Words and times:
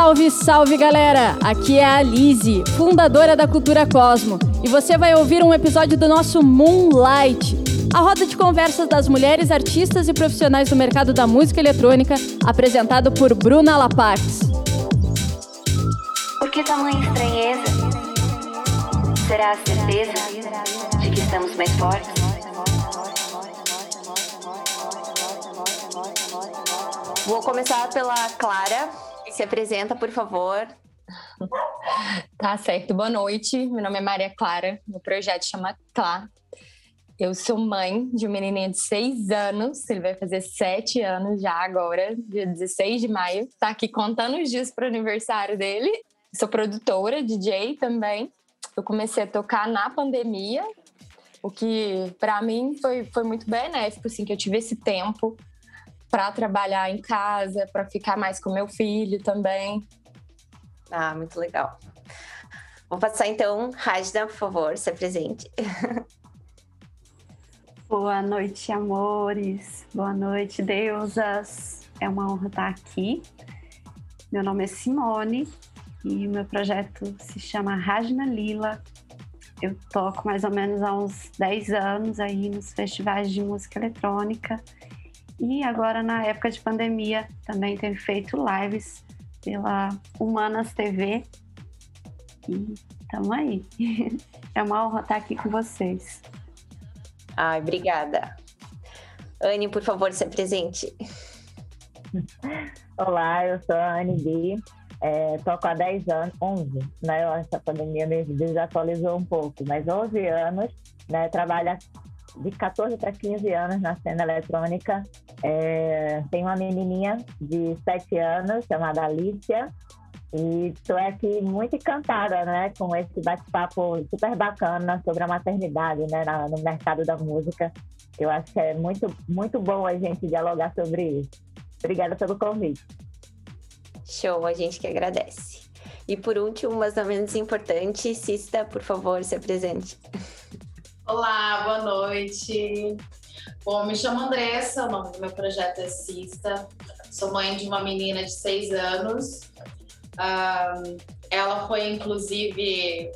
Salve, 0.00 0.30
salve 0.30 0.76
galera! 0.78 1.36
Aqui 1.44 1.78
é 1.78 1.84
a 1.84 2.00
Lise, 2.00 2.64
fundadora 2.74 3.36
da 3.36 3.46
Cultura 3.46 3.86
Cosmo, 3.86 4.38
e 4.64 4.68
você 4.68 4.96
vai 4.96 5.14
ouvir 5.14 5.44
um 5.44 5.52
episódio 5.52 5.98
do 5.98 6.08
nosso 6.08 6.42
Moonlight, 6.42 7.54
a 7.92 7.98
roda 7.98 8.24
de 8.24 8.34
conversas 8.34 8.88
das 8.88 9.08
mulheres 9.08 9.50
artistas 9.50 10.08
e 10.08 10.14
profissionais 10.14 10.70
do 10.70 10.74
mercado 10.74 11.12
da 11.12 11.26
música 11.26 11.60
eletrônica, 11.60 12.14
apresentado 12.46 13.12
por 13.12 13.34
Bruna 13.34 13.76
Lapax. 13.76 14.40
Por 16.38 16.50
que 16.50 16.64
tamanha 16.64 16.98
estranheza? 16.98 17.62
Será 19.28 19.50
a 19.50 19.56
certeza 19.56 20.14
de 20.98 21.10
que 21.10 21.20
estamos 21.20 21.54
mais 21.56 21.70
fortes? 21.72 22.08
Vou 27.26 27.42
começar 27.42 27.86
pela 27.90 28.14
Clara. 28.38 29.09
Se 29.40 29.44
apresenta, 29.44 29.96
por 29.96 30.10
favor. 30.10 30.68
Tá 32.36 32.58
certo. 32.58 32.92
Boa 32.92 33.08
noite. 33.08 33.56
Meu 33.56 33.82
nome 33.82 33.96
é 33.96 34.00
Maria 34.02 34.28
Clara. 34.36 34.78
Meu 34.86 35.00
projeto 35.00 35.46
chama 35.46 35.74
Clá. 35.94 36.28
Eu 37.18 37.34
sou 37.34 37.56
mãe 37.56 38.06
de 38.10 38.28
um 38.28 38.30
menininho 38.30 38.70
de 38.70 38.78
seis 38.78 39.30
anos. 39.30 39.88
Ele 39.88 40.00
vai 40.00 40.14
fazer 40.14 40.42
sete 40.42 41.00
anos 41.00 41.40
já 41.40 41.54
agora, 41.54 42.14
dia 42.18 42.46
16 42.46 43.00
de 43.00 43.08
maio. 43.08 43.48
Tá 43.58 43.68
aqui 43.68 43.88
contando 43.88 44.36
os 44.36 44.50
dias 44.50 44.70
para 44.70 44.84
o 44.84 44.88
aniversário 44.88 45.56
dele. 45.56 45.90
Sou 46.34 46.46
produtora, 46.46 47.22
DJ 47.22 47.76
também. 47.76 48.30
Eu 48.76 48.82
comecei 48.82 49.22
a 49.22 49.26
tocar 49.26 49.66
na 49.66 49.88
pandemia, 49.88 50.62
o 51.42 51.50
que 51.50 52.14
para 52.20 52.42
mim 52.42 52.76
foi, 52.78 53.06
foi 53.06 53.22
muito 53.22 53.48
benéfico, 53.48 54.06
assim, 54.06 54.22
que 54.22 54.34
eu 54.34 54.36
tive 54.36 54.58
esse 54.58 54.76
tempo 54.76 55.34
para 56.10 56.32
trabalhar 56.32 56.90
em 56.90 57.00
casa, 57.00 57.66
para 57.72 57.86
ficar 57.86 58.16
mais 58.16 58.40
com 58.40 58.52
meu 58.52 58.68
filho 58.68 59.22
também. 59.22 59.86
Ah, 60.90 61.14
muito 61.14 61.38
legal. 61.38 61.78
Vou 62.88 62.98
passar 62.98 63.28
então, 63.28 63.70
Rajda, 63.76 64.26
por 64.26 64.34
favor, 64.34 64.76
se 64.76 64.90
apresente. 64.90 65.48
Boa 67.88 68.20
noite, 68.22 68.72
amores. 68.72 69.86
Boa 69.94 70.12
noite, 70.12 70.62
deusas. 70.62 71.88
É 72.00 72.08
uma 72.08 72.30
honra 72.30 72.48
estar 72.48 72.68
aqui. 72.68 73.22
Meu 74.32 74.42
nome 74.42 74.64
é 74.64 74.66
Simone 74.66 75.48
e 76.04 76.26
o 76.26 76.30
meu 76.30 76.44
projeto 76.44 77.14
se 77.20 77.38
chama 77.38 77.76
Rajna 77.76 78.26
Lila. 78.26 78.82
Eu 79.62 79.76
toco 79.92 80.26
mais 80.26 80.42
ou 80.42 80.50
menos 80.50 80.82
há 80.82 80.92
uns 80.92 81.30
10 81.38 81.70
anos 81.70 82.18
aí 82.18 82.48
nos 82.48 82.72
festivais 82.72 83.30
de 83.30 83.42
música 83.42 83.78
eletrônica 83.78 84.62
e 85.40 85.64
agora, 85.64 86.02
na 86.02 86.22
época 86.26 86.50
de 86.50 86.60
pandemia, 86.60 87.26
também 87.46 87.74
tenho 87.74 87.98
feito 87.98 88.36
lives 88.36 89.02
pela 89.42 89.88
Humanas 90.18 90.74
TV. 90.74 91.24
E 92.46 92.74
estamos 93.00 93.30
aí. 93.30 93.64
É 94.52 94.64
uma 94.64 94.84
honra 94.84 95.00
estar 95.02 95.14
aqui 95.14 95.36
com 95.36 95.48
vocês. 95.48 96.20
Ai, 97.36 97.60
obrigada. 97.60 98.36
Anne, 99.40 99.68
por 99.68 99.80
favor, 99.80 100.12
se 100.12 100.24
apresente. 100.24 100.92
Olá, 102.98 103.46
eu 103.46 103.60
sou 103.62 103.76
a 103.76 104.00
Anne 104.00 104.20
B. 104.20 104.56
É, 105.00 105.38
toco 105.38 105.68
há 105.68 105.74
10 105.74 106.08
anos, 106.08 106.34
11, 106.42 106.78
né? 107.00 107.22
Essa 107.38 107.60
pandemia 107.60 108.08
me 108.08 108.24
desatualizou 108.24 109.16
um 109.16 109.24
pouco, 109.24 109.64
mas 109.66 109.86
11 109.86 110.26
anos, 110.26 110.74
né? 111.08 111.28
Trabalho 111.28 111.78
de 112.36 112.50
14 112.50 112.96
para 112.96 113.12
15 113.12 113.52
anos 113.52 113.80
na 113.80 113.96
cena 113.96 114.22
eletrônica. 114.22 115.02
É, 115.42 116.22
tenho 116.30 116.46
uma 116.46 116.56
menininha 116.56 117.18
de 117.40 117.76
7 117.84 118.18
anos, 118.18 118.64
chamada 118.66 119.04
Alicia, 119.04 119.68
e 120.32 120.68
estou 120.68 120.96
aqui 120.96 121.40
muito 121.40 121.74
encantada 121.74 122.44
né, 122.44 122.72
com 122.78 122.94
esse 122.94 123.20
bate-papo 123.20 124.06
super 124.08 124.36
bacana 124.36 125.02
sobre 125.04 125.24
a 125.24 125.26
maternidade 125.26 126.02
né, 126.10 126.24
no 126.48 126.62
mercado 126.62 127.04
da 127.04 127.16
música. 127.16 127.72
Eu 128.18 128.30
acho 128.30 128.52
que 128.52 128.60
é 128.60 128.74
muito, 128.74 129.12
muito 129.28 129.58
bom 129.58 129.86
a 129.86 129.96
gente 129.96 130.26
dialogar 130.26 130.72
sobre 130.74 131.20
isso. 131.20 131.30
Obrigada 131.82 132.14
pelo 132.14 132.38
convite. 132.38 132.84
Show, 134.04 134.46
a 134.46 134.52
gente 134.52 134.78
que 134.78 134.86
agradece. 134.86 135.68
E 136.06 136.16
por 136.16 136.36
último, 136.36 136.74
mas 136.74 136.94
não 136.94 137.04
menos 137.04 137.34
importante, 137.34 138.14
Cista, 138.14 138.64
por 138.64 138.82
favor, 138.82 139.22
se 139.24 139.34
apresente. 139.34 139.98
Olá, 141.10 141.62
boa 141.64 141.78
noite. 141.82 142.96
Bom, 143.64 143.84
me 143.84 143.96
chamo 143.96 144.20
Andressa, 144.20 144.84
o 144.84 144.88
nome 144.92 145.10
do 145.10 145.20
meu 145.20 145.32
projeto 145.32 145.80
é 145.80 145.88
Cista. 145.88 146.68
Sou 147.10 147.32
mãe 147.32 147.56
de 147.56 147.66
uma 147.66 147.82
menina 147.82 148.22
de 148.22 148.30
seis 148.30 148.70
anos. 148.70 149.40
Um, 150.14 150.96
ela 151.28 151.66
foi, 151.66 151.94
inclusive, 151.94 153.10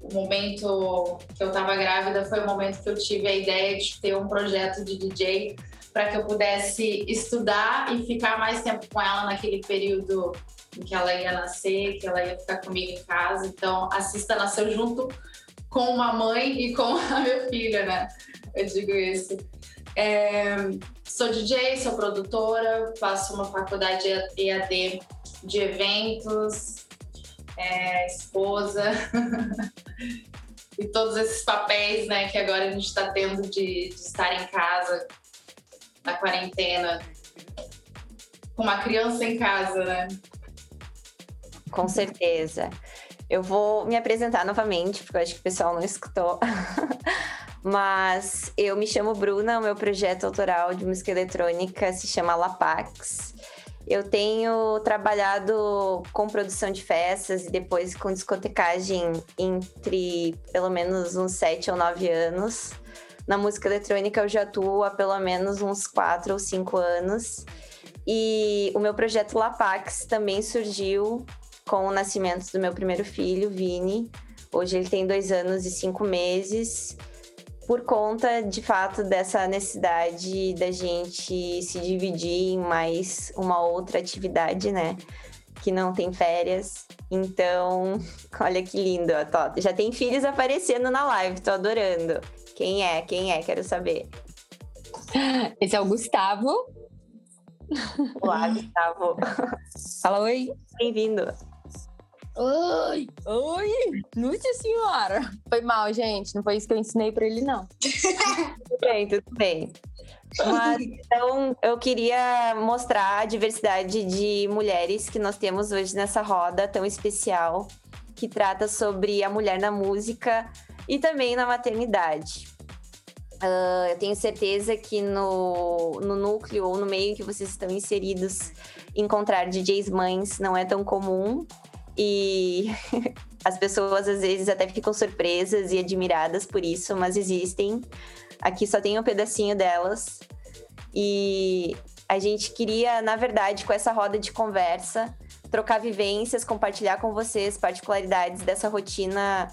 o 0.00 0.14
momento 0.14 1.18
que 1.36 1.42
eu 1.42 1.48
estava 1.48 1.74
grávida 1.74 2.24
foi 2.24 2.38
o 2.38 2.46
momento 2.46 2.84
que 2.84 2.88
eu 2.88 2.94
tive 2.94 3.26
a 3.26 3.34
ideia 3.34 3.76
de 3.76 4.00
ter 4.00 4.16
um 4.16 4.28
projeto 4.28 4.84
de 4.84 4.96
DJ 4.96 5.56
para 5.92 6.06
que 6.06 6.18
eu 6.18 6.26
pudesse 6.26 7.04
estudar 7.08 7.92
e 7.92 8.06
ficar 8.06 8.38
mais 8.38 8.62
tempo 8.62 8.86
com 8.94 9.02
ela 9.02 9.24
naquele 9.24 9.60
período 9.60 10.30
em 10.78 10.84
que 10.84 10.94
ela 10.94 11.12
ia 11.12 11.32
nascer, 11.32 11.98
que 11.98 12.06
ela 12.06 12.24
ia 12.24 12.38
ficar 12.38 12.58
comigo 12.58 12.92
em 12.92 13.02
casa. 13.02 13.44
Então, 13.48 13.88
a 13.92 14.00
Cista 14.02 14.36
nasceu 14.36 14.70
junto 14.70 15.08
com 15.70 15.94
uma 15.94 16.12
mãe 16.12 16.60
e 16.60 16.74
com 16.74 16.96
a 16.98 17.20
minha 17.20 17.48
filha, 17.48 17.86
né? 17.86 18.08
Eu 18.54 18.66
digo 18.66 18.92
isso. 18.92 19.38
É, 19.96 20.56
sou 21.04 21.30
DJ, 21.30 21.76
sou 21.78 21.96
produtora, 21.96 22.92
faço 22.98 23.34
uma 23.34 23.46
faculdade 23.46 24.06
EAD 24.36 25.00
de 25.44 25.58
eventos, 25.58 26.86
é, 27.56 28.06
esposa 28.06 28.92
e 30.78 30.86
todos 30.88 31.16
esses 31.16 31.44
papéis, 31.44 32.06
né, 32.06 32.28
que 32.28 32.38
agora 32.38 32.68
a 32.68 32.72
gente 32.72 32.86
está 32.86 33.10
tendo 33.10 33.42
de, 33.42 33.88
de 33.88 33.94
estar 33.94 34.32
em 34.32 34.46
casa 34.46 35.06
na 36.04 36.14
quarentena 36.14 37.00
com 38.54 38.62
uma 38.62 38.78
criança 38.78 39.24
em 39.24 39.38
casa, 39.38 39.84
né? 39.84 40.08
Com 41.70 41.88
certeza. 41.88 42.68
Eu 43.30 43.44
vou 43.44 43.86
me 43.86 43.96
apresentar 43.96 44.44
novamente, 44.44 45.04
porque 45.04 45.16
eu 45.16 45.22
acho 45.22 45.34
que 45.34 45.40
o 45.40 45.44
pessoal 45.44 45.72
não 45.72 45.84
escutou. 45.84 46.40
Mas 47.62 48.52
eu 48.56 48.76
me 48.76 48.88
chamo 48.88 49.14
Bruna, 49.14 49.60
o 49.60 49.62
meu 49.62 49.76
projeto 49.76 50.24
autoral 50.24 50.74
de 50.74 50.84
música 50.84 51.12
eletrônica 51.12 51.92
se 51.92 52.08
chama 52.08 52.34
Lapax. 52.34 53.34
Eu 53.86 54.02
tenho 54.02 54.80
trabalhado 54.80 56.02
com 56.12 56.26
produção 56.26 56.72
de 56.72 56.82
festas 56.82 57.44
e 57.44 57.50
depois 57.50 57.94
com 57.94 58.12
discotecagem 58.12 59.12
entre 59.38 60.34
pelo 60.52 60.68
menos 60.68 61.14
uns 61.14 61.32
sete 61.32 61.70
ou 61.70 61.76
nove 61.76 62.10
anos. 62.10 62.72
Na 63.28 63.38
música 63.38 63.68
eletrônica 63.68 64.20
eu 64.20 64.28
já 64.28 64.42
atuo 64.42 64.82
há 64.82 64.90
pelo 64.90 65.18
menos 65.20 65.62
uns 65.62 65.86
quatro 65.86 66.32
ou 66.32 66.38
cinco 66.38 66.78
anos. 66.78 67.44
E 68.04 68.72
o 68.74 68.80
meu 68.80 68.92
projeto 68.92 69.38
Lapax 69.38 70.04
também 70.04 70.42
surgiu 70.42 71.24
com 71.70 71.86
o 71.86 71.92
nascimento 71.92 72.50
do 72.50 72.58
meu 72.58 72.72
primeiro 72.72 73.04
filho, 73.04 73.48
Vini. 73.48 74.10
Hoje 74.52 74.76
ele 74.76 74.88
tem 74.88 75.06
dois 75.06 75.30
anos 75.30 75.64
e 75.64 75.70
cinco 75.70 76.02
meses, 76.02 76.96
por 77.64 77.82
conta 77.82 78.40
de 78.42 78.60
fato 78.60 79.04
dessa 79.04 79.46
necessidade 79.46 80.52
da 80.54 80.72
gente 80.72 81.62
se 81.62 81.78
dividir 81.78 82.54
em 82.54 82.58
mais 82.58 83.32
uma 83.36 83.62
outra 83.62 84.00
atividade, 84.00 84.72
né? 84.72 84.96
Que 85.62 85.70
não 85.70 85.92
tem 85.92 86.12
férias. 86.12 86.88
Então, 87.08 88.00
olha 88.40 88.64
que 88.64 88.76
lindo, 88.76 89.12
ó, 89.12 89.60
já 89.60 89.72
tem 89.72 89.92
filhos 89.92 90.24
aparecendo 90.24 90.90
na 90.90 91.04
live, 91.04 91.40
tô 91.40 91.52
adorando. 91.52 92.20
Quem 92.56 92.84
é? 92.84 93.00
Quem 93.02 93.30
é? 93.30 93.40
Quero 93.44 93.62
saber. 93.62 94.08
Esse 95.60 95.76
é 95.76 95.80
o 95.80 95.84
Gustavo. 95.84 96.50
Olá, 98.20 98.48
Gustavo. 98.48 99.16
Fala 100.02 100.18
oi. 100.22 100.50
Bem-vindo. 100.76 101.32
Oi! 102.42 103.06
Oi! 103.26 103.70
Nossa 104.16 104.54
senhora! 104.54 105.30
Foi 105.46 105.60
mal, 105.60 105.92
gente. 105.92 106.34
Não 106.34 106.42
foi 106.42 106.56
isso 106.56 106.66
que 106.66 106.72
eu 106.72 106.78
ensinei 106.78 107.12
para 107.12 107.26
ele, 107.26 107.42
não. 107.42 107.68
tudo 107.78 108.80
bem, 108.80 109.06
tudo 109.06 109.24
bem. 109.32 109.70
Mas, 110.38 110.80
então, 110.80 111.54
eu 111.62 111.76
queria 111.76 112.54
mostrar 112.54 113.18
a 113.18 113.24
diversidade 113.26 114.02
de 114.04 114.48
mulheres 114.48 115.10
que 115.10 115.18
nós 115.18 115.36
temos 115.36 115.70
hoje 115.70 115.94
nessa 115.94 116.22
roda 116.22 116.66
tão 116.66 116.86
especial, 116.86 117.68
que 118.16 118.26
trata 118.26 118.66
sobre 118.66 119.22
a 119.22 119.28
mulher 119.28 119.60
na 119.60 119.70
música 119.70 120.50
e 120.88 120.98
também 120.98 121.36
na 121.36 121.44
maternidade. 121.44 122.48
Uh, 123.34 123.90
eu 123.90 123.98
tenho 123.98 124.16
certeza 124.16 124.78
que 124.78 125.02
no, 125.02 126.00
no 126.00 126.16
núcleo 126.16 126.66
ou 126.66 126.78
no 126.78 126.86
meio 126.86 127.14
que 127.14 127.22
vocês 127.22 127.50
estão 127.50 127.68
inseridos, 127.68 128.50
encontrar 128.96 129.44
DJs 129.44 129.90
mães 129.90 130.38
não 130.38 130.56
é 130.56 130.64
tão 130.64 130.82
comum. 130.82 131.46
E 132.02 132.70
as 133.44 133.58
pessoas 133.58 134.08
às 134.08 134.22
vezes 134.22 134.48
até 134.48 134.66
ficam 134.66 134.90
surpresas 134.90 135.70
e 135.70 135.78
admiradas 135.78 136.46
por 136.46 136.64
isso, 136.64 136.96
mas 136.96 137.14
existem. 137.14 137.82
Aqui 138.40 138.66
só 138.66 138.80
tem 138.80 138.98
um 138.98 139.02
pedacinho 139.02 139.54
delas. 139.54 140.18
E 140.94 141.76
A 142.08 142.18
gente 142.18 142.52
queria, 142.52 143.02
na 143.02 143.16
verdade, 143.16 143.66
com 143.66 143.72
essa 143.72 143.92
roda 143.92 144.18
de 144.18 144.32
conversa, 144.32 145.14
trocar 145.50 145.78
vivências, 145.78 146.42
compartilhar 146.42 146.96
com 146.96 147.12
vocês 147.12 147.58
particularidades 147.58 148.42
dessa 148.42 148.68
rotina 148.68 149.46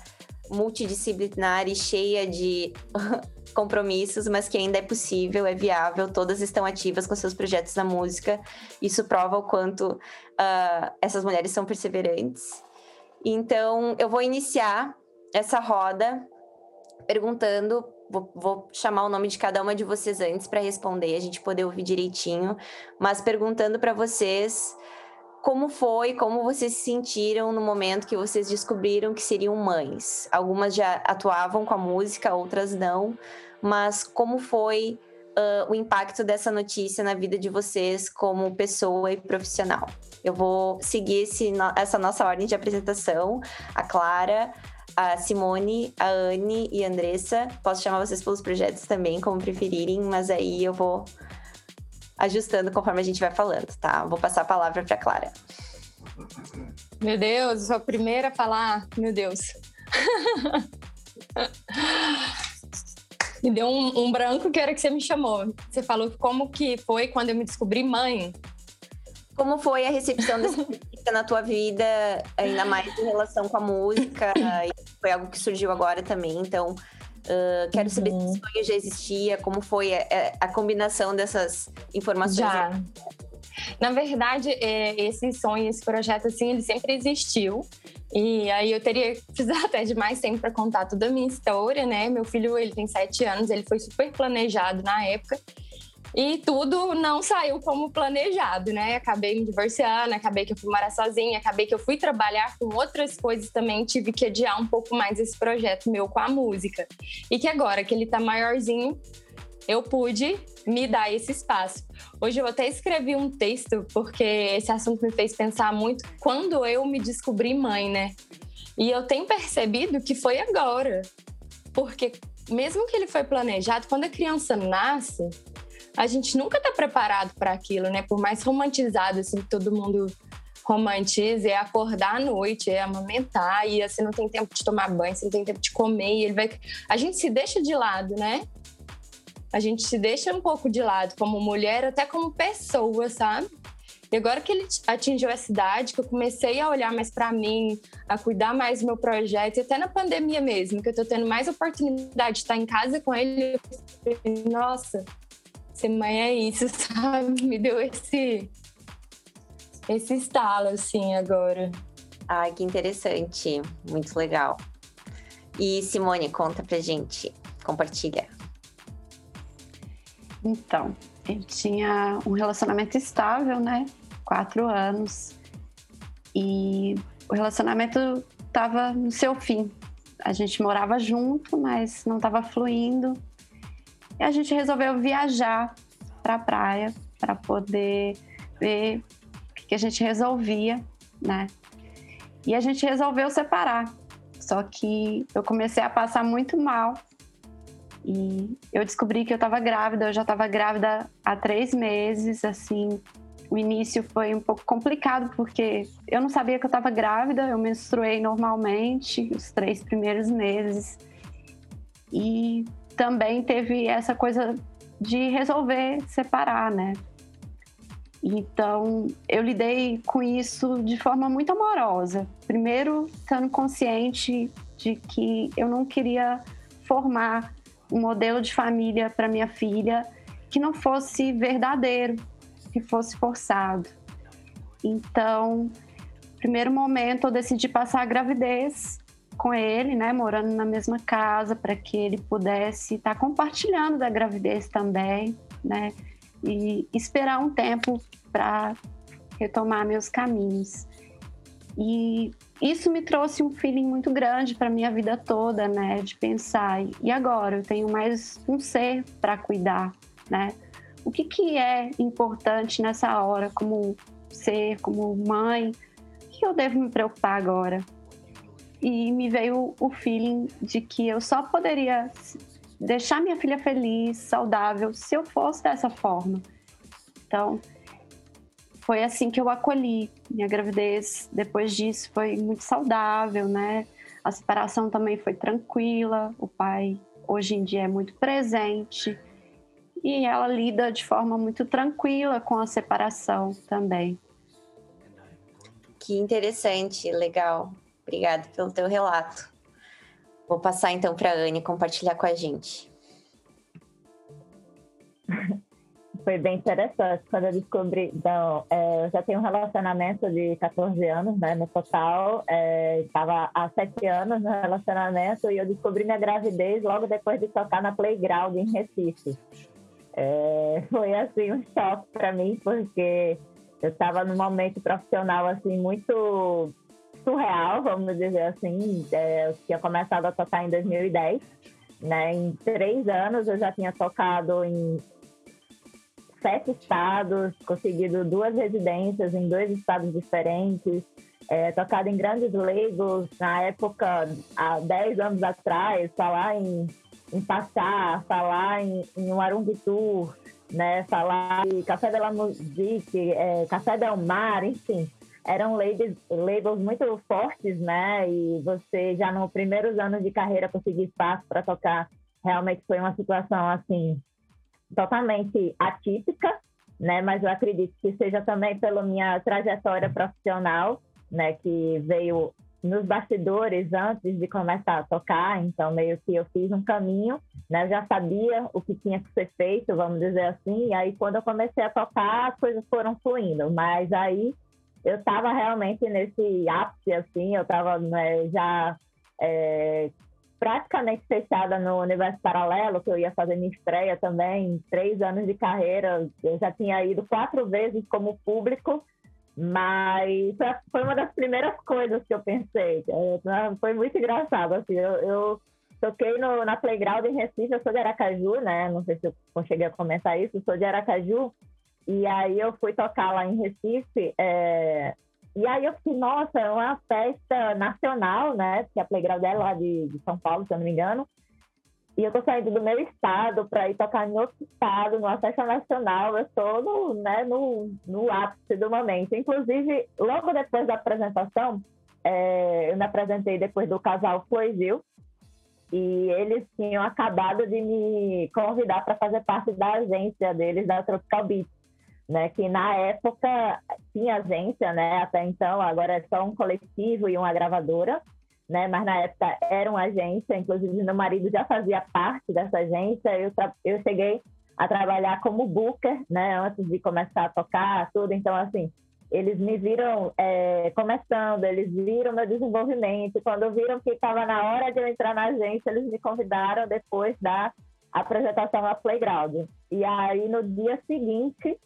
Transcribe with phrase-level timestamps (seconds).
[0.50, 2.74] multidisciplinar e cheia de
[3.54, 7.84] compromissos, mas que ainda é possível, é viável, todas estão ativas com seus projetos na
[7.84, 8.40] música.
[8.82, 12.64] Isso prova o quanto uh, essas mulheres são perseverantes.
[13.26, 14.96] Então, eu vou iniciar
[15.34, 16.26] essa roda
[17.06, 21.42] perguntando Vou, chamar o nome de cada uma de vocês antes para responder, a gente
[21.42, 22.56] poder ouvir direitinho,
[22.98, 24.76] mas perguntando para vocês
[25.48, 30.28] como foi, como vocês se sentiram no momento que vocês descobriram que seriam mães.
[30.30, 33.18] Algumas já atuavam com a música, outras não,
[33.62, 35.00] mas como foi
[35.40, 39.88] uh, o impacto dessa notícia na vida de vocês como pessoa e profissional?
[40.22, 43.40] Eu vou seguir esse, essa nossa ordem de apresentação.
[43.74, 44.52] A Clara,
[44.98, 47.48] a Simone, a Anne e a Andressa.
[47.64, 51.06] Posso chamar vocês pelos projetos também, como preferirem, mas aí eu vou
[52.18, 54.04] ajustando conforme a gente vai falando, tá?
[54.06, 55.32] Vou passar a palavra para Clara.
[57.02, 58.88] Meu Deus, sou a primeira a falar.
[58.98, 59.40] Meu Deus.
[63.44, 65.54] me deu um, um, branco que era que você me chamou.
[65.70, 68.34] Você falou como que foi quando eu me descobri mãe.
[69.36, 71.86] Como foi a recepção dessa música na tua vida,
[72.36, 74.34] ainda mais em relação com a música?
[75.00, 76.76] foi algo que surgiu agora também, então
[77.28, 78.20] uh, quero saber uhum.
[78.20, 80.06] se esse sonho já existia, como foi a,
[80.42, 82.38] a combinação dessas informações.
[82.38, 82.72] Já.
[83.80, 87.66] Na verdade, é, esse sonho, esse projeto, assim, ele sempre existiu.
[88.14, 91.28] E aí eu teria que precisar até de mais tempo para contar toda a minha
[91.28, 92.10] história, né?
[92.10, 95.40] Meu filho, ele tem sete anos, ele foi super planejado na época.
[96.18, 98.96] E tudo não saiu como planejado, né?
[98.96, 102.74] Acabei me divorciando, acabei que eu fui morar sozinha, acabei que eu fui trabalhar com
[102.76, 106.88] outras coisas também, tive que adiar um pouco mais esse projeto meu com a música.
[107.30, 109.00] E que agora que ele tá maiorzinho,
[109.68, 110.36] eu pude
[110.66, 111.86] me dar esse espaço.
[112.20, 116.84] Hoje eu até escrevi um texto, porque esse assunto me fez pensar muito quando eu
[116.84, 118.16] me descobri mãe, né?
[118.76, 121.04] E eu tenho percebido que foi agora.
[121.72, 122.14] Porque
[122.50, 125.30] mesmo que ele foi planejado, quando a criança nasce,
[125.98, 128.04] a gente nunca está preparado para aquilo, né?
[128.04, 130.06] Por mais romantizado assim que todo mundo
[130.64, 135.16] romantiza, é acordar à noite, é amamentar, e você não tem tempo de tomar banho,
[135.16, 136.50] você não tem tempo de comer, e ele vai.
[136.90, 138.46] A gente se deixa de lado, né?
[139.52, 143.48] A gente se deixa um pouco de lado como mulher, até como pessoa, sabe?
[144.12, 147.80] E agora que ele atingiu essa idade, que eu comecei a olhar mais para mim,
[148.08, 151.26] a cuidar mais do meu projeto, e até na pandemia mesmo, que eu tô tendo
[151.26, 153.58] mais oportunidade de estar em casa com ele,
[154.50, 155.04] nossa,
[155.78, 157.44] ser mãe é isso, sabe?
[157.44, 158.50] Me deu esse
[159.88, 161.72] esse estalo assim agora.
[162.28, 164.58] Ai, que interessante, muito legal.
[165.58, 167.34] E Simone, conta pra gente,
[167.64, 168.28] compartilha.
[170.44, 170.96] Então,
[171.28, 173.86] eu tinha um relacionamento estável, né?
[174.26, 175.36] Quatro anos.
[176.36, 176.96] E
[177.30, 179.72] o relacionamento estava no seu fim.
[180.24, 183.14] A gente morava junto, mas não estava fluindo.
[184.20, 185.74] E a gente resolveu viajar
[186.24, 188.18] para a praia para poder
[188.60, 189.04] ver
[189.52, 190.84] o que a gente resolvia,
[191.22, 191.48] né?
[192.46, 193.94] E a gente resolveu separar.
[194.40, 196.94] Só que eu comecei a passar muito mal.
[198.06, 203.02] E eu descobri que eu estava grávida, eu já estava grávida há três meses, assim.
[203.50, 207.58] O início foi um pouco complicado, porque eu não sabia que eu estava grávida, eu
[207.58, 210.98] menstruei normalmente os três primeiros meses.
[212.12, 212.64] E
[212.98, 214.56] também teve essa coisa
[215.00, 216.94] de resolver separar, né?
[218.22, 222.28] Então, eu lidei com isso de forma muito amorosa.
[222.48, 226.42] Primeiro, estando consciente de que eu não queria
[226.82, 227.54] formar
[227.92, 230.06] um modelo de família para minha filha
[230.50, 232.16] que não fosse verdadeiro,
[232.74, 233.88] que fosse forçado.
[234.84, 235.70] Então,
[236.40, 238.98] primeiro momento, eu decidi passar a gravidez
[239.38, 244.10] com ele, né, morando na mesma casa, para que ele pudesse estar tá compartilhando da
[244.10, 245.94] gravidez também, né,
[246.44, 248.02] e esperar um tempo
[248.32, 248.76] para
[249.40, 250.88] retomar meus caminhos.
[251.78, 256.84] E isso me trouxe um feeling muito grande para minha vida toda, né, de pensar
[257.04, 259.92] e agora eu tenho mais um ser para cuidar,
[260.30, 260.54] né?
[261.06, 263.96] O que que é importante nessa hora como
[264.30, 265.72] ser, como mãe?
[266.26, 267.80] O que eu devo me preocupar agora?
[268.82, 272.12] E me veio o feeling de que eu só poderia
[272.80, 276.42] deixar minha filha feliz, saudável, se eu fosse dessa forma.
[277.26, 277.60] Então,
[278.82, 281.30] foi assim que eu acolhi minha gravidez.
[281.32, 283.86] Depois disso, foi muito saudável, né?
[284.24, 286.34] A separação também foi tranquila.
[286.40, 289.20] O pai, hoje em dia, é muito presente.
[290.04, 294.18] e ela lida de forma muito tranquila com a separação também.
[296.00, 297.74] Que interessante, legal.
[298.08, 299.52] Obrigada pelo teu relato.
[300.48, 302.90] Vou passar então para a Anne compartilhar com a gente.
[306.24, 308.12] Foi bem interessante quando eu descobri.
[308.14, 311.56] Então, é, eu já tenho um relacionamento de 14 anos, né?
[311.56, 312.44] No total,
[313.06, 317.48] estava é, há 7 anos no relacionamento e eu descobri minha gravidez logo depois de
[317.48, 319.38] tocar na Playground em Recife.
[320.14, 323.38] É, foi assim um choque para mim, porque
[323.82, 326.74] eu estava num momento profissional assim muito
[327.28, 329.06] surreal, vamos dizer assim.
[329.12, 331.42] É, eu tinha começado a tocar em 2010,
[332.02, 332.34] né?
[332.34, 334.98] Em três anos eu já tinha tocado em
[336.42, 341.04] sete estados, conseguido duas residências em dois estados diferentes,
[341.50, 346.88] é, tocado em grandes labels na época, há dez anos atrás, falar em,
[347.34, 350.34] em Passar, falar em, em um Tour,
[350.72, 355.10] né, falar em Café de la Musique, é, Café Del Mar, enfim
[355.48, 358.30] eram labels, labels muito fortes, né?
[358.30, 362.10] E você já no primeiros anos de carreira conseguir espaço para tocar,
[362.44, 364.22] realmente foi uma situação assim
[364.96, 366.54] totalmente atípica,
[367.00, 367.22] né?
[367.22, 371.02] Mas eu acredito que seja também pela minha trajetória profissional,
[371.32, 371.54] né?
[371.54, 376.84] Que veio nos bastidores antes de começar a tocar, então meio que eu fiz um
[376.84, 377.40] caminho,
[377.70, 377.88] né?
[377.88, 381.42] Já sabia o que tinha que ser feito, vamos dizer assim, e aí quando eu
[381.42, 384.54] comecei a tocar, as coisas foram fluindo, mas aí
[385.04, 388.98] eu estava realmente nesse ápice, assim, eu estava né, já
[389.42, 390.10] é,
[390.60, 395.54] praticamente fechada no universo paralelo, que eu ia fazer minha estreia também, três anos de
[395.54, 399.04] carreira, eu já tinha ido quatro vezes como público,
[399.56, 400.56] mas
[400.92, 403.04] foi uma das primeiras coisas que eu pensei.
[403.08, 405.62] É, foi muito engraçado, assim, eu, eu
[406.00, 408.90] toquei no, na Playground em Recife, eu sou de Aracaju, né?
[408.90, 409.34] Não sei se eu
[409.66, 411.52] cheguei a comentar isso, sou de Aracaju,
[412.08, 414.34] e aí eu fui tocar lá em Recife.
[414.38, 415.14] É...
[415.56, 418.84] E aí eu fiquei, nossa, é uma festa nacional, né?
[418.84, 421.28] Porque a Playground é lá de, de São Paulo, se eu não me engano.
[422.16, 425.66] E eu tô saindo do meu estado para ir tocar em outro estado, numa festa
[425.66, 426.38] nacional.
[426.38, 429.36] Eu estou no, né, no, no ápice do momento.
[429.36, 431.82] Inclusive, logo depois da apresentação,
[432.24, 435.04] é, eu me apresentei depois do casal Floigil.
[435.92, 441.46] E eles tinham acabado de me convidar para fazer parte da agência deles, da Tropical
[441.46, 441.68] Beat
[442.28, 443.80] né, que na época
[444.12, 448.22] tinha agência, né, até então, agora é só um coletivo e uma gravadora,
[448.70, 453.40] né, mas na época era uma agência, inclusive meu marido já fazia parte dessa agência,
[453.40, 453.52] eu,
[453.86, 454.42] eu cheguei
[454.76, 458.92] a trabalhar como booker, né, antes de começar a tocar, tudo, então, assim,
[459.32, 464.92] eles me viram é, começando, eles viram meu desenvolvimento, quando viram que estava na hora
[464.92, 467.74] de eu entrar na agência, eles me convidaram depois da
[468.12, 469.68] apresentação à Playground.
[469.92, 471.78] E aí, no dia seguinte,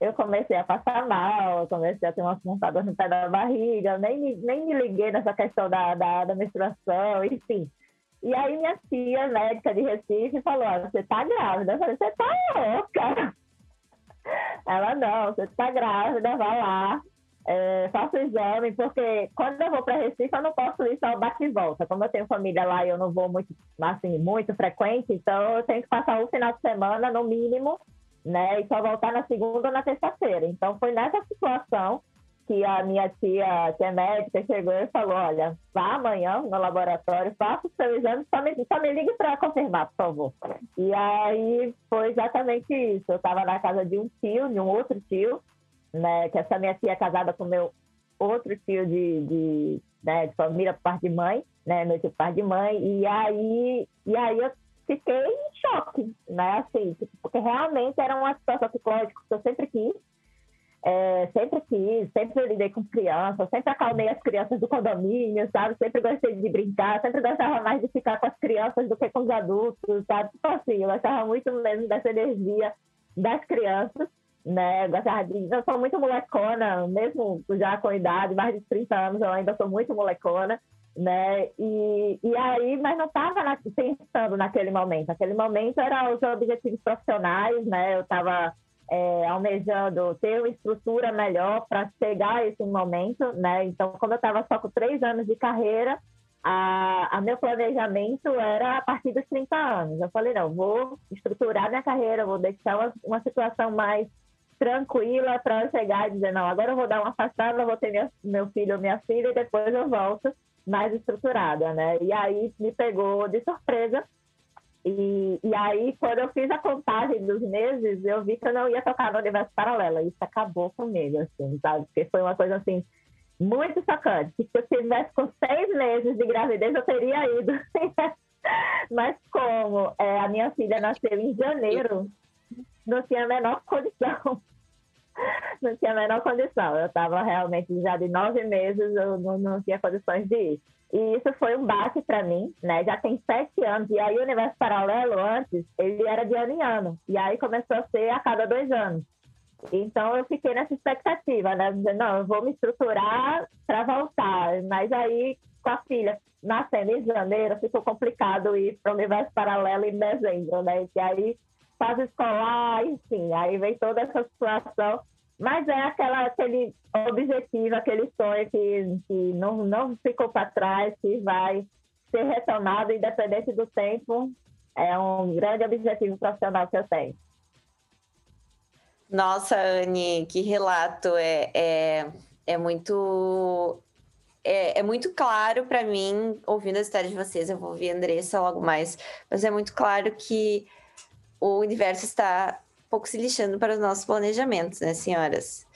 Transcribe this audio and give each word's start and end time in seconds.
eu 0.00 0.14
comecei 0.14 0.56
a 0.56 0.64
passar 0.64 1.06
mal, 1.06 1.66
comecei 1.68 2.08
a 2.08 2.12
ter 2.12 2.22
umas 2.22 2.42
pontadas 2.42 2.84
no 2.86 2.96
pé 2.96 3.06
da 3.06 3.28
barriga, 3.28 3.98
nem, 3.98 4.36
nem 4.36 4.64
me 4.64 4.74
liguei 4.74 5.12
nessa 5.12 5.34
questão 5.34 5.68
da, 5.68 5.94
da, 5.94 6.24
da 6.24 6.34
menstruação, 6.34 7.22
enfim. 7.24 7.70
E 8.22 8.34
aí 8.34 8.56
minha 8.56 8.78
tia, 8.88 9.28
médica 9.28 9.74
de 9.74 9.82
Recife, 9.82 10.40
falou, 10.42 10.66
você 10.80 11.02
tá 11.02 11.24
grávida. 11.24 11.72
Eu 11.72 11.78
falei, 11.78 11.96
você 11.96 12.10
tá 12.12 12.26
louca? 12.54 13.34
Ela, 14.66 14.94
não, 14.94 15.34
você 15.34 15.46
tá 15.48 15.70
grávida, 15.70 16.36
vai 16.36 16.60
lá, 16.60 17.02
é, 17.46 17.88
faça 17.90 18.18
o 18.18 18.20
exame, 18.20 18.72
porque 18.72 19.30
quando 19.34 19.60
eu 19.60 19.70
vou 19.70 19.82
para 19.82 19.96
Recife, 19.96 20.30
eu 20.32 20.42
não 20.42 20.52
posso 20.52 20.82
ir 20.84 20.98
só 20.98 21.18
bate 21.18 21.44
e 21.44 21.50
volta. 21.50 21.86
Como 21.86 22.04
eu 22.04 22.08
tenho 22.08 22.26
família 22.26 22.64
lá 22.64 22.86
e 22.86 22.88
eu 22.88 22.96
não 22.96 23.12
vou 23.12 23.28
muito, 23.28 23.54
assim, 23.80 24.18
muito 24.18 24.54
frequente, 24.54 25.12
então 25.12 25.58
eu 25.58 25.62
tenho 25.64 25.82
que 25.82 25.88
passar 25.88 26.22
um 26.22 26.28
final 26.28 26.54
de 26.54 26.60
semana, 26.60 27.10
no 27.10 27.24
mínimo, 27.24 27.78
né? 28.24 28.60
E 28.60 28.66
só 28.66 28.82
voltar 28.82 29.12
na 29.12 29.24
segunda 29.26 29.68
ou 29.68 29.74
na 29.74 29.82
terça-feira. 29.82 30.46
Então 30.46 30.78
foi 30.78 30.92
nessa 30.92 31.22
situação 31.24 32.02
que 32.50 32.64
a 32.64 32.82
minha 32.82 33.08
tia, 33.20 33.72
que 33.76 33.84
é 33.84 33.92
médica, 33.92 34.42
chegou 34.44 34.72
e 34.72 34.88
falou: 34.88 35.14
olha, 35.14 35.56
vá 35.72 35.94
amanhã 35.94 36.42
no 36.42 36.48
laboratório, 36.48 37.32
faça 37.38 37.68
o 37.68 37.72
seu 37.76 37.96
exame, 37.96 38.26
só 38.28 38.42
me, 38.42 38.56
só 38.66 38.80
me 38.80 38.92
ligue 38.92 39.12
para 39.14 39.36
confirmar, 39.36 39.86
por 39.86 39.94
favor. 39.96 40.32
E 40.76 40.92
aí 40.92 41.72
foi 41.88 42.10
exatamente 42.10 42.74
isso. 42.74 43.04
Eu 43.06 43.16
estava 43.16 43.44
na 43.44 43.60
casa 43.60 43.84
de 43.84 43.96
um 43.96 44.10
tio, 44.20 44.48
de 44.48 44.58
um 44.58 44.66
outro 44.66 45.00
tio, 45.02 45.40
né? 45.92 46.28
Que 46.28 46.38
essa 46.38 46.58
minha 46.58 46.74
tia 46.74 46.90
é 46.90 46.96
casada 46.96 47.32
com 47.32 47.44
meu 47.44 47.72
outro 48.18 48.56
tio 48.66 48.84
de, 48.84 49.24
de, 49.26 49.82
né, 50.02 50.26
de 50.26 50.34
família 50.34 50.74
por 50.74 50.82
parte 50.82 51.02
de 51.02 51.14
mãe, 51.14 51.44
né? 51.64 51.84
Meu 51.84 52.00
tio 52.00 52.10
por 52.10 52.16
parte 52.16 52.34
de 52.34 52.42
mãe. 52.42 53.00
E 53.00 53.06
aí, 53.06 53.88
e 54.04 54.16
aí 54.16 54.38
eu 54.40 54.50
fiquei 54.90 55.24
em 55.24 55.54
choque, 55.54 56.16
né? 56.28 56.64
Assim, 56.66 56.96
porque 57.22 57.38
realmente 57.38 58.00
era 58.00 58.16
uma 58.16 58.34
situação 58.34 58.68
psicológica 58.68 59.22
que 59.28 59.34
eu 59.34 59.40
sempre 59.42 59.66
quis. 59.68 59.94
É, 60.82 61.28
sempre 61.34 61.60
quis, 61.68 62.10
sempre 62.10 62.46
lidei 62.46 62.70
com 62.70 62.82
crianças, 62.84 63.50
sempre 63.50 63.70
acalmei 63.70 64.08
as 64.08 64.18
crianças 64.22 64.58
do 64.58 64.66
condomínio, 64.66 65.48
sabe? 65.52 65.76
Sempre 65.76 66.00
gostei 66.00 66.34
de 66.34 66.48
brincar, 66.48 67.02
sempre 67.02 67.20
gostava 67.20 67.62
mais 67.62 67.82
de 67.82 67.88
ficar 67.88 68.18
com 68.18 68.26
as 68.26 68.36
crianças 68.38 68.88
do 68.88 68.96
que 68.96 69.10
com 69.10 69.20
os 69.20 69.30
adultos, 69.30 70.04
sabe? 70.06 70.30
Tipo 70.30 70.48
assim, 70.48 70.82
eu 70.82 70.88
gostava 70.88 71.26
muito 71.26 71.52
mesmo 71.52 71.86
dessa 71.86 72.08
energia 72.08 72.72
das 73.14 73.44
crianças, 73.44 74.08
né? 74.44 74.86
Eu 74.86 74.90
gostava 74.90 75.22
de. 75.24 75.48
Eu 75.52 75.62
sou 75.64 75.78
muito 75.78 76.00
molecona, 76.00 76.88
mesmo 76.88 77.44
já 77.50 77.76
com 77.76 77.92
idade, 77.92 78.34
mais 78.34 78.54
de 78.54 78.62
30 78.62 78.96
anos, 78.96 79.20
eu 79.20 79.30
ainda 79.30 79.54
sou 79.56 79.68
muito 79.68 79.94
molecona 79.94 80.58
né? 80.96 81.48
E, 81.58 82.18
e 82.22 82.36
aí, 82.36 82.76
mas 82.76 82.96
não 82.98 83.06
estava 83.06 83.42
na, 83.42 83.56
pensando 83.56 84.36
naquele 84.36 84.70
momento. 84.70 85.10
Aquele 85.10 85.34
momento 85.34 85.80
era 85.80 86.14
os 86.14 86.22
objetivos 86.22 86.80
profissionais, 86.82 87.64
né? 87.66 87.96
Eu 87.96 88.00
estava 88.00 88.52
é, 88.90 89.26
almejando 89.26 90.14
ter 90.16 90.40
uma 90.40 90.48
estrutura 90.48 91.12
melhor 91.12 91.66
para 91.68 91.90
chegar 92.02 92.36
a 92.36 92.46
esse 92.46 92.64
momento, 92.64 93.32
né? 93.34 93.64
Então, 93.64 93.92
como 93.92 94.12
eu 94.12 94.16
estava 94.16 94.44
só 94.48 94.58
com 94.58 94.70
três 94.70 95.02
anos 95.02 95.26
de 95.26 95.36
carreira, 95.36 95.98
a, 96.42 97.18
a, 97.18 97.20
meu 97.20 97.36
planejamento 97.36 98.28
era 98.28 98.78
a 98.78 98.82
partir 98.82 99.12
dos 99.12 99.26
30 99.28 99.56
anos. 99.56 100.00
Eu 100.00 100.10
falei, 100.10 100.34
não, 100.34 100.52
vou 100.52 100.98
estruturar 101.10 101.68
minha 101.68 101.82
carreira, 101.82 102.26
vou 102.26 102.38
deixar 102.38 102.76
uma, 102.76 102.92
uma 103.04 103.22
situação 103.22 103.70
mais 103.70 104.08
tranquila 104.58 105.38
para 105.38 105.70
chegar 105.70 106.08
e 106.08 106.12
dizer, 106.12 106.32
não, 106.32 106.46
agora 106.46 106.72
eu 106.72 106.76
vou 106.76 106.88
dar 106.88 107.00
uma 107.00 107.10
afastada, 107.10 107.64
vou 107.64 107.76
ter 107.76 107.90
minha, 107.90 108.10
meu 108.22 108.50
filho 108.50 108.74
ou 108.74 108.80
minha 108.80 108.98
filha 109.06 109.28
e 109.28 109.34
depois 109.34 109.72
eu 109.72 109.88
volto 109.88 110.34
mais 110.66 110.92
estruturada, 110.94 111.72
né? 111.74 111.98
E 112.00 112.12
aí 112.12 112.52
me 112.58 112.72
pegou 112.72 113.28
de 113.28 113.40
surpresa 113.42 114.04
E, 114.84 115.38
e 115.42 115.54
aí, 115.54 115.96
quando 115.98 116.20
eu 116.20 116.28
fiz 116.32 116.50
a 116.50 116.58
contagem 116.58 117.24
dos 117.26 117.42
meses, 117.42 118.04
eu 118.04 118.24
vi 118.24 118.36
que 118.36 118.48
eu 118.48 118.52
não 118.52 118.68
ia 118.68 118.82
tocar 118.82 119.12
no 119.12 119.18
universo 119.18 119.50
paralelo. 119.54 120.00
Isso 120.00 120.16
acabou 120.20 120.70
comigo, 120.70 121.18
assim, 121.18 121.58
sabe? 121.60 121.84
Porque 121.86 122.06
foi 122.06 122.22
uma 122.22 122.34
coisa 122.34 122.56
assim 122.56 122.84
muito 123.38 123.82
chocante. 123.84 124.34
Se 124.36 124.50
eu 124.54 124.66
tivesse 124.66 125.12
com 125.14 125.32
seis 125.44 125.68
meses 125.74 126.16
de 126.16 126.26
gravidez, 126.26 126.74
eu 126.74 126.82
teria 126.82 127.40
ido. 127.40 127.52
Mas 128.90 129.16
como 129.30 129.94
é, 129.98 130.20
a 130.20 130.28
minha 130.28 130.50
filha 130.52 130.80
nasceu 130.80 131.18
em 131.18 131.34
janeiro, 131.34 132.10
não 132.86 133.02
tinha 133.02 133.24
a 133.24 133.28
menor 133.28 133.62
condição. 133.64 134.42
Não 135.62 135.76
tinha 135.76 135.92
a 135.92 135.94
menor 135.94 136.22
condição. 136.22 136.76
Eu 136.76 136.86
estava 136.86 137.22
realmente 137.22 137.80
já 137.82 137.96
de 137.96 138.08
nove 138.08 138.42
meses, 138.44 138.94
eu 138.96 139.18
não, 139.18 139.38
não 139.38 139.62
tinha 139.62 139.78
condições 139.78 140.26
de 140.28 140.36
ir. 140.36 140.60
E 140.92 141.16
isso 141.16 141.32
foi 141.38 141.56
um 141.56 141.64
bate 141.64 142.02
para 142.02 142.22
mim, 142.22 142.52
né? 142.62 142.82
Já 142.84 142.96
tem 142.96 143.22
sete 143.24 143.64
anos. 143.64 143.88
E 143.90 143.98
aí 143.98 144.18
o 144.18 144.22
Universo 144.22 144.56
Paralelo, 144.58 145.18
antes, 145.20 145.64
ele 145.78 146.06
era 146.06 146.24
de 146.24 146.34
ano 146.34 146.52
em 146.52 146.62
ano. 146.62 146.98
E 147.08 147.16
aí 147.16 147.38
começou 147.38 147.76
a 147.76 147.86
ser 147.88 148.08
a 148.10 148.18
cada 148.18 148.46
dois 148.46 148.70
anos. 148.72 149.04
Então 149.72 150.16
eu 150.16 150.24
fiquei 150.24 150.54
nessa 150.54 150.74
expectativa, 150.74 151.54
né? 151.54 151.72
Dizendo, 151.72 151.98
não, 151.98 152.18
eu 152.18 152.26
vou 152.26 152.42
me 152.42 152.52
estruturar 152.52 153.46
para 153.66 153.84
voltar. 153.84 154.62
Mas 154.64 154.90
aí, 154.90 155.38
com 155.62 155.70
a 155.70 155.78
filha 155.86 156.18
nascendo 156.42 156.92
em 156.92 157.04
janeiro, 157.04 157.58
ficou 157.60 157.82
complicado 157.82 158.56
ir 158.56 158.78
para 158.82 158.92
o 158.92 158.94
Universo 158.94 159.30
Paralelo 159.32 159.84
em 159.84 159.98
dezembro, 159.98 160.62
né? 160.62 160.88
E 160.94 161.00
aí, 161.00 161.38
fase 161.82 162.02
escolar, 162.02 162.84
enfim, 162.84 163.32
aí 163.32 163.56
vem 163.56 163.76
toda 163.78 164.02
essa 164.02 164.22
situação 164.24 165.00
mas 165.40 165.66
é 165.66 165.80
aquela, 165.84 166.26
aquele 166.26 166.74
objetivo, 167.08 167.74
aquele 167.74 168.12
sonho 168.14 168.50
que, 168.50 169.00
que 169.08 169.32
não, 169.32 169.64
não 169.64 169.96
ficou 170.02 170.28
para 170.28 170.50
trás, 170.50 170.94
que 171.00 171.16
vai 171.20 171.66
ser 172.10 172.24
retomado 172.24 172.92
independente 172.92 173.50
do 173.50 173.66
tempo. 173.66 174.30
É 174.76 174.98
um 174.98 175.34
grande 175.34 175.64
objetivo 175.64 176.18
profissional 176.18 176.68
que 176.68 176.76
eu 176.76 176.86
tenho. 176.86 177.16
Nossa, 179.08 179.56
Anne, 179.56 180.26
que 180.26 180.42
relato. 180.42 181.16
É, 181.16 181.50
é, 181.54 182.12
é 182.46 182.58
muito. 182.58 183.82
É, 184.44 184.80
é 184.80 184.82
muito 184.82 185.14
claro 185.14 185.64
para 185.64 185.82
mim, 185.84 186.38
ouvindo 186.46 186.76
a 186.76 186.80
história 186.80 187.08
de 187.08 187.14
vocês, 187.14 187.48
eu 187.48 187.58
vou 187.58 187.70
ouvir 187.70 187.90
a 187.90 187.94
Andressa 187.94 188.40
logo 188.40 188.60
mais, 188.60 188.98
mas 189.30 189.44
é 189.44 189.50
muito 189.50 189.74
claro 189.74 190.14
que 190.16 190.66
o 191.40 191.58
universo 191.58 192.04
está 192.04 192.60
pouco 192.90 193.08
se 193.08 193.16
lixando 193.16 193.58
para 193.58 193.74
os 193.74 193.78
nossos 193.78 194.04
planejamentos, 194.04 194.80
né, 194.80 194.92
senhoras? 194.92 195.66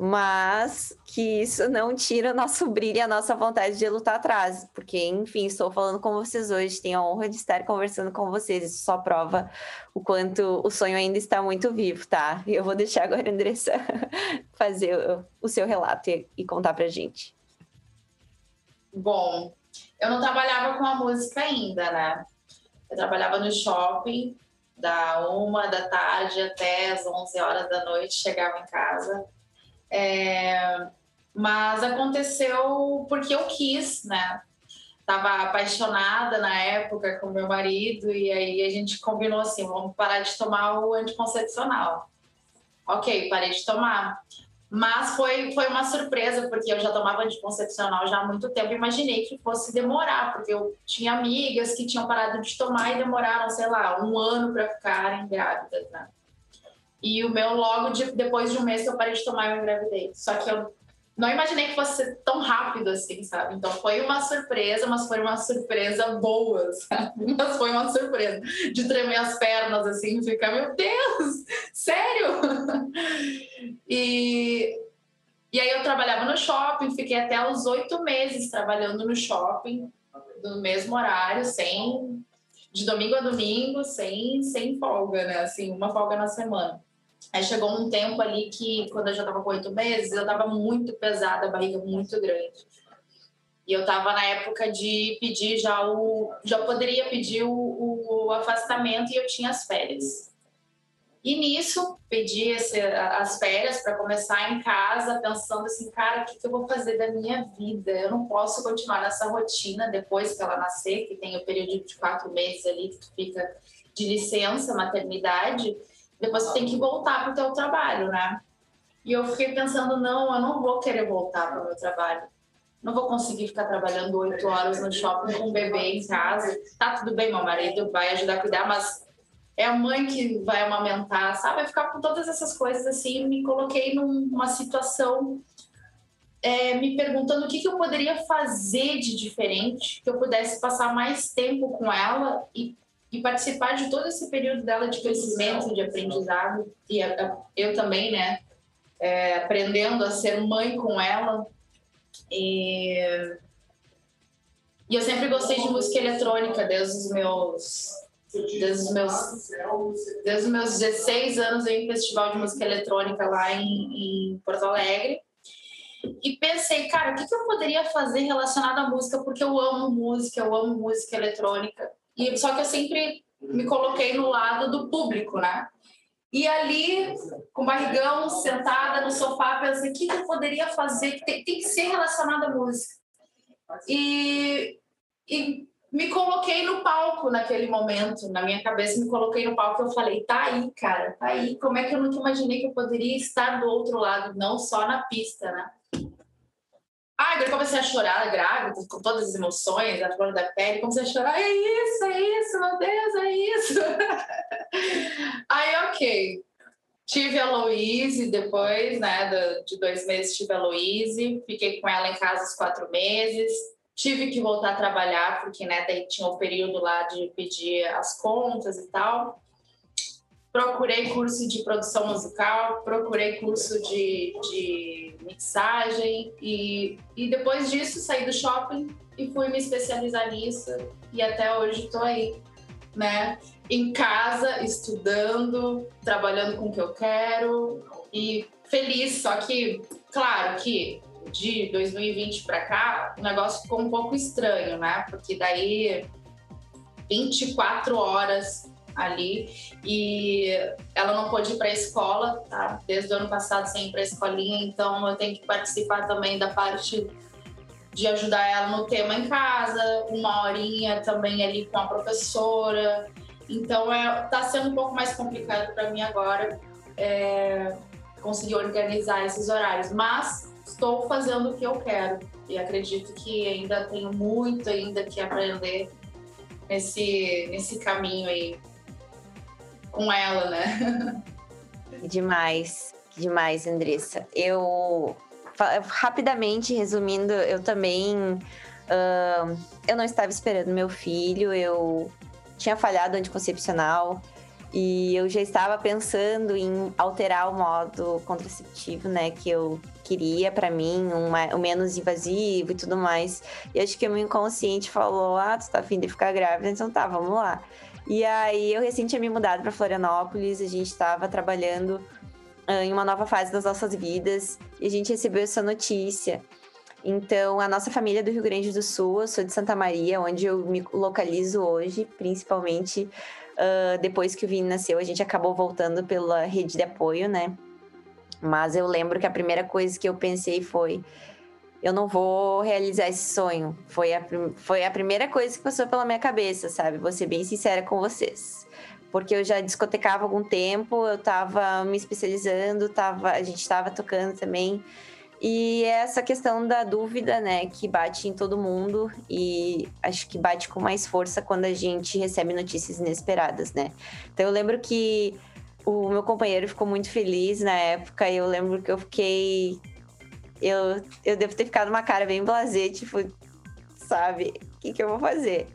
Mas 0.00 0.96
que 1.06 1.42
isso 1.42 1.68
não 1.68 1.92
tira 1.92 2.30
o 2.30 2.34
nosso 2.34 2.70
brilho 2.70 2.98
e 2.98 3.00
a 3.00 3.08
nossa 3.08 3.34
vontade 3.34 3.76
de 3.76 3.88
lutar 3.88 4.14
atrás, 4.14 4.64
porque, 4.72 5.08
enfim, 5.08 5.46
estou 5.46 5.72
falando 5.72 5.98
com 5.98 6.12
vocês 6.12 6.52
hoje, 6.52 6.80
tenho 6.80 7.00
a 7.00 7.02
honra 7.02 7.28
de 7.28 7.34
estar 7.34 7.64
conversando 7.64 8.12
com 8.12 8.30
vocês, 8.30 8.62
isso 8.62 8.84
só 8.84 8.98
prova 8.98 9.50
o 9.92 10.00
quanto 10.00 10.60
o 10.64 10.70
sonho 10.70 10.96
ainda 10.96 11.18
está 11.18 11.42
muito 11.42 11.72
vivo, 11.72 12.06
tá? 12.06 12.44
E 12.46 12.54
eu 12.54 12.62
vou 12.62 12.76
deixar 12.76 13.04
agora 13.04 13.28
a 13.28 13.32
Andressa 13.32 13.72
fazer 14.54 15.24
o, 15.42 15.48
seu 15.48 15.66
relato 15.66 16.10
e, 16.10 16.28
e 16.36 16.44
contar 16.44 16.74
pra 16.74 16.86
gente. 16.86 17.34
Bom, 18.94 19.52
eu 20.00 20.10
não 20.10 20.20
trabalhava 20.20 20.78
com 20.78 20.86
a 20.86 20.94
música 20.94 21.40
ainda, 21.40 21.90
né? 21.90 22.24
Eu 22.88 22.96
trabalhava 22.96 23.40
no 23.40 23.50
shopping, 23.50 24.36
da 24.78 25.28
uma 25.28 25.66
da 25.66 25.88
tarde 25.88 26.40
até 26.40 26.92
as 26.92 27.06
11 27.06 27.40
horas 27.40 27.68
da 27.68 27.84
noite, 27.84 28.14
chegava 28.14 28.60
em 28.60 28.66
casa. 28.66 29.26
É, 29.90 30.86
mas 31.34 31.82
aconteceu 31.82 33.06
porque 33.08 33.34
eu 33.34 33.46
quis, 33.46 34.04
né? 34.04 34.42
Tava 35.04 35.44
apaixonada 35.44 36.38
na 36.38 36.54
época 36.60 37.18
com 37.18 37.30
meu 37.30 37.48
marido 37.48 38.10
e 38.10 38.30
aí 38.30 38.62
a 38.62 38.70
gente 38.70 39.00
combinou 39.00 39.40
assim, 39.40 39.66
vamos 39.66 39.96
parar 39.96 40.20
de 40.20 40.36
tomar 40.36 40.80
o 40.80 40.92
anticoncepcional. 40.94 42.10
Ok, 42.86 43.28
parei 43.28 43.50
de 43.50 43.64
tomar. 43.64 44.20
Mas 44.70 45.16
foi, 45.16 45.52
foi 45.52 45.66
uma 45.68 45.82
surpresa, 45.84 46.48
porque 46.48 46.70
eu 46.70 46.78
já 46.78 46.92
tomava 46.92 47.22
anticoncepcional 47.22 48.06
já 48.06 48.18
há 48.18 48.26
muito 48.26 48.50
tempo. 48.50 48.72
Imaginei 48.72 49.24
que 49.24 49.38
fosse 49.38 49.72
demorar, 49.72 50.34
porque 50.34 50.52
eu 50.52 50.76
tinha 50.84 51.14
amigas 51.14 51.74
que 51.74 51.86
tinham 51.86 52.06
parado 52.06 52.42
de 52.42 52.56
tomar 52.56 52.92
e 52.92 52.98
demoraram, 52.98 53.48
sei 53.48 53.66
lá, 53.66 54.04
um 54.04 54.18
ano 54.18 54.52
para 54.52 54.68
ficarem 54.68 55.26
grávidas, 55.26 55.90
né? 55.90 56.08
E 57.02 57.24
o 57.24 57.30
meu, 57.30 57.54
logo 57.54 57.90
de, 57.90 58.12
depois 58.12 58.52
de 58.52 58.58
um 58.58 58.62
mês 58.62 58.82
que 58.82 58.88
eu 58.88 58.96
parei 58.96 59.14
de 59.14 59.24
tomar, 59.24 59.50
eu 59.50 59.62
engravidei. 59.62 60.10
Só 60.14 60.34
que 60.34 60.50
eu 60.50 60.74
não 61.18 61.28
imaginei 61.28 61.66
que 61.66 61.74
fosse 61.74 62.14
tão 62.24 62.38
rápido 62.38 62.90
assim, 62.90 63.24
sabe? 63.24 63.56
Então 63.56 63.72
foi 63.72 64.00
uma 64.00 64.20
surpresa, 64.20 64.86
mas 64.86 65.08
foi 65.08 65.20
uma 65.20 65.36
surpresa 65.36 66.12
boa, 66.20 66.70
sabe? 66.86 67.34
Mas 67.36 67.56
foi 67.56 67.70
uma 67.72 67.88
surpresa 67.88 68.40
de 68.72 68.86
tremer 68.86 69.16
as 69.16 69.36
pernas 69.36 69.84
assim, 69.84 70.22
ficar, 70.22 70.52
meu 70.52 70.76
Deus, 70.76 71.44
sério? 71.74 72.38
E, 73.90 74.80
e 75.52 75.58
aí 75.58 75.70
eu 75.70 75.82
trabalhava 75.82 76.30
no 76.30 76.36
shopping, 76.36 76.94
fiquei 76.94 77.18
até 77.18 77.50
os 77.50 77.66
oito 77.66 78.02
meses 78.04 78.50
trabalhando 78.50 79.04
no 79.04 79.16
shopping, 79.16 79.90
no 80.44 80.60
mesmo 80.60 80.94
horário, 80.94 81.44
sem 81.44 82.22
de 82.70 82.84
domingo 82.84 83.16
a 83.16 83.20
domingo, 83.20 83.82
sem, 83.82 84.42
sem 84.42 84.78
folga, 84.78 85.24
né? 85.24 85.40
Assim, 85.40 85.72
uma 85.72 85.90
folga 85.90 86.16
na 86.16 86.28
semana. 86.28 86.80
Aí 87.32 87.42
chegou 87.44 87.70
um 87.70 87.90
tempo 87.90 88.20
ali 88.22 88.48
que, 88.48 88.88
quando 88.90 89.08
eu 89.08 89.14
já 89.14 89.22
estava 89.22 89.42
com 89.42 89.50
oito 89.50 89.70
meses, 89.70 90.12
eu 90.12 90.22
estava 90.22 90.46
muito 90.46 90.94
pesada, 90.94 91.46
a 91.46 91.50
barriga 91.50 91.78
muito 91.78 92.20
grande. 92.20 92.66
E 93.66 93.72
eu 93.72 93.80
estava 93.80 94.14
na 94.14 94.24
época 94.24 94.72
de 94.72 95.18
pedir 95.20 95.58
já 95.58 95.86
o. 95.90 96.32
Já 96.42 96.58
poderia 96.64 97.10
pedir 97.10 97.42
o, 97.42 97.50
o 97.50 98.32
afastamento 98.32 99.12
e 99.12 99.16
eu 99.16 99.26
tinha 99.26 99.50
as 99.50 99.66
férias. 99.66 100.32
E 101.22 101.36
nisso, 101.36 101.98
pedi 102.08 102.48
esse, 102.48 102.80
as 102.80 103.38
férias 103.38 103.82
para 103.82 103.96
começar 103.96 104.52
em 104.52 104.62
casa, 104.62 105.20
pensando 105.20 105.66
assim, 105.66 105.90
cara, 105.90 106.22
o 106.22 106.24
que, 106.24 106.38
que, 106.38 106.46
eu 106.46 106.50
vou 106.50 106.66
fazer 106.66 106.96
da 106.96 107.10
minha 107.10 107.44
vida? 107.58 107.90
Eu 107.90 108.10
não 108.10 108.26
posso 108.26 108.62
continuar 108.62 109.02
nessa 109.02 109.28
rotina 109.28 109.88
depois 109.88 110.34
que 110.34 110.42
ela 110.42 110.56
nascer, 110.56 111.06
que 111.06 111.16
tem 111.16 111.36
o 111.36 111.44
período 111.44 111.84
de 111.84 111.96
quatro 111.96 112.30
meses 112.32 112.64
ali 112.64 112.88
que 112.88 112.98
tu 112.98 113.12
fica 113.14 113.56
de 113.92 114.08
licença, 114.08 114.74
maternidade 114.74 115.76
depois 116.20 116.42
você 116.42 116.54
tem 116.54 116.66
que 116.66 116.76
voltar 116.76 117.22
para 117.22 117.32
o 117.32 117.34
teu 117.34 117.52
trabalho, 117.52 118.08
né? 118.08 118.40
E 119.04 119.12
eu 119.12 119.24
fiquei 119.26 119.54
pensando, 119.54 119.96
não, 119.96 120.34
eu 120.34 120.40
não 120.40 120.60
vou 120.60 120.80
querer 120.80 121.06
voltar 121.06 121.50
para 121.50 121.62
o 121.62 121.64
meu 121.64 121.76
trabalho. 121.76 122.22
Não 122.82 122.94
vou 122.94 123.08
conseguir 123.08 123.48
ficar 123.48 123.64
trabalhando 123.64 124.18
oito 124.18 124.46
horas 124.46 124.80
no 124.80 124.92
shopping 124.92 125.32
com 125.32 125.48
um 125.48 125.52
bebê 125.52 125.94
em 125.94 126.06
casa. 126.06 126.56
Tá 126.78 126.96
tudo 126.96 127.14
bem, 127.14 127.32
meu 127.32 127.42
marido 127.42 127.90
vai 127.90 128.10
ajudar 128.10 128.34
a 128.34 128.40
cuidar, 128.40 128.68
mas 128.68 129.06
é 129.56 129.64
a 129.64 129.74
mãe 129.74 130.06
que 130.06 130.38
vai 130.44 130.62
amamentar, 130.62 131.36
sabe? 131.36 131.56
Vai 131.56 131.66
ficar 131.66 131.92
com 131.92 132.00
todas 132.00 132.28
essas 132.28 132.56
coisas 132.56 132.86
assim. 132.86 133.26
Me 133.26 133.42
coloquei 133.42 133.94
numa 133.94 134.46
situação 134.46 135.40
é, 136.42 136.74
me 136.74 136.96
perguntando 136.96 137.46
o 137.46 137.48
que, 137.48 137.60
que 137.60 137.68
eu 137.68 137.76
poderia 137.76 138.16
fazer 138.24 138.98
de 138.98 139.16
diferente, 139.16 140.00
que 140.02 140.10
eu 140.10 140.18
pudesse 140.18 140.60
passar 140.60 140.94
mais 140.94 141.30
tempo 141.30 141.70
com 141.76 141.92
ela 141.92 142.46
e 142.54 142.76
e 143.10 143.22
participar 143.22 143.74
de 143.74 143.90
todo 143.90 144.06
esse 144.06 144.30
período 144.30 144.62
dela 144.64 144.88
de 144.88 145.00
crescimento, 145.00 145.74
de 145.74 145.80
aprendizado, 145.80 146.72
e 146.88 147.00
eu 147.56 147.74
também, 147.74 148.12
né, 148.12 148.40
é, 149.00 149.36
aprendendo 149.36 150.04
a 150.04 150.10
ser 150.10 150.40
mãe 150.40 150.76
com 150.76 151.00
ela. 151.00 151.46
E, 152.30 152.98
e 154.90 154.94
eu 154.94 155.00
sempre 155.00 155.28
gostei 155.28 155.56
de 155.56 155.68
música 155.68 155.98
eletrônica, 155.98 156.64
desde 156.64 156.96
os 156.98 157.10
meus. 157.10 158.08
Desde 158.30 158.64
os 158.64 158.92
meus, 158.92 159.48
desde 160.22 160.44
os 160.44 160.48
meus 160.48 160.78
16 160.78 161.38
anos 161.38 161.66
em 161.66 161.86
festival 161.86 162.32
de 162.32 162.38
música 162.38 162.62
eletrônica 162.62 163.26
lá 163.26 163.54
em, 163.54 164.34
em 164.34 164.38
Porto 164.44 164.66
Alegre 164.66 165.22
e 166.22 166.36
pensei, 166.36 166.88
cara, 166.88 167.12
o 167.12 167.14
que, 167.14 167.34
eu 167.34 167.44
poderia 167.46 167.84
fazer 167.86 168.20
relacionado 168.20 168.78
à 168.78 168.90
música? 168.90 169.22
Porque 169.22 169.42
eu 169.42 169.58
amo 169.58 169.90
música, 169.90 170.40
eu 170.40 170.54
amo 170.54 170.76
música 170.76 171.16
eletrônica. 171.16 171.90
E 172.18 172.36
só 172.36 172.54
que 172.54 172.60
eu 172.60 172.64
sempre 172.64 173.24
me 173.40 173.64
coloquei 173.64 174.14
no 174.14 174.28
lado 174.28 174.70
do 174.70 174.90
público, 174.90 175.38
né? 175.38 175.68
E 176.32 176.46
ali, 176.46 177.14
com 177.54 177.64
barrigão, 177.64 178.28
sentada 178.28 179.00
no 179.00 179.10
sofá, 179.10 179.60
pensei, 179.60 179.90
o 179.90 179.94
que, 179.94 180.08
eu 180.10 180.26
poderia 180.26 180.66
fazer? 180.68 181.20
Tem, 181.24 181.42
tem, 181.44 181.58
que 181.58 181.68
ser 181.68 181.88
relacionado 181.88 182.44
à 182.44 182.50
música. 182.50 182.94
E, 183.88 184.78
e 185.26 185.66
me 185.90 186.10
coloquei 186.10 186.66
no 186.66 186.82
palco 186.82 187.30
naquele 187.30 187.66
momento, 187.68 188.28
na 188.30 188.42
minha 188.42 188.62
cabeça, 188.62 189.00
me 189.00 189.08
coloquei 189.08 189.46
no 189.46 189.56
palco 189.56 189.82
eu 189.82 189.90
falei, 189.90 190.22
tá 190.24 190.44
aí, 190.44 190.70
cara, 190.72 191.12
tá 191.12 191.28
aí. 191.28 191.58
Como 191.58 191.78
é 191.78 191.88
que 191.88 191.94
eu 191.94 192.02
nunca 192.02 192.18
imaginei 192.18 192.60
que 192.60 192.66
eu 192.66 192.74
poderia 192.74 193.16
estar 193.16 193.60
do 193.60 193.66
outro 193.66 193.98
lado, 193.98 194.36
não 194.36 194.58
só 194.58 194.86
na 194.86 195.02
pista, 195.04 195.50
né? 195.50 195.70
Ah, 197.20 197.32
agora 197.32 197.50
comecei 197.50 197.80
a 197.80 197.82
chorar, 197.82 198.30
grávida, 198.30 198.86
com 198.88 199.02
todas 199.02 199.30
as 199.30 199.34
emoções, 199.34 200.00
a 200.00 200.14
flor 200.14 200.32
da 200.32 200.44
pele, 200.52 200.78
comecei 200.78 201.02
a 201.02 201.06
chorar, 201.06 201.40
é 201.40 201.50
isso, 201.50 202.04
é 202.04 202.20
isso, 202.20 202.60
meu 202.60 202.78
Deus, 202.78 203.14
é 203.16 203.32
isso. 203.32 203.80
Aí, 205.50 205.88
ok. 205.88 206.44
Tive 207.04 207.40
a 207.40 207.50
Louise 207.50 208.30
depois, 208.30 209.00
né, 209.00 209.30
de 209.66 209.80
dois 209.80 210.06
meses 210.06 210.36
tive 210.36 210.52
a 210.52 210.62
Louise, 210.62 211.42
fiquei 211.44 211.80
com 211.80 211.88
ela 211.88 212.10
em 212.10 212.14
casa 212.16 212.44
os 212.44 212.54
quatro 212.54 212.88
meses, 212.90 213.50
tive 213.96 214.30
que 214.30 214.40
voltar 214.40 214.74
a 214.74 214.76
trabalhar, 214.76 215.40
porque 215.40 215.66
né, 215.66 215.86
daí 215.88 216.06
tinha 216.06 216.28
o 216.28 216.36
período 216.36 216.78
lá 216.80 217.02
de 217.04 217.32
pedir 217.34 217.84
as 217.86 218.20
contas 218.20 218.76
e 218.76 218.86
tal. 218.92 219.42
Procurei 220.52 221.08
curso 221.08 221.48
de 221.48 221.64
produção 221.64 222.06
musical, 222.06 222.82
procurei 222.84 223.40
curso 223.40 223.82
de, 223.82 224.38
de 224.50 225.07
mixagem 225.28 226.32
e, 226.40 226.98
e 227.16 227.30
depois 227.30 227.70
disso 227.70 228.00
saí 228.00 228.24
do 228.24 228.32
shopping 228.32 228.88
e 229.16 229.30
fui 229.30 229.48
me 229.48 229.58
especializar 229.58 230.30
nisso 230.30 230.70
e 231.12 231.22
até 231.22 231.56
hoje 231.56 231.84
estou 231.84 232.02
aí, 232.02 232.40
né? 232.94 233.38
Em 233.70 233.92
casa, 233.92 234.62
estudando, 234.62 235.86
trabalhando 236.02 236.56
com 236.56 236.66
o 236.66 236.72
que 236.72 236.80
eu 236.80 236.92
quero 236.92 237.84
e 238.12 238.46
feliz. 238.64 239.22
Só 239.22 239.36
que, 239.36 239.80
claro 240.10 240.62
que 240.62 241.02
de 241.30 241.70
2020 241.70 242.44
para 242.44 242.64
cá, 242.64 243.14
o 243.18 243.22
negócio 243.22 243.62
ficou 243.62 243.80
um 243.80 243.90
pouco 243.90 244.14
estranho, 244.14 244.78
né? 244.78 245.04
Porque 245.10 245.36
daí 245.36 246.06
24 247.10 247.96
horas 247.96 248.67
ali 248.98 249.48
e 249.84 250.50
ela 250.94 251.14
não 251.14 251.30
pôde 251.30 251.52
ir 251.52 251.56
para 251.56 251.68
a 251.68 251.72
escola, 251.72 252.42
tá? 252.50 252.80
Desde 252.86 253.12
o 253.12 253.16
ano 253.16 253.28
passado 253.28 253.66
sem 253.66 253.88
ir 253.88 253.92
para 253.92 254.00
a 254.00 254.04
escolinha, 254.04 254.64
então 254.64 255.08
eu 255.08 255.16
tenho 255.16 255.34
que 255.34 255.46
participar 255.46 256.06
também 256.06 256.38
da 256.38 256.48
parte 256.48 257.06
de 257.94 258.06
ajudar 258.06 258.46
ela 258.46 258.76
no 258.76 258.86
tema 258.86 259.14
em 259.14 259.28
casa, 259.28 260.04
uma 260.08 260.44
horinha 260.44 261.00
também 261.00 261.44
ali 261.44 261.66
com 261.66 261.78
a 261.78 261.86
professora. 261.86 263.08
Então 263.48 263.92
é, 263.92 264.22
tá 264.30 264.42
sendo 264.42 264.70
um 264.70 264.74
pouco 264.74 264.94
mais 264.94 265.14
complicado 265.14 265.72
para 265.74 265.90
mim 265.90 266.02
agora 266.02 266.60
é, 266.96 267.76
conseguir 268.20 268.56
organizar 268.56 269.24
esses 269.24 269.48
horários, 269.48 269.92
mas 269.92 270.52
estou 270.66 271.08
fazendo 271.08 271.50
o 271.50 271.54
que 271.56 271.64
eu 271.64 271.80
quero 271.80 272.18
e 272.48 272.58
acredito 272.58 273.12
que 273.14 273.46
ainda 273.46 273.84
tenho 273.84 274.12
muito 274.12 274.68
ainda 274.68 275.02
que 275.04 275.20
aprender 275.20 275.90
nesse, 276.68 277.48
nesse 277.50 277.78
caminho 277.78 278.28
aí 278.28 278.58
com 279.90 280.12
ela, 280.12 280.50
né? 280.50 281.22
Demais, 282.02 282.94
demais, 283.16 283.66
Andressa. 283.66 284.26
Eu 284.34 285.16
rapidamente 285.88 286.72
resumindo, 286.74 287.32
eu 287.32 287.60
também 287.60 288.38
uh, 288.88 289.58
eu 289.86 289.96
não 289.96 290.04
estava 290.04 290.30
esperando 290.30 290.68
meu 290.68 290.88
filho, 290.88 291.52
eu 291.52 292.10
tinha 292.56 292.76
falhado 292.76 293.16
anticoncepcional, 293.16 294.22
e 294.72 295.16
eu 295.16 295.28
já 295.28 295.40
estava 295.40 295.78
pensando 295.78 296.54
em 296.54 296.92
alterar 296.98 297.50
o 297.50 297.54
modo 297.54 298.20
contraceptivo, 298.26 299.08
né, 299.08 299.30
que 299.30 299.48
eu 299.48 299.80
queria 300.04 300.52
para 300.52 300.70
mim, 300.70 301.08
um, 301.12 301.56
um, 301.56 301.58
menos 301.58 301.96
invasivo 301.96 302.72
e 302.72 302.74
tudo 302.74 302.96
mais. 302.96 303.42
E 303.74 303.80
acho 303.80 303.98
que 303.98 304.06
o 304.06 304.10
meu 304.10 304.18
inconsciente 304.18 304.90
falou: 304.90 305.36
"Ah, 305.36 305.56
tu 305.56 305.70
tá 305.70 305.78
afim 305.80 305.98
de 305.98 306.08
ficar 306.08 306.32
grávida, 306.32 306.68
então 306.68 306.90
tá, 306.90 307.06
vamos 307.06 307.30
lá". 307.30 307.62
E 308.08 308.24
aí 308.24 308.72
eu 308.72 308.80
recém 308.80 309.06
tinha 309.06 309.20
me 309.20 309.28
mudado 309.28 309.62
para 309.62 309.70
Florianópolis, 309.70 310.60
a 310.60 310.66
gente 310.66 310.86
estava 310.86 311.28
trabalhando 311.28 312.00
uh, 312.66 312.82
em 312.82 312.92
uma 312.92 313.04
nova 313.04 313.26
fase 313.26 313.52
das 313.52 313.64
nossas 313.64 313.94
vidas 313.94 314.58
e 314.80 314.86
a 314.86 314.90
gente 314.90 315.12
recebeu 315.12 315.42
essa 315.42 315.62
notícia. 315.62 316.40
Então, 317.04 317.60
a 317.60 317.68
nossa 317.68 317.90
família 317.90 318.20
é 318.20 318.22
do 318.22 318.30
Rio 318.30 318.42
Grande 318.42 318.72
do 318.72 318.82
Sul, 318.82 319.20
eu 319.20 319.28
sou 319.28 319.44
de 319.44 319.52
Santa 319.52 319.76
Maria, 319.76 320.20
onde 320.20 320.46
eu 320.46 320.58
me 320.66 320.84
localizo 320.92 321.62
hoje, 321.62 322.08
principalmente 322.18 323.08
Uh, 323.58 323.98
depois 324.00 324.36
que 324.36 324.44
o 324.44 324.48
Vini 324.48 324.68
nasceu, 324.68 324.98
a 324.98 325.02
gente 325.02 325.20
acabou 325.20 325.52
voltando 325.52 326.04
pela 326.04 326.44
rede 326.44 326.76
de 326.76 326.82
apoio, 326.82 327.28
né? 327.28 327.52
Mas 328.40 328.76
eu 328.76 328.86
lembro 328.86 329.18
que 329.18 329.26
a 329.26 329.30
primeira 329.30 329.64
coisa 329.64 329.98
que 329.98 330.08
eu 330.08 330.14
pensei 330.14 330.62
foi: 330.62 331.02
eu 331.82 331.92
não 331.92 332.08
vou 332.08 332.60
realizar 332.60 333.08
esse 333.08 333.32
sonho. 333.34 333.76
Foi 333.86 334.12
a, 334.12 334.24
foi 334.56 334.84
a 334.84 334.90
primeira 334.90 335.28
coisa 335.28 335.56
que 335.56 335.62
passou 335.62 335.86
pela 335.86 336.04
minha 336.04 336.18
cabeça, 336.18 336.68
sabe? 336.68 336.98
Vou 336.98 337.12
ser 337.12 337.26
bem 337.26 337.44
sincera 337.44 337.82
com 337.82 338.00
vocês. 338.00 338.66
Porque 339.10 339.34
eu 339.34 339.44
já 339.44 339.60
discotecava 339.60 340.24
algum 340.24 340.42
tempo, 340.42 341.06
eu 341.06 341.16
tava 341.16 341.84
me 341.84 341.96
especializando, 341.96 342.88
tava, 342.88 343.30
a 343.30 343.42
gente 343.42 343.66
tava 343.66 343.90
tocando 343.90 344.36
também. 344.36 344.84
E 345.40 345.84
é 345.84 346.00
essa 346.02 346.20
questão 346.20 346.66
da 346.66 346.82
dúvida, 346.82 347.40
né, 347.40 347.66
que 347.66 347.86
bate 347.86 348.26
em 348.26 348.32
todo 348.32 348.58
mundo 348.58 349.10
e 349.30 349.88
acho 350.02 350.28
que 350.28 350.36
bate 350.36 350.68
com 350.68 350.80
mais 350.80 351.06
força 351.06 351.40
quando 351.40 351.64
a 351.64 351.72
gente 351.72 352.18
recebe 352.18 352.52
notícias 352.52 352.98
inesperadas, 352.98 353.72
né? 353.72 353.92
Então 354.34 354.46
eu 354.46 354.50
lembro 354.50 354.80
que 354.80 355.38
o 355.86 356.08
meu 356.08 356.24
companheiro 356.24 356.66
ficou 356.66 356.86
muito 356.86 357.08
feliz 357.08 357.60
na 357.60 357.72
época 357.72 358.28
e 358.28 358.36
eu 358.36 358.46
lembro 358.46 358.82
que 358.82 358.90
eu 358.90 358.98
fiquei 358.98 359.78
eu, 360.60 361.02
eu 361.24 361.36
devo 361.36 361.54
ter 361.54 361.64
ficado 361.64 361.88
uma 361.88 362.02
cara 362.02 362.26
bem 362.26 362.44
blasé, 362.44 362.88
tipo, 362.88 363.18
sabe, 363.96 364.54
o 364.62 364.80
que, 364.80 364.92
que 364.92 365.02
eu 365.02 365.08
vou 365.08 365.18
fazer? 365.18 365.66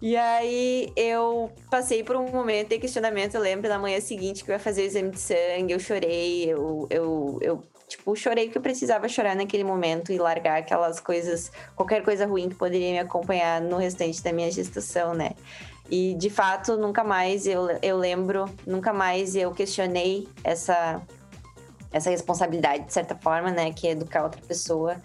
E 0.00 0.16
aí 0.16 0.92
eu 0.94 1.50
passei 1.70 2.04
por 2.04 2.16
um 2.16 2.30
momento 2.30 2.68
de 2.68 2.78
questionamento, 2.78 3.34
eu 3.34 3.40
lembro 3.40 3.68
na 3.68 3.78
manhã 3.78 4.00
seguinte 4.00 4.44
que 4.44 4.50
eu 4.50 4.54
ia 4.54 4.58
fazer 4.58 4.82
o 4.82 4.84
exame 4.84 5.10
de 5.10 5.20
sangue, 5.20 5.72
eu 5.72 5.80
chorei, 5.80 6.44
eu, 6.50 6.86
eu, 6.90 7.38
eu 7.40 7.62
Tipo, 7.88 8.16
chorei 8.16 8.48
que 8.48 8.58
eu 8.58 8.62
precisava 8.62 9.08
chorar 9.08 9.36
naquele 9.36 9.62
momento 9.62 10.10
e 10.10 10.18
largar 10.18 10.58
aquelas 10.58 10.98
coisas, 10.98 11.52
qualquer 11.76 12.02
coisa 12.02 12.26
ruim 12.26 12.48
que 12.48 12.56
poderia 12.56 12.90
me 12.90 12.98
acompanhar 12.98 13.60
no 13.60 13.76
restante 13.76 14.20
da 14.22 14.32
minha 14.32 14.50
gestação, 14.50 15.14
né? 15.14 15.30
E 15.88 16.14
de 16.14 16.28
fato, 16.28 16.76
nunca 16.76 17.04
mais 17.04 17.46
eu, 17.46 17.68
eu 17.80 17.96
lembro, 17.96 18.46
nunca 18.66 18.92
mais 18.92 19.36
eu 19.36 19.52
questionei 19.52 20.26
essa, 20.42 21.00
essa 21.92 22.10
responsabilidade, 22.10 22.84
de 22.84 22.92
certa 22.92 23.14
forma, 23.14 23.50
né? 23.50 23.72
Que 23.72 23.88
é 23.88 23.90
educar 23.92 24.22
outra 24.22 24.40
pessoa, 24.42 24.96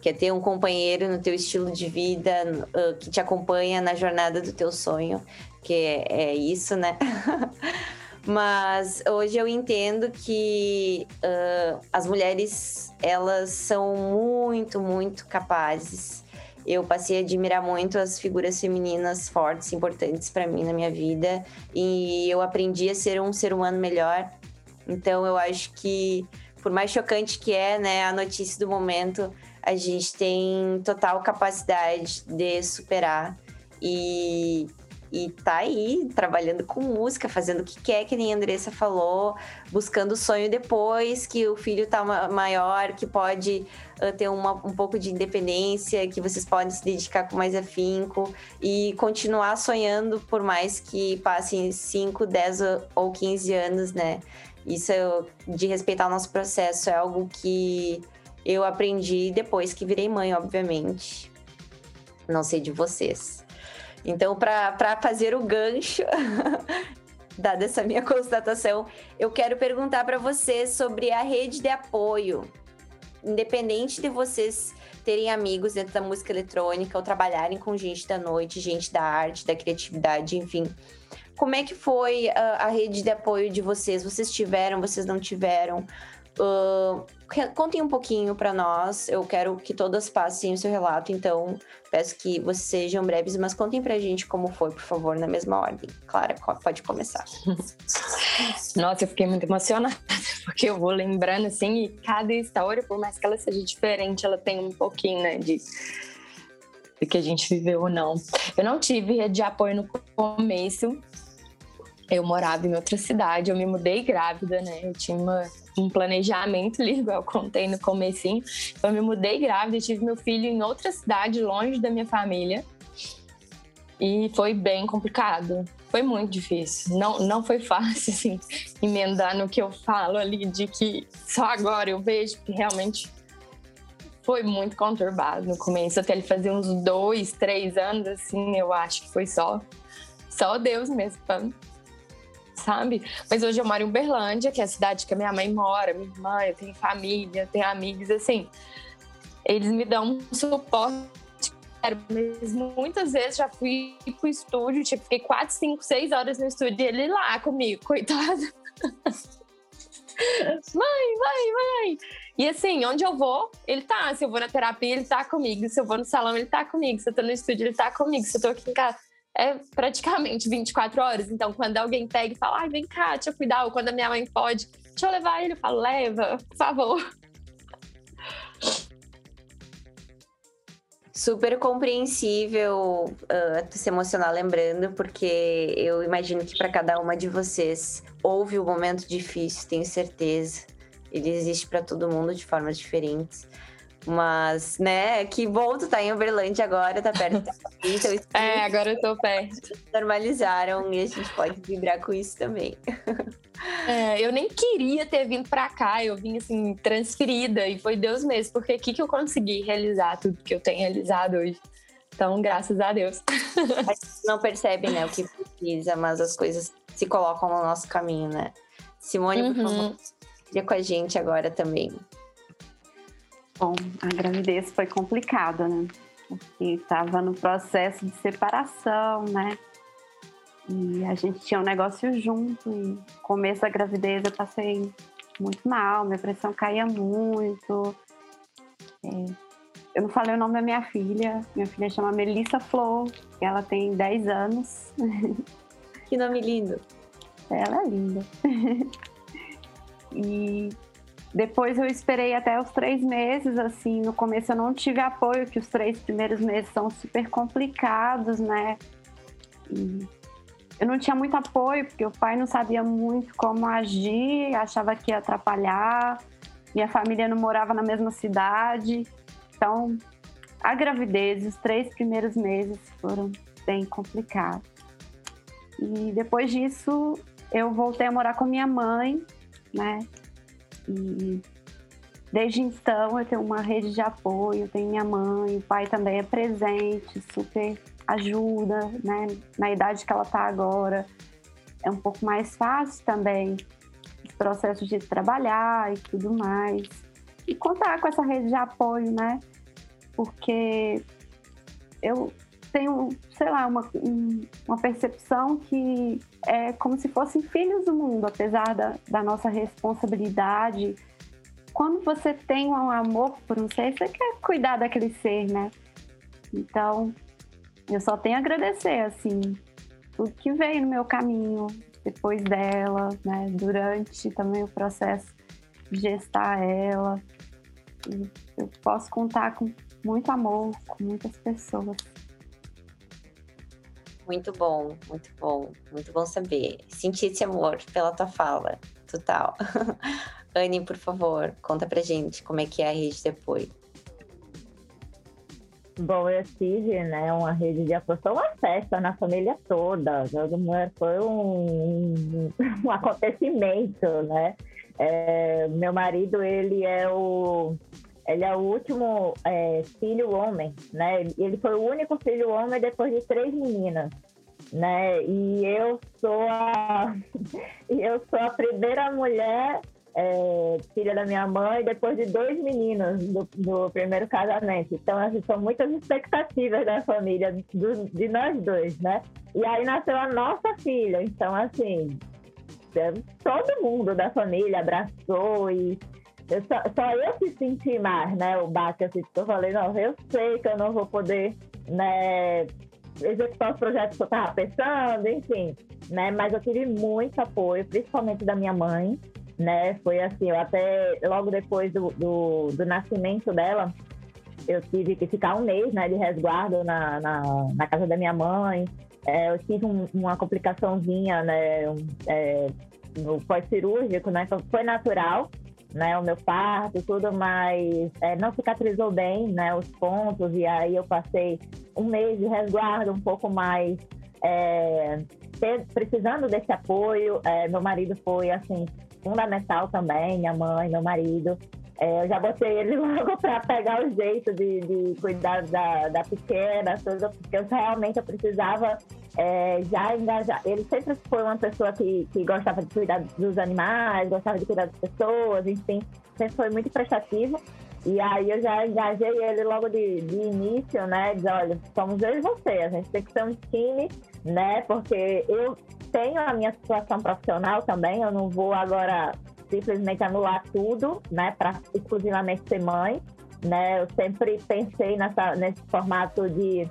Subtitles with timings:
[0.00, 3.94] que é ter um companheiro no teu estilo de vida, uh, que te acompanha na
[3.94, 5.22] jornada do teu sonho,
[5.62, 6.96] que é, é isso, né?
[8.26, 16.22] Mas hoje eu entendo que uh, as mulheres, elas são muito, muito capazes.
[16.66, 21.44] Eu passei a admirar muito as figuras femininas fortes, importantes para mim na minha vida.
[21.74, 24.30] E eu aprendi a ser um ser humano melhor.
[24.90, 26.26] Então eu acho que,
[26.62, 32.24] por mais chocante que é né, a notícia do momento, a gente tem total capacidade
[32.26, 33.38] de superar.
[33.80, 34.66] E
[35.12, 39.34] e tá aí trabalhando com música, fazendo o que quer, que nem a Andressa falou,
[39.72, 43.66] buscando o sonho depois que o filho tá maior, que pode
[44.00, 48.32] uh, ter uma, um pouco de independência, que vocês podem se dedicar com mais afinco
[48.62, 52.60] e continuar sonhando por mais que passem 5, 10
[52.94, 54.20] ou 15 anos, né?
[54.66, 54.92] Isso
[55.46, 58.02] de respeitar o nosso processo é algo que
[58.44, 61.30] eu aprendi depois que virei mãe, obviamente.
[62.28, 63.44] Não sei de vocês.
[64.04, 66.02] Então, para fazer o gancho,
[67.36, 68.86] dada essa minha constatação,
[69.18, 72.50] eu quero perguntar para vocês sobre a rede de apoio.
[73.22, 78.60] Independente de vocês terem amigos dentro da música eletrônica ou trabalharem com gente da noite,
[78.60, 80.64] gente da arte, da criatividade, enfim.
[81.36, 84.04] Como é que foi a, a rede de apoio de vocês?
[84.04, 85.86] Vocês tiveram, vocês não tiveram?
[86.38, 87.04] Uh,
[87.54, 89.08] contem um pouquinho para nós.
[89.08, 91.58] Eu quero que todas passem o seu relato, então
[91.90, 95.58] peço que vocês sejam breves, mas contem pra gente como foi, por favor, na mesma
[95.58, 95.88] ordem.
[96.06, 97.24] Clara, pode começar.
[98.76, 99.94] Nossa, eu fiquei muito emocionada,
[100.44, 104.38] porque eu vou lembrando assim, e cada história, por mais que ela seja diferente, ela
[104.38, 105.60] tem um pouquinho, né, de
[107.00, 108.14] do que a gente viveu ou não.
[108.56, 110.96] Eu não tive rede de apoio no começo.
[112.10, 114.80] Eu morava em outra cidade, eu me mudei grávida, né?
[114.82, 118.42] Eu tinha uma um planejamento ali, igual eu contei no comecinho.
[118.82, 122.64] Eu me mudei grávida e tive meu filho em outra cidade, longe da minha família.
[124.00, 125.64] E foi bem complicado.
[125.90, 126.96] Foi muito difícil.
[126.96, 128.40] Não, não foi fácil, assim,
[128.80, 133.08] emendar no que eu falo ali, de que só agora eu vejo que realmente
[134.22, 136.00] foi muito conturbado no começo.
[136.00, 139.60] Até ele fazer uns dois, três anos, assim, eu acho que foi só,
[140.28, 141.20] só Deus mesmo
[142.54, 143.02] sabe?
[143.30, 145.94] Mas hoje eu moro em Uberlândia, que é a cidade que a minha mãe mora,
[145.94, 148.46] minha irmã, eu tenho família, tenho amigos, assim.
[149.46, 151.08] Eles me dão um suporte
[152.10, 156.76] mas muitas vezes já fui pro estúdio, tipo, fiquei 4, 5, 6 horas no estúdio
[156.78, 158.20] e ele lá comigo, coitado.
[160.74, 161.98] mãe, mãe, mãe.
[162.40, 164.14] E assim, onde eu vou, ele tá.
[164.14, 165.68] Se eu vou na terapia, ele tá comigo.
[165.68, 166.98] Se eu vou no salão, ele tá comigo.
[166.98, 168.24] Se eu tô no estúdio, ele tá comigo.
[168.24, 168.96] Se eu tô aqui em casa,
[169.36, 171.30] é praticamente 24 horas.
[171.30, 173.92] Então, quando alguém pega e fala, ai, vem cá, deixa eu cuidar, ou quando a
[173.92, 177.10] minha mãe pode, deixa eu levar ele, eu falo, leva, por favor.
[181.12, 188.02] Super compreensível uh, se emocionar lembrando, porque eu imagino que para cada uma de vocês
[188.22, 190.79] houve um momento difícil, tenho certeza.
[191.12, 193.46] Ele existe para todo mundo de formas diferentes.
[194.06, 197.52] Mas, né, que bom tu tá em Uberlândia agora, tá perto da
[197.84, 199.72] então, É, agora eu tô perto.
[199.92, 202.78] Normalizaram e a gente pode vibrar com isso também.
[203.86, 208.24] É, eu nem queria ter vindo pra cá, eu vim assim, transferida, e foi Deus
[208.24, 211.60] mesmo, porque aqui que eu consegui realizar tudo que eu tenho realizado hoje.
[212.14, 213.22] Então, graças a Deus.
[213.28, 217.86] A gente não percebe, né, o que precisa, mas as coisas se colocam no nosso
[217.86, 218.52] caminho, né?
[218.98, 219.54] Simone, uhum.
[219.54, 219.96] por favor,
[220.58, 220.66] uhum.
[220.66, 221.92] com a gente agora também.
[223.58, 225.86] Bom, a gravidez foi complicada, né?
[226.28, 229.58] Porque estava no processo de separação, né?
[230.68, 232.70] E a gente tinha um negócio junto.
[232.70, 234.90] E no começo da gravidez eu passei
[235.38, 237.94] muito mal, minha pressão caía muito.
[239.04, 239.26] É,
[239.94, 241.44] eu não falei o nome da minha filha.
[241.54, 243.10] Minha filha chama Melissa Flor,
[243.40, 244.92] ela tem 10 anos.
[246.08, 246.80] Que nome lindo!
[247.48, 248.26] Ela é linda.
[250.12, 250.68] e
[251.32, 255.58] depois eu esperei até os três meses, assim, no começo eu não tive apoio, que
[255.58, 258.76] os três primeiros meses são super complicados, né?
[259.70, 260.06] E
[260.80, 265.10] eu não tinha muito apoio, porque o pai não sabia muito como agir, achava que
[265.12, 266.18] ia atrapalhar,
[266.74, 269.06] minha família não morava na mesma cidade.
[269.54, 269.96] Então,
[270.62, 273.30] a gravidez, os três primeiros meses foram
[273.66, 274.68] bem complicados.
[275.78, 277.14] E depois disso,
[277.52, 279.22] eu voltei a morar com minha mãe,
[279.72, 279.98] né?
[280.88, 281.40] E
[282.32, 286.22] desde então eu tenho uma rede de apoio, tenho minha mãe, o pai também é
[286.22, 289.26] presente, super ajuda, né?
[289.58, 291.06] Na idade que ela está agora,
[291.82, 293.56] é um pouco mais fácil também
[294.24, 296.88] os processos de trabalhar e tudo mais.
[297.46, 299.40] E contar com essa rede de apoio, né?
[300.14, 301.02] Porque
[302.02, 302.32] eu
[302.72, 303.88] tenho, sei lá, uma,
[304.66, 310.94] uma percepção que é como se fossem filhos do mundo, apesar da, da nossa responsabilidade.
[311.72, 315.70] Quando você tem um amor por um ser, você quer cuidar daquele ser, né?
[316.52, 317.14] Então,
[317.90, 319.40] eu só tenho a agradecer, assim,
[320.16, 321.66] tudo que veio no meu caminho
[322.04, 323.46] depois dela, né?
[323.50, 325.32] Durante também o processo
[325.90, 327.20] de gestar ela.
[328.56, 329.70] Eu posso contar com
[330.04, 331.96] muito amor, com muitas pessoas.
[334.30, 336.78] Muito bom, muito bom, muito bom saber.
[336.86, 338.78] Senti esse amor pela tua fala,
[339.10, 339.56] total.
[340.54, 343.68] Anne, por favor, conta pra gente como é que é a rede de apoio.
[345.98, 350.24] Bom, eu tive né, uma rede de apoio, foi uma festa na família toda,
[350.96, 352.52] foi um,
[352.84, 354.54] um acontecimento, né?
[354.96, 357.76] É, meu marido, ele é o
[358.26, 361.26] ele é o último é, filho homem, né?
[361.38, 364.10] Ele foi o único filho homem depois de três meninas,
[364.72, 365.22] né?
[365.22, 367.14] E eu sou a,
[367.88, 369.80] eu sou a primeira mulher
[370.14, 374.94] é, filha da minha mãe depois de dois meninos do, do primeiro casamento.
[374.94, 379.22] Então, assim, são muitas expectativas da família, do, de nós dois, né?
[379.54, 381.22] E aí nasceu a nossa filha.
[381.22, 382.18] Então, assim,
[382.94, 385.98] é, todo mundo da família abraçou e
[386.66, 388.58] só, só, eu que senti mais, né?
[388.58, 391.56] O baque, assim, que eu falei, não, eu sei que eu não vou poder,
[391.88, 392.66] né,
[393.22, 395.76] executar os projetos que eu estava pensando, enfim,
[396.10, 396.30] né?
[396.30, 399.18] Mas eu tive muito apoio, principalmente da minha mãe,
[399.58, 399.94] né?
[400.02, 403.92] Foi assim, eu até logo depois do, do, do nascimento dela,
[404.66, 408.32] eu tive que ficar um mês, né, de resguardo na, na, na casa da minha
[408.32, 408.84] mãe.
[409.26, 412.66] É, eu tive um, uma complicaçãozinha, né, um, é,
[413.18, 414.48] no pós-cirúrgico, né?
[414.70, 415.50] Foi natural,
[415.92, 420.96] né, o meu parto, tudo, mas é, não cicatrizou bem, né, os pontos, e aí
[420.96, 421.58] eu passei
[421.96, 423.98] um mês de resguardo um pouco mais
[424.42, 425.22] é,
[425.92, 427.40] precisando desse apoio.
[427.44, 428.86] É, meu marido foi, assim,
[429.22, 431.58] fundamental também, minha mãe, meu marido.
[432.00, 436.22] É, eu já botei ele logo para pegar o jeito de, de cuidar da, da
[436.22, 438.96] pequena, porque eu realmente eu precisava
[439.36, 440.62] é, já engajar.
[440.64, 444.86] Ele sempre foi uma pessoa que, que gostava de cuidar dos animais, gostava de cuidar
[444.86, 446.00] das pessoas, enfim,
[446.36, 447.60] sempre foi muito prestativo.
[448.06, 451.34] E aí eu já engajei ele logo de, de início, né?
[451.34, 454.08] Diz, olha, somos eu e você, a gente tem que ser um time,
[454.42, 454.80] né?
[454.82, 455.76] Porque eu
[456.10, 459.32] tenho a minha situação profissional também, eu não vou agora
[459.70, 461.52] simplesmente anular tudo, né?
[461.52, 463.22] Para exclusivamente ser mãe,
[463.64, 464.02] né?
[464.02, 466.88] Eu sempre pensei nessa, nesse formato de,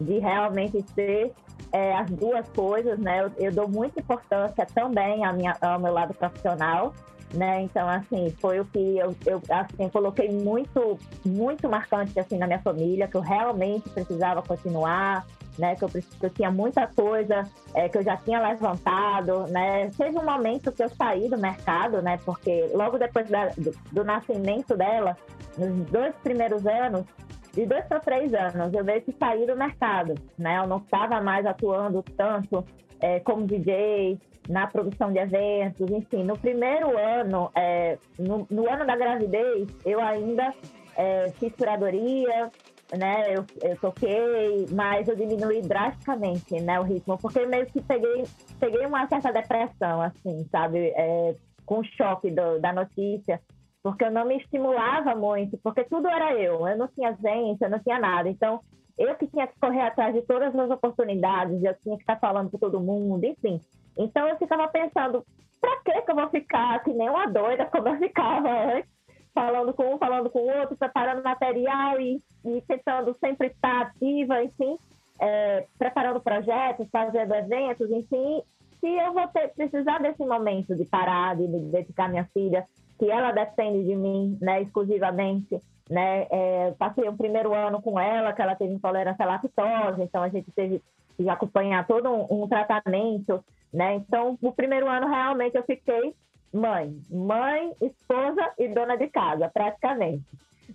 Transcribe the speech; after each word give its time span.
de 0.00 0.18
realmente 0.18 0.84
ser 0.94 1.32
é, 1.72 1.94
as 1.96 2.10
duas 2.10 2.48
coisas, 2.50 2.98
né? 2.98 3.24
Eu, 3.24 3.32
eu, 3.38 3.52
dou 3.52 3.68
muita 3.68 4.00
importância 4.00 4.66
também 4.66 5.24
à 5.24 5.32
minha, 5.32 5.56
ao 5.60 5.80
meu 5.80 5.92
lado 5.92 6.14
profissional, 6.14 6.92
né? 7.34 7.62
Então, 7.62 7.88
assim, 7.88 8.34
foi 8.40 8.60
o 8.60 8.64
que 8.64 8.98
eu, 8.98 9.14
eu 9.26 9.42
assim, 9.50 9.88
coloquei 9.88 10.30
muito, 10.30 10.98
muito 11.24 11.68
marcante, 11.68 12.18
assim, 12.18 12.38
na 12.38 12.46
minha 12.46 12.60
família, 12.60 13.08
que 13.08 13.16
eu 13.16 13.20
realmente 13.20 13.88
precisava 13.90 14.42
continuar, 14.42 15.26
né? 15.58 15.74
Que 15.74 15.84
eu, 15.84 15.88
que 15.88 16.04
eu 16.22 16.30
tinha 16.30 16.50
muita 16.50 16.86
coisa 16.86 17.42
é, 17.74 17.88
que 17.88 17.98
eu 17.98 18.02
já 18.02 18.16
tinha 18.16 18.40
levantado, 18.40 19.46
né? 19.48 19.90
Teve 19.96 20.18
um 20.18 20.24
momento 20.24 20.72
que 20.72 20.82
eu 20.82 20.88
saí 20.90 21.28
do 21.28 21.38
mercado, 21.38 22.02
né? 22.02 22.18
Porque 22.24 22.70
logo 22.72 22.98
depois 22.98 23.28
da, 23.28 23.48
do, 23.48 23.72
do 23.92 24.04
nascimento 24.04 24.76
dela, 24.76 25.16
nos 25.56 25.90
dois 25.90 26.14
primeiros 26.16 26.66
anos, 26.66 27.04
de 27.52 27.64
dois 27.64 27.84
para 27.86 28.00
três 28.00 28.34
anos, 28.34 28.72
eu 28.74 28.84
veio 28.84 29.00
que 29.00 29.12
sair 29.12 29.46
do 29.46 29.56
mercado, 29.56 30.14
né? 30.38 30.58
Eu 30.58 30.66
não 30.66 30.78
estava 30.78 31.20
mais 31.22 31.46
atuando 31.46 32.02
tanto 32.16 32.64
é, 33.00 33.18
como 33.20 33.46
DJ, 33.46 34.18
na 34.48 34.66
produção 34.66 35.12
de 35.12 35.18
eventos, 35.18 35.90
enfim. 35.90 36.24
No 36.24 36.38
primeiro 36.38 36.96
ano, 36.96 37.50
é, 37.54 37.98
no, 38.18 38.46
no, 38.50 38.68
ano 38.68 38.86
da 38.86 38.96
gravidez, 38.96 39.68
eu 39.84 40.00
ainda 40.00 40.54
é, 40.96 41.30
fiz 41.38 41.52
curadoria, 41.54 42.50
né? 42.96 43.34
Eu, 43.34 43.44
eu 43.62 43.76
toquei, 43.76 44.66
mas 44.72 45.08
eu 45.08 45.16
diminui 45.16 45.62
drasticamente, 45.62 46.60
né? 46.60 46.78
O 46.80 46.84
ritmo, 46.84 47.18
porque 47.18 47.44
meio 47.46 47.66
que 47.66 47.80
peguei, 47.82 48.24
peguei 48.60 48.86
uma 48.86 49.06
certa 49.08 49.32
depressão, 49.32 50.00
assim, 50.00 50.46
sabe? 50.50 50.92
É, 50.96 51.34
com 51.64 51.80
o 51.80 51.84
choque 51.84 52.30
do, 52.30 52.60
da 52.60 52.72
notícia 52.72 53.40
porque 53.86 54.04
eu 54.04 54.10
não 54.10 54.26
me 54.26 54.36
estimulava 54.36 55.14
muito, 55.14 55.56
porque 55.58 55.84
tudo 55.84 56.08
era 56.08 56.34
eu, 56.34 56.66
eu 56.66 56.76
não 56.76 56.88
tinha 56.88 57.10
agência, 57.10 57.66
eu 57.66 57.70
não 57.70 57.78
tinha 57.78 58.00
nada. 58.00 58.28
Então, 58.28 58.60
eu 58.98 59.14
que 59.14 59.28
tinha 59.28 59.46
que 59.46 59.56
correr 59.60 59.82
atrás 59.82 60.12
de 60.12 60.22
todas 60.22 60.52
as 60.52 60.70
oportunidades, 60.70 61.62
eu 61.62 61.72
tinha 61.74 61.96
que 61.96 62.02
estar 62.02 62.18
falando 62.18 62.50
com 62.50 62.58
todo 62.58 62.80
mundo, 62.80 63.24
enfim. 63.24 63.60
Então, 63.96 64.28
eu 64.28 64.36
ficava 64.36 64.68
pensando, 64.68 65.24
para 65.60 65.80
que 65.80 66.02
que 66.02 66.10
eu 66.10 66.14
vou 66.14 66.28
ficar 66.28 66.82
que 66.84 66.92
nem 66.92 67.08
uma 67.08 67.26
doida 67.26 67.66
como 67.66 67.88
eu 67.88 67.98
ficava 67.98 68.48
antes, 68.48 68.90
falando 69.34 69.74
com 69.74 69.94
um, 69.94 69.98
falando 69.98 70.30
com 70.30 70.38
o 70.38 70.58
outro, 70.60 70.76
preparando 70.76 71.22
material 71.22 72.00
e, 72.00 72.22
e 72.44 72.62
tentando 72.62 73.14
sempre 73.20 73.48
estar 73.48 73.82
ativa, 73.82 74.42
enfim, 74.42 74.78
é, 75.20 75.66
preparando 75.78 76.20
projetos, 76.20 76.88
fazendo 76.90 77.34
eventos, 77.34 77.90
enfim, 77.90 78.42
se 78.80 78.88
eu 78.88 79.12
vou 79.12 79.26
ter, 79.28 79.48
precisar 79.54 79.98
desse 79.98 80.24
momento 80.24 80.74
de 80.74 80.84
parar, 80.84 81.36
de 81.36 81.46
me 81.46 81.60
dedicar 81.70 82.04
à 82.04 82.08
minha 82.08 82.24
filha, 82.32 82.64
que 82.98 83.10
ela 83.10 83.32
depende 83.32 83.84
de 83.84 83.94
mim, 83.94 84.38
né, 84.40 84.62
exclusivamente, 84.62 85.60
né, 85.90 86.26
é, 86.30 86.74
passei 86.78 87.08
o 87.08 87.16
primeiro 87.16 87.52
ano 87.54 87.80
com 87.82 87.98
ela, 87.98 88.32
que 88.32 88.40
ela 88.40 88.56
teve 88.56 88.72
intolerância 88.72 89.24
à 89.24 89.28
lactose, 89.28 90.02
então 90.02 90.22
a 90.22 90.28
gente 90.28 90.50
teve 90.52 90.82
que 91.16 91.28
acompanhar 91.28 91.86
todo 91.86 92.08
um, 92.08 92.42
um 92.42 92.48
tratamento, 92.48 93.44
né, 93.72 93.94
então 93.94 94.38
o 94.40 94.52
primeiro 94.52 94.88
ano 94.88 95.08
realmente 95.08 95.56
eu 95.56 95.62
fiquei 95.64 96.14
mãe, 96.52 96.96
mãe, 97.10 97.72
esposa 97.80 98.52
e 98.58 98.68
dona 98.68 98.96
de 98.96 99.08
casa, 99.08 99.48
praticamente. 99.48 100.24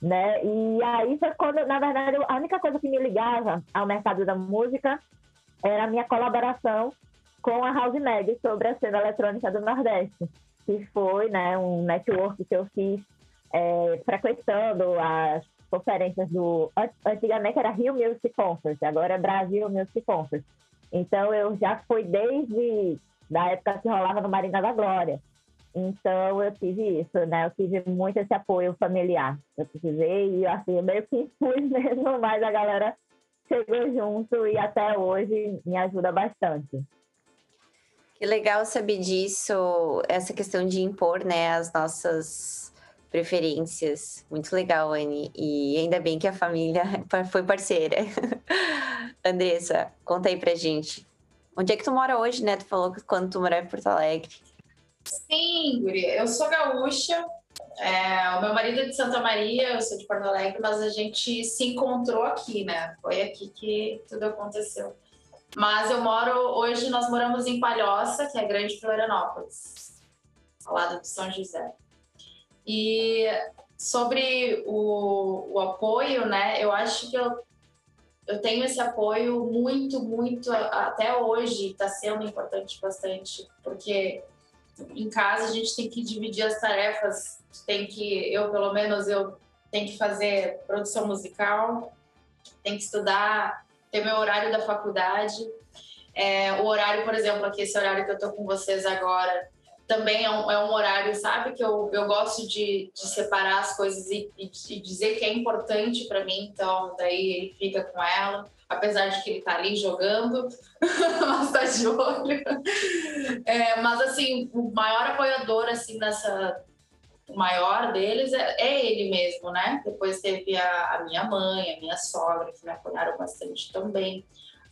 Né? 0.02 0.44
E 0.44 0.84
aí 0.84 1.18
foi 1.18 1.32
quando, 1.32 1.66
na 1.66 1.80
verdade, 1.80 2.18
a 2.28 2.36
única 2.36 2.60
coisa 2.60 2.80
que 2.80 2.90
me 2.90 2.98
ligava 2.98 3.64
ao 3.74 3.86
mercado 3.86 4.26
da 4.26 4.36
música 4.36 5.00
era 5.64 5.84
a 5.84 5.88
minha 5.88 6.04
colaboração 6.04 6.94
com 7.42 7.64
a 7.64 7.72
House 7.72 8.00
Mag 8.00 8.38
sobre 8.42 8.70
a 8.70 8.78
cena 8.80 9.00
eletrônica 9.00 9.52
do 9.52 9.60
Nordeste 9.60 10.30
que 10.66 10.86
foi 10.88 11.30
né, 11.30 11.58
um 11.58 11.84
network 11.84 12.44
que 12.46 12.56
eu 12.56 12.66
fiz 12.74 13.02
é, 13.54 14.02
frequentando 14.06 15.00
as 15.00 15.44
conferências 15.70 16.30
do. 16.30 16.72
Antigamente 17.06 17.60
era 17.60 17.72
Rio 17.72 17.94
Music 17.94 18.30
Conference, 18.30 18.84
agora 18.84 19.16
é 19.16 19.18
Brasil 19.18 19.70
Music 19.70 20.02
Conference. 20.02 20.46
Então 20.92 21.34
eu 21.34 21.58
já 21.58 21.82
fui 21.88 22.04
desde 22.04 22.98
da 23.30 23.52
época 23.52 23.80
que 23.80 23.88
rolava 23.88 24.22
no 24.22 24.30
Marina 24.30 24.62
da 24.62 24.74
Glória. 24.74 25.22
Então 25.74 26.44
eu 26.44 26.52
tive 26.54 27.00
isso, 27.00 27.26
né? 27.28 27.46
Eu 27.46 27.52
tive 27.52 27.90
muito 27.90 28.18
esse 28.18 28.34
apoio 28.34 28.76
familiar. 28.78 29.40
Eu 29.58 29.66
precisei 29.66 30.40
e 30.40 30.46
assim, 30.46 30.78
eu 30.78 30.84
meio 30.84 31.04
que 31.08 31.32
fui 31.40 31.62
mesmo, 31.62 32.20
mas 32.20 32.44
a 32.44 32.52
galera 32.52 32.96
chegou 33.48 33.92
junto 33.94 34.48
e 34.48 34.58
até 34.58 34.98
hoje 34.98 35.60
me 35.66 35.78
ajuda 35.78 36.12
bastante. 36.12 36.84
Que 38.16 38.26
legal 38.26 38.66
saber 38.66 39.00
disso, 39.00 40.02
essa 40.08 40.32
questão 40.32 40.66
de 40.68 40.82
impor, 40.82 41.26
né, 41.26 41.54
as 41.54 41.74
nossas 41.74 42.71
preferências. 43.12 44.26
Muito 44.32 44.52
legal, 44.56 44.94
Anne. 44.94 45.30
E 45.36 45.78
ainda 45.78 46.00
bem 46.00 46.18
que 46.18 46.28
a 46.28 46.34
família 46.34 46.84
foi 47.30 47.44
parceira. 47.44 47.98
Andressa, 49.24 49.92
conta 50.04 50.30
aí 50.30 50.38
pra 50.38 50.56
gente. 50.56 51.06
Onde 51.56 51.74
é 51.74 51.76
que 51.78 51.84
tu 51.84 51.92
mora 51.92 52.18
hoje, 52.18 52.44
né? 52.44 52.56
Tu 52.56 52.66
falou 52.66 52.92
que 52.92 53.02
quando 53.02 53.30
tu 53.30 53.42
morava 53.42 53.66
em 53.66 53.70
Porto 53.70 53.88
Alegre. 53.88 54.32
Sim, 55.04 55.82
Guri. 55.82 56.06
Eu 56.06 56.28
sou 56.28 56.50
gaúcha. 56.50 57.24
É, 57.78 58.38
o 58.38 58.42
meu 58.42 58.54
marido 58.54 58.80
é 58.80 58.86
de 58.86 58.96
Santa 58.96 59.20
Maria, 59.20 59.74
eu 59.74 59.82
sou 59.82 59.98
de 59.98 60.06
Porto 60.06 60.28
Alegre, 60.28 60.60
mas 60.62 60.82
a 60.82 60.90
gente 60.90 61.44
se 61.44 61.66
encontrou 61.66 62.24
aqui, 62.24 62.64
né? 62.64 62.96
Foi 63.02 63.22
aqui 63.22 63.50
que 63.50 64.02
tudo 64.08 64.24
aconteceu. 64.26 64.96
Mas 65.56 65.92
eu 65.92 66.02
moro, 66.02 66.32
hoje 66.58 66.90
nós 66.90 67.10
moramos 67.10 67.46
em 67.46 67.60
Palhoça, 67.60 68.28
que 68.28 68.38
é 68.38 68.46
Grande 68.46 68.80
Florianópolis, 68.80 70.02
ao 70.66 70.76
lado 70.76 71.02
de 71.02 71.08
São 71.08 71.30
José. 71.30 71.72
E 72.74 73.28
sobre 73.78 74.64
o, 74.66 75.56
o 75.56 75.60
apoio, 75.60 76.26
né, 76.26 76.64
eu 76.64 76.72
acho 76.72 77.12
que 77.12 77.18
eu, 77.18 77.40
eu 78.26 78.40
tenho 78.40 78.64
esse 78.64 78.80
apoio 78.80 79.44
muito, 79.44 80.02
muito, 80.02 80.50
até 80.54 81.18
hoje 81.18 81.72
está 81.72 81.90
sendo 81.90 82.24
importante 82.24 82.80
bastante, 82.80 83.46
porque 83.62 84.24
em 84.96 85.10
casa 85.10 85.50
a 85.50 85.52
gente 85.52 85.76
tem 85.76 85.90
que 85.90 86.02
dividir 86.02 86.44
as 86.44 86.62
tarefas, 86.62 87.44
tem 87.68 87.88
que, 87.88 88.34
eu 88.34 88.50
pelo 88.52 88.72
menos, 88.72 89.10
eu 89.10 89.38
tenho 89.70 89.88
que 89.88 89.98
fazer 89.98 90.62
produção 90.66 91.06
musical, 91.06 91.94
tem 92.64 92.78
que 92.78 92.84
estudar 92.86 93.66
ter 93.92 94.06
meu 94.06 94.16
horário 94.16 94.50
da 94.50 94.62
faculdade. 94.62 95.46
É, 96.16 96.54
o 96.54 96.66
horário, 96.68 97.04
por 97.04 97.14
exemplo, 97.14 97.44
aqui, 97.44 97.64
esse 97.64 97.78
horário 97.78 98.06
que 98.06 98.12
eu 98.12 98.18
tô 98.18 98.32
com 98.32 98.46
vocês 98.46 98.86
agora, 98.86 99.51
também 99.92 100.24
é 100.24 100.30
um, 100.30 100.50
é 100.50 100.64
um 100.64 100.72
horário, 100.72 101.14
sabe, 101.14 101.52
que 101.52 101.62
eu, 101.62 101.90
eu 101.92 102.08
gosto 102.08 102.48
de, 102.48 102.90
de 102.94 103.08
separar 103.08 103.60
as 103.60 103.76
coisas 103.76 104.10
e, 104.10 104.32
e, 104.38 104.50
e 104.70 104.80
dizer 104.80 105.20
que 105.20 105.26
é 105.26 105.34
importante 105.34 106.08
para 106.08 106.24
mim, 106.24 106.50
então 106.50 106.96
daí 106.98 107.34
ele 107.34 107.56
fica 107.60 107.84
com 107.84 108.02
ela, 108.02 108.50
apesar 108.70 109.10
de 109.10 109.22
que 109.22 109.30
ele 109.32 109.42
tá 109.42 109.56
ali 109.56 109.76
jogando, 109.76 110.48
mas 111.28 111.52
tá 111.52 111.66
de 111.66 111.88
olho. 111.88 112.42
É, 113.46 113.82
mas 113.82 114.00
assim, 114.00 114.50
o 114.54 114.72
maior 114.72 115.08
apoiador 115.08 115.68
assim 115.68 115.98
nessa 115.98 116.64
o 117.28 117.36
maior 117.36 117.92
deles 117.92 118.32
é, 118.32 118.56
é, 118.60 118.86
ele 118.86 119.10
mesmo, 119.10 119.52
né? 119.52 119.82
Depois 119.86 120.22
teve 120.22 120.56
a, 120.56 120.96
a, 120.96 121.04
minha 121.04 121.26
mãe, 121.26 121.76
a 121.76 121.80
minha 121.80 121.98
sogra, 121.98 122.52
que 122.52 122.66
me 122.66 122.72
apoiaram 122.72 123.18
bastante 123.18 123.72
também. 123.72 124.26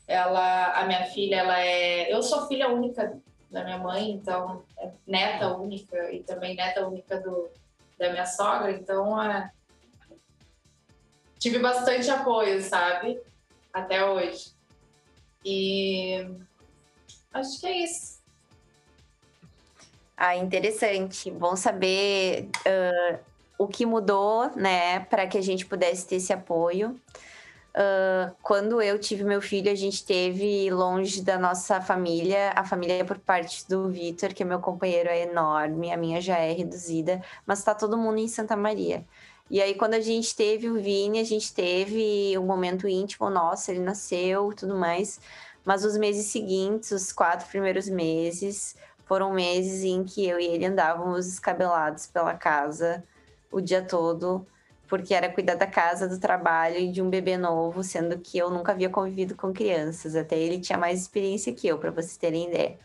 Ela, 0.08 0.74
a 0.74 0.86
minha 0.86 1.06
filha, 1.06 1.38
ela 1.38 1.60
é. 1.60 2.14
Eu 2.14 2.22
sou 2.22 2.48
filha 2.48 2.68
única 2.68 3.18
da 3.50 3.64
minha 3.64 3.78
mãe, 3.78 4.12
então 4.12 4.64
é 4.78 4.92
neta 5.08 5.56
única 5.56 6.12
e 6.12 6.24
também 6.24 6.56
neta 6.56 6.88
única 6.88 7.20
do, 7.20 7.50
da 7.98 8.12
minha 8.12 8.26
sogra, 8.26 8.72
então 8.72 9.22
é, 9.22 9.52
tive 11.40 11.60
bastante 11.60 12.10
apoio, 12.10 12.62
sabe? 12.62 13.20
Até 13.74 14.06
hoje. 14.06 14.52
E 15.44 16.28
acho 17.34 17.60
que 17.60 17.68
é 17.68 17.84
isso. 17.84 18.20
Ah, 20.16 20.36
interessante. 20.36 21.32
Bom 21.32 21.56
saber 21.56 22.50
uh, 22.68 23.20
o 23.58 23.68
que 23.68 23.86
mudou, 23.86 24.52
né, 24.56 25.00
para 25.02 25.26
que 25.28 25.38
a 25.38 25.42
gente 25.42 25.66
pudesse 25.66 26.06
ter 26.06 26.18
esse 26.18 26.34
apoio. 26.34 27.00
Uh, 27.70 28.36
quando 28.42 28.82
eu 28.82 28.98
tive 28.98 29.24
meu 29.24 29.42
filho, 29.42 29.72
a 29.72 29.76
gente 29.76 30.04
teve 30.06 30.70
longe 30.72 31.22
da 31.22 31.38
nossa 31.38 31.80
família. 31.80 32.52
A 32.56 32.66
família 32.66 32.96
é 32.96 33.04
por 33.04 33.20
parte 33.20 33.68
do 33.68 33.90
Vitor, 33.90 34.34
que 34.34 34.44
é 34.44 34.46
meu 34.46 34.60
companheiro, 34.60 35.10
é 35.10 35.24
enorme, 35.24 35.92
a 35.92 35.98
minha 35.98 36.20
já 36.20 36.38
é 36.38 36.52
reduzida, 36.52 37.22
mas 37.46 37.64
tá 37.64 37.76
todo 37.76 37.98
mundo 37.98 38.18
em 38.18 38.28
Santa 38.28 38.56
Maria. 38.56 39.06
E 39.50 39.62
aí, 39.62 39.76
quando 39.76 39.96
a 39.96 40.00
gente 40.00 40.36
teve 40.36 40.70
o 40.70 40.76
Vini, 40.76 41.20
a 41.20 41.24
gente 41.24 41.54
teve 41.54 42.38
um 42.38 42.46
momento 42.46 42.88
íntimo 42.88 43.30
nosso, 43.30 43.72
ele 43.72 43.80
nasceu 43.80 44.54
tudo 44.56 44.76
mais. 44.76 45.20
Mas 45.66 45.84
os 45.84 45.98
meses 45.98 46.28
seguintes, 46.28 46.92
os 46.92 47.12
quatro 47.12 47.48
primeiros 47.48 47.90
meses, 47.90 48.76
foram 49.06 49.34
meses 49.34 49.84
em 49.84 50.04
que 50.04 50.28
eu 50.28 50.40
e 50.40 50.46
ele 50.46 50.66
andávamos 50.66 51.28
escabelados 51.28 52.08
pela 52.08 52.36
casa 52.36 53.04
o 53.52 53.60
dia 53.60 53.82
todo, 53.82 54.46
porque 54.90 55.14
era 55.14 55.32
cuidar 55.32 55.56
da 55.56 55.68
casa, 55.68 56.08
do 56.08 56.20
trabalho 56.20 56.78
e 56.78 56.92
de 56.92 57.02
um 57.02 57.10
bebê 57.10 57.38
novo, 57.38 57.84
sendo 57.84 58.18
que 58.20 58.38
eu 58.38 58.50
nunca 58.50 58.72
havia 58.72 58.90
convivido 58.90 59.36
com 59.36 59.54
crianças. 59.54 60.16
Até 60.16 60.38
ele 60.38 60.60
tinha 60.60 60.78
mais 60.78 61.02
experiência 61.02 61.54
que 61.54 61.68
eu, 61.68 61.78
para 61.78 61.92
vocês 61.92 62.18
terem 62.18 62.50
ideia. 62.50 62.78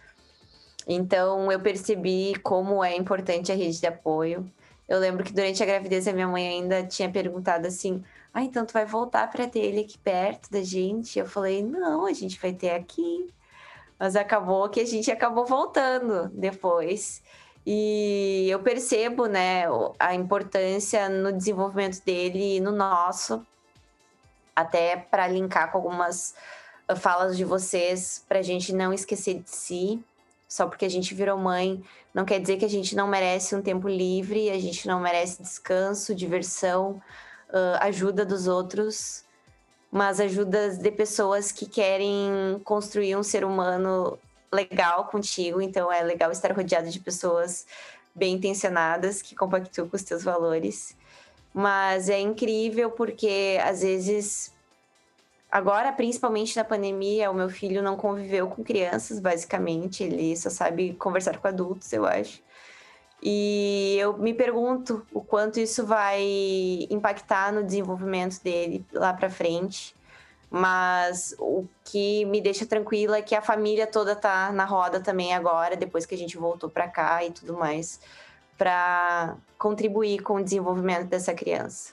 Então 0.86 1.50
eu 1.50 1.60
percebi 1.60 2.34
como 2.42 2.84
é 2.84 2.96
importante 2.96 3.50
a 3.50 3.54
rede 3.54 3.80
de 3.80 3.86
apoio. 3.86 4.50
Eu 4.88 4.98
lembro 5.00 5.24
que 5.24 5.32
durante 5.32 5.62
a 5.62 5.66
gravidez 5.66 6.06
a 6.06 6.12
minha 6.12 6.28
mãe 6.28 6.46
ainda 6.46 6.84
tinha 6.84 7.10
perguntado 7.10 7.66
assim: 7.66 8.04
"Ah, 8.32 8.42
então 8.44 8.66
tu 8.66 8.72
vai 8.74 8.84
voltar 8.84 9.30
para 9.30 9.48
ter 9.48 9.60
ele 9.60 9.80
aqui 9.80 9.98
perto 9.98 10.50
da 10.50 10.62
gente?" 10.62 11.18
Eu 11.18 11.26
falei: 11.26 11.62
"Não, 11.62 12.06
a 12.06 12.12
gente 12.12 12.38
vai 12.40 12.52
ter 12.52 12.70
aqui". 12.70 13.32
Mas 13.98 14.16
acabou 14.16 14.68
que 14.68 14.80
a 14.80 14.84
gente 14.86 15.10
acabou 15.10 15.46
voltando 15.46 16.28
depois. 16.34 17.22
E 17.66 18.46
eu 18.50 18.60
percebo, 18.60 19.26
né, 19.26 19.64
a 19.98 20.14
importância 20.14 21.08
no 21.08 21.32
desenvolvimento 21.32 22.02
dele 22.04 22.56
e 22.56 22.60
no 22.60 22.70
nosso, 22.70 23.44
até 24.54 24.96
para 24.96 25.26
linkar 25.26 25.72
com 25.72 25.78
algumas 25.78 26.34
ah, 26.86 26.94
falas 26.94 27.36
de 27.36 27.44
vocês, 27.44 28.24
para 28.28 28.40
a 28.40 28.42
gente 28.42 28.72
não 28.72 28.92
esquecer 28.92 29.40
de 29.40 29.50
si. 29.50 30.02
Só 30.48 30.66
porque 30.66 30.84
a 30.84 30.90
gente 30.90 31.14
virou 31.14 31.38
mãe, 31.38 31.82
não 32.12 32.24
quer 32.24 32.38
dizer 32.38 32.58
que 32.58 32.64
a 32.64 32.68
gente 32.68 32.94
não 32.94 33.08
merece 33.08 33.56
um 33.56 33.62
tempo 33.62 33.88
livre, 33.88 34.50
a 34.50 34.58
gente 34.58 34.86
não 34.86 35.00
merece 35.00 35.42
descanso, 35.42 36.14
diversão, 36.14 37.02
uh, 37.48 37.78
ajuda 37.80 38.24
dos 38.24 38.46
outros 38.46 39.24
mas 39.94 40.18
ajudas 40.18 40.76
de 40.76 40.90
pessoas 40.90 41.52
que 41.52 41.66
querem 41.66 42.60
construir 42.64 43.14
um 43.14 43.22
ser 43.22 43.44
humano 43.44 44.18
legal 44.54 45.06
contigo. 45.06 45.60
Então 45.60 45.92
é 45.92 46.02
legal 46.02 46.30
estar 46.30 46.52
rodeado 46.52 46.90
de 46.90 47.00
pessoas 47.00 47.66
bem 48.14 48.34
intencionadas 48.34 49.20
que 49.20 49.34
compactuam 49.34 49.88
com 49.88 49.96
os 49.96 50.02
teus 50.02 50.22
valores. 50.22 50.96
Mas 51.52 52.08
é 52.08 52.20
incrível 52.20 52.90
porque 52.90 53.58
às 53.62 53.82
vezes 53.82 54.52
agora, 55.50 55.92
principalmente 55.92 56.56
na 56.56 56.64
pandemia, 56.64 57.30
o 57.30 57.34
meu 57.34 57.48
filho 57.48 57.82
não 57.82 57.96
conviveu 57.96 58.48
com 58.48 58.64
crianças, 58.64 59.20
basicamente, 59.20 60.02
ele 60.02 60.36
só 60.36 60.50
sabe 60.50 60.94
conversar 60.94 61.38
com 61.38 61.46
adultos, 61.46 61.92
eu 61.92 62.04
acho. 62.04 62.42
E 63.22 63.96
eu 63.98 64.18
me 64.18 64.34
pergunto 64.34 65.06
o 65.12 65.20
quanto 65.22 65.60
isso 65.60 65.86
vai 65.86 66.20
impactar 66.90 67.52
no 67.52 67.64
desenvolvimento 67.64 68.42
dele 68.42 68.84
lá 68.92 69.14
para 69.14 69.30
frente. 69.30 69.93
Mas 70.56 71.34
o 71.38 71.66
que 71.84 72.24
me 72.26 72.40
deixa 72.40 72.64
tranquila 72.64 73.16
é 73.16 73.22
que 73.22 73.34
a 73.34 73.42
família 73.42 73.88
toda 73.88 74.14
tá 74.14 74.52
na 74.52 74.64
roda 74.64 75.00
também 75.00 75.34
agora, 75.34 75.74
depois 75.74 76.06
que 76.06 76.14
a 76.14 76.18
gente 76.18 76.36
voltou 76.36 76.70
para 76.70 76.86
cá 76.86 77.24
e 77.24 77.32
tudo 77.32 77.54
mais, 77.54 78.00
para 78.56 79.36
contribuir 79.58 80.22
com 80.22 80.34
o 80.34 80.44
desenvolvimento 80.44 81.08
dessa 81.08 81.34
criança. 81.34 81.92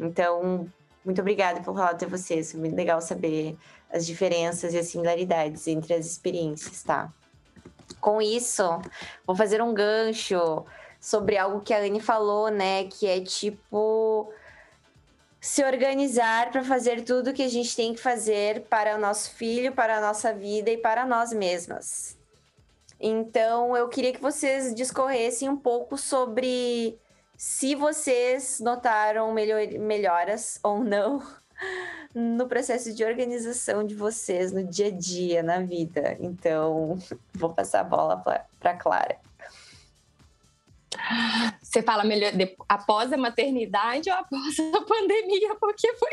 Então, 0.00 0.66
muito 1.04 1.20
obrigada 1.20 1.60
pelo 1.60 1.76
relato 1.76 2.06
de 2.06 2.10
vocês. 2.10 2.52
Foi 2.52 2.60
muito 2.60 2.74
legal 2.74 3.00
saber 3.02 3.58
as 3.92 4.06
diferenças 4.06 4.72
e 4.72 4.78
as 4.78 4.86
similaridades 4.86 5.66
entre 5.66 5.92
as 5.92 6.06
experiências, 6.06 6.82
tá? 6.82 7.12
com 8.00 8.22
isso, 8.22 8.64
vou 9.26 9.36
fazer 9.36 9.62
um 9.62 9.74
gancho 9.74 10.64
sobre 11.00 11.36
algo 11.36 11.60
que 11.60 11.74
a 11.74 11.78
Anne 11.78 12.00
falou, 12.00 12.48
né? 12.48 12.84
Que 12.84 13.06
é 13.06 13.20
tipo 13.20 14.32
se 15.42 15.64
organizar 15.64 16.52
para 16.52 16.62
fazer 16.62 17.02
tudo 17.02 17.32
que 17.32 17.42
a 17.42 17.48
gente 17.48 17.74
tem 17.74 17.92
que 17.92 18.00
fazer 18.00 18.62
para 18.70 18.94
o 18.96 19.00
nosso 19.00 19.32
filho, 19.32 19.72
para 19.72 19.98
a 19.98 20.00
nossa 20.00 20.32
vida 20.32 20.70
e 20.70 20.76
para 20.76 21.04
nós 21.04 21.32
mesmas. 21.32 22.16
Então, 23.00 23.76
eu 23.76 23.88
queria 23.88 24.12
que 24.12 24.22
vocês 24.22 24.72
discorressem 24.72 25.48
um 25.48 25.56
pouco 25.56 25.98
sobre 25.98 26.96
se 27.36 27.74
vocês 27.74 28.60
notaram 28.60 29.32
melhor, 29.32 29.66
melhoras 29.80 30.60
ou 30.62 30.84
não 30.84 31.20
no 32.14 32.46
processo 32.46 32.94
de 32.94 33.04
organização 33.04 33.84
de 33.84 33.96
vocês 33.96 34.52
no 34.52 34.62
dia 34.62 34.86
a 34.86 34.90
dia, 34.92 35.42
na 35.42 35.58
vida. 35.58 36.16
Então, 36.20 36.96
vou 37.34 37.52
passar 37.52 37.80
a 37.80 37.84
bola 37.84 38.16
para 38.60 38.76
Clara. 38.76 39.18
Você 41.72 41.82
fala 41.82 42.04
melhor 42.04 42.32
após 42.68 43.10
a 43.12 43.16
maternidade 43.16 44.10
ou 44.10 44.16
após 44.16 44.58
a 44.60 44.80
pandemia? 44.84 45.54
Porque 45.58 45.94
foi. 45.94 46.10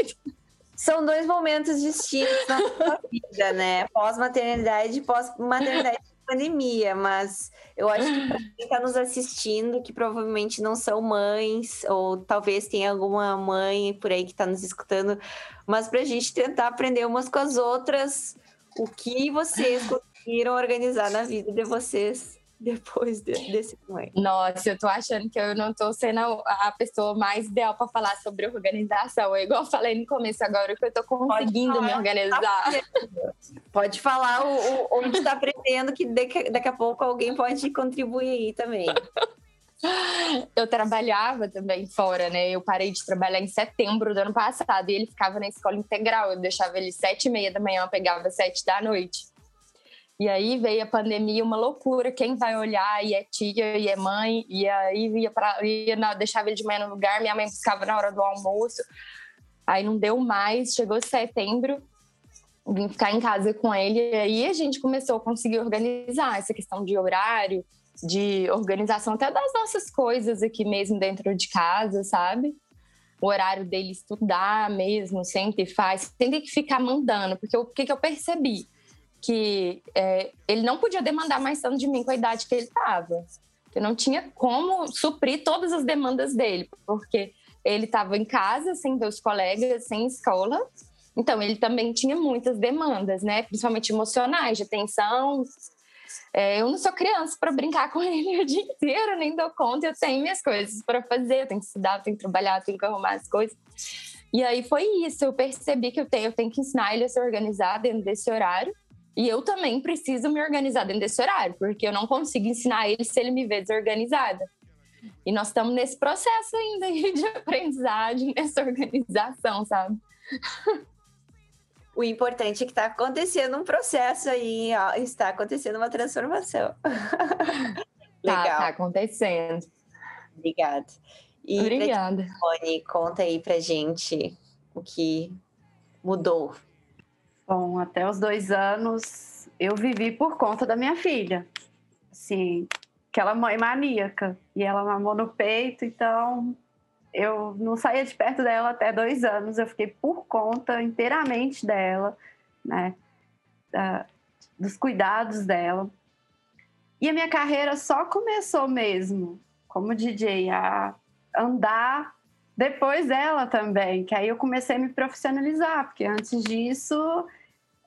São 0.73 1.05
dois 1.05 1.25
momentos 1.25 1.81
distintos 1.81 2.47
na 2.47 2.57
sua 2.59 2.99
vida, 3.11 3.51
né? 3.51 3.85
Pós-maternidade 3.89 4.99
e 4.99 5.01
pós-maternidade 5.01 5.99
pandemia, 6.25 6.95
mas 6.95 7.51
eu 7.75 7.89
acho 7.89 8.05
que 8.05 8.27
para 8.27 8.37
quem 8.37 8.53
está 8.59 8.79
nos 8.79 8.95
assistindo, 8.95 9.81
que 9.81 9.91
provavelmente 9.91 10.61
não 10.61 10.75
são 10.75 11.01
mães, 11.01 11.83
ou 11.89 12.17
talvez 12.17 12.67
tenha 12.67 12.91
alguma 12.91 13.35
mãe 13.35 13.95
por 13.95 14.11
aí 14.11 14.23
que 14.23 14.31
está 14.31 14.45
nos 14.45 14.63
escutando, 14.63 15.19
mas 15.65 15.87
para 15.87 16.01
a 16.01 16.05
gente 16.05 16.31
tentar 16.31 16.67
aprender 16.67 17.05
umas 17.05 17.27
com 17.27 17.39
as 17.39 17.57
outras 17.57 18.37
o 18.77 18.87
que 18.87 19.31
vocês 19.31 19.81
conseguiram 19.87 20.53
organizar 20.53 21.09
na 21.09 21.23
vida 21.23 21.51
de 21.51 21.63
vocês 21.63 22.38
depois 22.99 23.21
de, 23.21 23.31
desse 23.51 23.77
momento. 23.87 24.19
Nossa, 24.21 24.69
eu 24.69 24.77
tô 24.77 24.87
achando 24.87 25.29
que 25.29 25.39
eu 25.39 25.55
não 25.55 25.73
tô 25.73 25.93
sendo 25.93 26.19
a 26.45 26.73
pessoa 26.77 27.15
mais 27.15 27.47
ideal 27.47 27.73
para 27.75 27.87
falar 27.87 28.15
sobre 28.17 28.47
organização. 28.47 29.35
É 29.35 29.43
igual 29.43 29.63
eu 29.63 29.69
falei 29.69 29.97
no 29.97 30.05
começo 30.05 30.43
agora 30.43 30.75
que 30.75 30.85
eu 30.85 30.91
tô 30.91 31.03
conseguindo 31.03 31.81
me 31.81 31.93
organizar. 31.93 32.63
Pode 33.71 34.01
falar 34.01 34.45
o, 34.45 34.49
o, 34.49 34.87
onde 34.99 35.19
está 35.19 35.33
aprendendo 35.33 35.93
que 35.93 36.05
daqui, 36.05 36.49
daqui 36.49 36.67
a 36.67 36.73
pouco 36.73 37.03
alguém 37.03 37.35
pode 37.35 37.69
contribuir 37.71 38.29
aí 38.29 38.53
também. 38.53 38.85
Eu 40.55 40.67
trabalhava 40.67 41.47
também 41.47 41.87
fora, 41.87 42.29
né? 42.29 42.49
Eu 42.49 42.61
parei 42.61 42.91
de 42.91 43.05
trabalhar 43.05 43.39
em 43.39 43.47
setembro 43.47 44.13
do 44.13 44.19
ano 44.19 44.33
passado 44.33 44.89
e 44.89 44.93
ele 44.93 45.05
ficava 45.05 45.39
na 45.39 45.47
escola 45.47 45.77
integral. 45.77 46.31
Eu 46.31 46.39
deixava 46.39 46.77
ele 46.77 46.91
sete 46.91 47.25
e 47.25 47.31
meia 47.31 47.51
da 47.51 47.59
manhã, 47.59 47.83
eu 47.83 47.87
pegava 47.87 48.29
sete 48.29 48.65
da 48.65 48.81
noite. 48.81 49.28
E 50.19 50.27
aí 50.27 50.59
veio 50.59 50.83
a 50.83 50.85
pandemia, 50.85 51.41
uma 51.41 51.55
loucura. 51.55 52.11
Quem 52.11 52.35
vai 52.35 52.57
olhar? 52.57 53.05
E 53.05 53.13
é 53.13 53.23
tia, 53.23 53.77
e 53.77 53.87
é 53.87 53.95
mãe. 53.95 54.45
E 54.49 54.67
aí 54.67 55.07
ia 55.17 55.31
para, 55.31 55.65
ia 55.65 55.95
não, 55.95 56.17
deixava 56.17 56.49
ele 56.49 56.57
de 56.57 56.63
manhã 56.65 56.85
no 56.85 56.93
lugar. 56.93 57.21
Minha 57.21 57.33
mãe 57.33 57.45
buscava 57.45 57.85
na 57.85 57.95
hora 57.95 58.11
do 58.11 58.21
almoço. 58.21 58.83
Aí 59.65 59.81
não 59.81 59.97
deu 59.97 60.17
mais. 60.17 60.73
Chegou 60.73 61.01
setembro, 61.01 61.81
vim 62.67 62.89
ficar 62.89 63.13
em 63.13 63.21
casa 63.21 63.53
com 63.53 63.73
ele. 63.73 63.97
E 63.97 64.15
aí 64.15 64.45
a 64.47 64.53
gente 64.53 64.81
começou 64.81 65.15
a 65.15 65.21
conseguir 65.21 65.59
organizar 65.59 66.37
essa 66.37 66.53
questão 66.53 66.83
de 66.83 66.97
horário, 66.97 67.63
de 68.03 68.51
organização 68.51 69.13
até 69.13 69.31
das 69.31 69.53
nossas 69.53 69.89
coisas 69.89 70.43
aqui 70.43 70.65
mesmo 70.65 70.99
dentro 70.99 71.33
de 71.33 71.47
casa, 71.47 72.03
sabe? 72.03 72.53
O 73.21 73.27
horário 73.27 73.65
dele 73.65 73.91
estudar 73.91 74.69
mesmo, 74.69 75.23
sempre 75.23 75.65
faz, 75.65 76.13
tem 76.17 76.29
que 76.31 76.47
ficar 76.47 76.79
mandando, 76.79 77.37
porque 77.37 77.55
o 77.55 77.65
que, 77.65 77.85
que 77.85 77.91
eu 77.91 77.97
percebi? 77.97 78.67
Que 79.21 79.81
é, 79.93 80.31
ele 80.47 80.61
não 80.61 80.77
podia 80.77 81.01
demandar 81.01 81.39
mais 81.39 81.61
tanto 81.61 81.77
de 81.77 81.87
mim 81.87 82.03
com 82.03 82.11
a 82.11 82.15
idade 82.15 82.47
que 82.47 82.55
ele 82.55 82.63
estava. 82.65 83.25
Eu 83.75 83.81
não 83.81 83.95
tinha 83.95 84.31
como 84.33 84.87
suprir 84.87 85.43
todas 85.43 85.71
as 85.71 85.83
demandas 85.83 86.33
dele, 86.33 86.69
porque 86.85 87.33
ele 87.63 87.85
estava 87.85 88.17
em 88.17 88.25
casa, 88.25 88.73
sem 88.75 88.97
ver 88.97 89.07
os 89.07 89.19
colegas, 89.19 89.85
sem 89.85 90.07
escola. 90.07 90.59
Então, 91.15 91.41
ele 91.41 91.55
também 91.55 91.93
tinha 91.93 92.15
muitas 92.15 92.57
demandas, 92.57 93.21
né? 93.21 93.43
Principalmente 93.43 93.91
emocionais, 93.91 94.57
de 94.57 94.63
atenção. 94.63 95.43
É, 96.33 96.61
eu 96.61 96.69
não 96.69 96.77
sou 96.77 96.91
criança 96.93 97.37
para 97.39 97.51
brincar 97.51 97.91
com 97.91 98.01
ele 98.01 98.41
o 98.41 98.45
dia 98.45 98.61
inteiro, 98.61 99.17
nem 99.17 99.35
dou 99.35 99.49
conta. 99.51 99.87
Eu 99.87 99.93
tenho 99.99 100.21
minhas 100.21 100.41
coisas 100.41 100.81
para 100.83 101.03
fazer, 101.03 101.41
eu 101.41 101.47
tenho 101.47 101.59
que 101.59 101.67
estudar, 101.67 101.99
eu 101.99 102.03
tenho 102.03 102.15
que 102.15 102.23
trabalhar, 102.23 102.59
eu 102.59 102.63
tenho 102.63 102.77
que 102.77 102.85
arrumar 102.85 103.15
as 103.15 103.27
coisas. 103.27 103.57
E 104.33 104.43
aí 104.43 104.63
foi 104.63 104.83
isso. 105.05 105.23
Eu 105.25 105.33
percebi 105.33 105.91
que 105.91 105.99
eu 105.99 106.05
tenho, 106.05 106.27
eu 106.27 106.33
tenho 106.33 106.49
que 106.49 106.61
ensinar 106.61 106.95
ele 106.95 107.03
a 107.03 107.09
se 107.09 107.19
organizar 107.19 107.79
dentro 107.79 108.03
desse 108.03 108.31
horário 108.31 108.73
e 109.19 109.27
eu 109.27 109.41
também 109.41 109.81
preciso 109.81 110.29
me 110.29 110.41
organizar 110.41 110.85
dentro 110.85 111.01
desse 111.01 111.21
horário, 111.21 111.53
porque 111.59 111.85
eu 111.85 111.91
não 111.91 112.07
consigo 112.07 112.47
ensinar 112.47 112.87
ele 112.87 113.03
se 113.03 113.19
ele 113.19 113.31
me 113.31 113.45
vê 113.45 113.59
desorganizada. 113.59 114.49
E 115.25 115.31
nós 115.33 115.49
estamos 115.49 115.73
nesse 115.73 115.99
processo 115.99 116.55
ainda 116.55 116.89
de 116.89 117.27
aprendizagem, 117.35 118.33
nessa 118.33 118.61
organização, 118.61 119.65
sabe? 119.65 119.97
O 121.93 122.01
importante 122.01 122.63
é 122.63 122.65
que 122.65 122.71
está 122.71 122.85
acontecendo 122.85 123.57
um 123.57 123.65
processo 123.65 124.29
aí, 124.29 124.71
ó, 124.73 124.93
está 124.93 125.27
acontecendo 125.27 125.75
uma 125.75 125.89
transformação. 125.89 126.73
Tá, 128.21 128.43
Legal. 128.43 128.57
tá 128.57 128.67
acontecendo. 128.67 129.65
Obrigada. 130.37 130.87
E 131.45 131.57
Obrigada. 131.61 132.27
Rony, 132.41 132.83
conta 132.83 133.23
aí 133.23 133.39
pra 133.39 133.61
gente 133.61 134.37
o 134.75 134.81
que 134.81 135.33
mudou. 136.03 136.53
Bom, 137.49 137.79
até 137.79 138.07
os 138.07 138.19
dois 138.19 138.51
anos 138.51 139.49
eu 139.59 139.75
vivi 139.75 140.11
por 140.11 140.37
conta 140.37 140.67
da 140.67 140.75
minha 140.75 140.95
filha. 140.95 141.47
Assim, 142.11 142.67
aquela 143.11 143.33
mãe 143.33 143.57
maníaca. 143.57 144.37
E 144.55 144.61
ela 144.61 144.83
mamou 144.83 145.15
no 145.15 145.29
peito, 145.29 145.83
então 145.83 146.55
eu 147.11 147.55
não 147.57 147.75
saía 147.75 148.05
de 148.05 148.13
perto 148.13 148.43
dela 148.43 148.69
até 148.69 148.93
dois 148.93 149.23
anos. 149.23 149.57
Eu 149.57 149.65
fiquei 149.65 149.87
por 149.87 150.27
conta 150.27 150.79
inteiramente 150.79 151.65
dela, 151.65 152.15
né? 152.63 152.93
Da- 153.71 154.05
dos 154.59 154.77
cuidados 154.77 155.43
dela. 155.43 155.89
E 157.01 157.09
a 157.09 157.13
minha 157.13 157.29
carreira 157.29 157.75
só 157.75 158.05
começou 158.05 158.67
mesmo 158.67 159.39
como 159.67 159.95
DJ 159.95 160.51
a 160.51 160.93
andar 161.35 162.13
depois 162.55 163.07
dela 163.07 163.47
também, 163.47 164.03
que 164.03 164.13
aí 164.13 164.27
eu 164.27 164.35
comecei 164.35 164.75
a 164.75 164.79
me 164.79 164.89
profissionalizar, 164.89 165.85
porque 165.85 166.03
antes 166.03 166.43
disso 166.43 167.25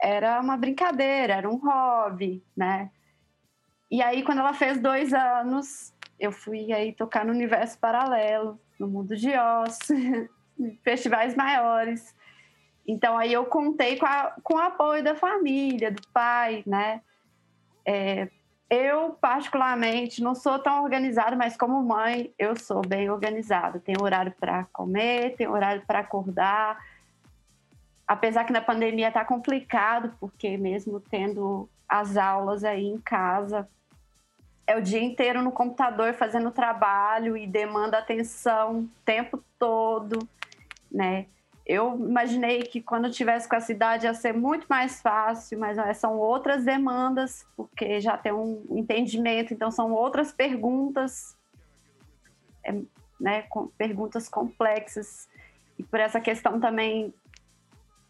era 0.02 0.40
uma 0.40 0.56
brincadeira, 0.56 1.34
era 1.34 1.48
um 1.48 1.56
hobby, 1.56 2.44
né? 2.56 2.90
E 3.90 4.02
aí, 4.02 4.22
quando 4.22 4.38
ela 4.40 4.54
fez 4.54 4.80
dois 4.80 5.12
anos, 5.12 5.94
eu 6.18 6.32
fui 6.32 6.72
aí 6.72 6.92
tocar 6.92 7.24
no 7.24 7.32
universo 7.32 7.78
paralelo, 7.78 8.58
no 8.78 8.88
mundo 8.88 9.14
de 9.16 9.30
Oz, 9.38 9.78
festivais 10.82 11.34
maiores. 11.36 12.14
Então, 12.86 13.16
aí 13.16 13.32
eu 13.32 13.44
contei 13.46 13.96
com, 13.96 14.06
a- 14.06 14.34
com 14.42 14.54
o 14.54 14.58
apoio 14.58 15.04
da 15.04 15.14
família, 15.14 15.90
do 15.90 16.02
pai, 16.12 16.62
né? 16.66 17.00
É, 17.86 18.28
eu, 18.70 19.10
particularmente, 19.20 20.22
não 20.22 20.34
sou 20.34 20.58
tão 20.58 20.82
organizada, 20.82 21.36
mas 21.36 21.56
como 21.56 21.82
mãe, 21.82 22.32
eu 22.38 22.56
sou 22.56 22.80
bem 22.80 23.10
organizada. 23.10 23.78
Tenho 23.78 24.02
horário 24.02 24.32
para 24.40 24.64
comer, 24.72 25.36
tenho 25.36 25.52
horário 25.52 25.82
para 25.86 25.98
acordar. 25.98 26.78
Apesar 28.06 28.44
que 28.44 28.52
na 28.52 28.60
pandemia 28.60 29.08
está 29.08 29.24
complicado, 29.24 30.14
porque 30.18 30.56
mesmo 30.56 31.00
tendo 31.00 31.68
as 31.88 32.16
aulas 32.16 32.64
aí 32.64 32.86
em 32.86 32.98
casa, 32.98 33.68
é 34.66 34.76
o 34.76 34.82
dia 34.82 35.02
inteiro 35.02 35.42
no 35.42 35.52
computador 35.52 36.14
fazendo 36.14 36.50
trabalho 36.50 37.36
e 37.36 37.46
demanda 37.46 37.98
atenção 37.98 38.80
o 38.80 38.88
tempo 39.04 39.42
todo, 39.58 40.26
né? 40.90 41.26
Eu 41.64 41.94
imaginei 41.94 42.62
que 42.62 42.80
quando 42.80 43.04
eu 43.04 43.10
tivesse 43.10 43.48
com 43.48 43.54
a 43.54 43.60
cidade 43.60 44.06
ia 44.06 44.14
ser 44.14 44.32
muito 44.32 44.66
mais 44.68 45.00
fácil, 45.00 45.58
mas 45.58 45.78
são 45.96 46.18
outras 46.18 46.64
demandas, 46.64 47.46
porque 47.56 48.00
já 48.00 48.16
tem 48.16 48.32
um 48.32 48.64
entendimento, 48.70 49.54
então 49.54 49.70
são 49.70 49.92
outras 49.92 50.32
perguntas, 50.32 51.36
é, 52.64 52.74
né, 53.20 53.44
perguntas 53.78 54.28
complexas. 54.28 55.28
E 55.78 55.84
por 55.84 56.00
essa 56.00 56.20
questão 56.20 56.58
também 56.58 57.14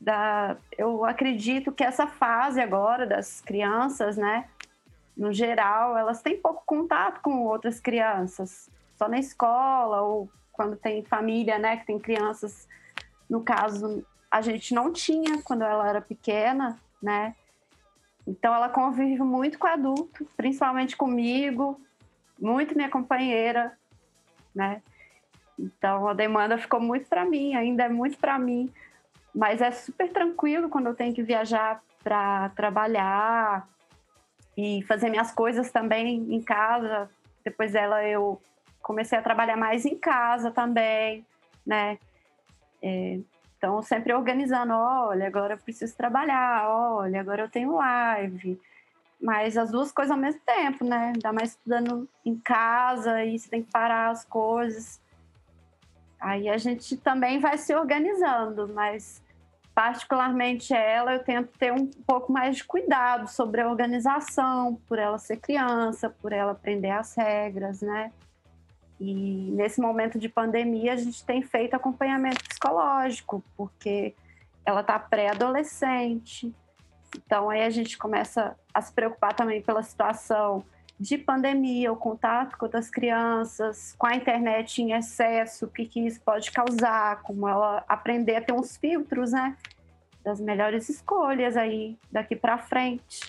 da. 0.02 0.56
Eu 0.76 1.04
acredito 1.04 1.70
que 1.70 1.84
essa 1.84 2.06
fase 2.06 2.60
agora 2.60 3.06
das 3.06 3.40
crianças, 3.40 4.16
né, 4.16 4.48
no 5.16 5.32
geral, 5.32 5.96
elas 5.96 6.20
têm 6.20 6.36
pouco 6.36 6.62
contato 6.66 7.20
com 7.20 7.44
outras 7.44 7.78
crianças, 7.80 8.68
só 8.96 9.08
na 9.08 9.18
escola 9.18 10.02
ou 10.02 10.28
quando 10.50 10.76
tem 10.76 11.04
família, 11.04 11.58
né, 11.58 11.76
que 11.76 11.86
tem 11.86 11.98
crianças 11.98 12.68
no 13.30 13.42
caso, 13.42 14.04
a 14.30 14.42
gente 14.42 14.74
não 14.74 14.92
tinha 14.92 15.40
quando 15.42 15.62
ela 15.62 15.88
era 15.88 16.00
pequena, 16.00 16.78
né? 17.02 17.34
Então 18.26 18.54
ela 18.54 18.68
convive 18.68 19.22
muito 19.22 19.58
com 19.58 19.66
adulto, 19.66 20.26
principalmente 20.36 20.96
comigo, 20.96 21.80
muito 22.38 22.74
minha 22.74 22.90
companheira, 22.90 23.76
né? 24.54 24.82
Então 25.58 26.08
a 26.08 26.12
demanda 26.12 26.58
ficou 26.58 26.80
muito 26.80 27.08
para 27.08 27.24
mim, 27.24 27.54
ainda 27.54 27.84
é 27.84 27.88
muito 27.88 28.18
para 28.18 28.38
mim, 28.38 28.70
mas 29.34 29.60
é 29.60 29.70
super 29.70 30.10
tranquilo 30.12 30.68
quando 30.68 30.86
eu 30.86 30.94
tenho 30.94 31.14
que 31.14 31.22
viajar 31.22 31.82
para 32.02 32.50
trabalhar 32.50 33.68
e 34.56 34.82
fazer 34.82 35.08
minhas 35.08 35.32
coisas 35.32 35.70
também 35.70 36.34
em 36.34 36.42
casa. 36.42 37.08
Depois 37.44 37.72
dela 37.72 38.04
eu 38.04 38.40
comecei 38.82 39.18
a 39.18 39.22
trabalhar 39.22 39.56
mais 39.56 39.86
em 39.86 39.96
casa 39.96 40.50
também, 40.50 41.24
né? 41.66 41.98
É, 42.82 43.20
então, 43.56 43.80
sempre 43.80 44.12
organizando, 44.12 44.74
olha, 44.74 45.26
agora 45.26 45.54
eu 45.54 45.58
preciso 45.58 45.96
trabalhar, 45.96 46.68
olha, 46.68 47.20
agora 47.20 47.42
eu 47.42 47.48
tenho 47.48 47.76
live. 47.76 48.60
Mas 49.20 49.56
as 49.56 49.70
duas 49.70 49.92
coisas 49.92 50.10
ao 50.10 50.18
mesmo 50.18 50.40
tempo, 50.44 50.84
né? 50.84 51.12
Ainda 51.14 51.32
mais 51.32 51.50
estudando 51.50 52.08
em 52.26 52.36
casa 52.36 53.24
e 53.24 53.38
você 53.38 53.48
tem 53.48 53.62
que 53.62 53.70
parar 53.70 54.10
as 54.10 54.24
coisas. 54.24 55.00
Aí 56.18 56.48
a 56.48 56.58
gente 56.58 56.96
também 56.96 57.38
vai 57.38 57.56
se 57.56 57.72
organizando, 57.72 58.68
mas 58.74 59.21
particularmente 59.74 60.74
ela, 60.74 61.14
eu 61.14 61.24
tento 61.24 61.50
ter 61.58 61.72
um 61.72 61.86
pouco 61.86 62.32
mais 62.32 62.56
de 62.56 62.64
cuidado 62.64 63.28
sobre 63.28 63.60
a 63.60 63.68
organização, 63.68 64.74
por 64.86 64.98
ela 64.98 65.18
ser 65.18 65.38
criança, 65.38 66.10
por 66.10 66.32
ela 66.32 66.52
aprender 66.52 66.90
as 66.90 67.14
regras, 67.14 67.80
né? 67.80 68.12
E 69.00 69.50
nesse 69.52 69.80
momento 69.80 70.18
de 70.18 70.28
pandemia, 70.28 70.92
a 70.92 70.96
gente 70.96 71.24
tem 71.24 71.42
feito 71.42 71.74
acompanhamento 71.74 72.44
psicológico, 72.48 73.42
porque 73.56 74.14
ela 74.64 74.80
está 74.80 74.98
pré-adolescente. 74.98 76.54
Então, 77.16 77.50
aí 77.50 77.62
a 77.62 77.70
gente 77.70 77.98
começa 77.98 78.56
a 78.72 78.80
se 78.80 78.92
preocupar 78.92 79.34
também 79.34 79.60
pela 79.60 79.82
situação 79.82 80.64
de 80.98 81.18
pandemia, 81.18 81.92
o 81.92 81.96
contato 81.96 82.56
com 82.56 82.66
outras 82.66 82.88
crianças, 82.88 83.94
com 83.98 84.06
a 84.06 84.14
internet 84.14 84.80
em 84.80 84.92
excesso, 84.92 85.66
o 85.66 85.68
que, 85.68 85.84
que 85.84 86.00
isso 86.06 86.20
pode 86.20 86.50
causar, 86.50 87.22
como 87.22 87.48
ela 87.48 87.84
aprender 87.88 88.36
a 88.36 88.40
ter 88.40 88.52
uns 88.52 88.76
filtros, 88.76 89.32
né? 89.32 89.56
Das 90.22 90.40
melhores 90.40 90.88
escolhas 90.88 91.56
aí 91.56 91.98
daqui 92.10 92.36
para 92.36 92.58
frente. 92.58 93.20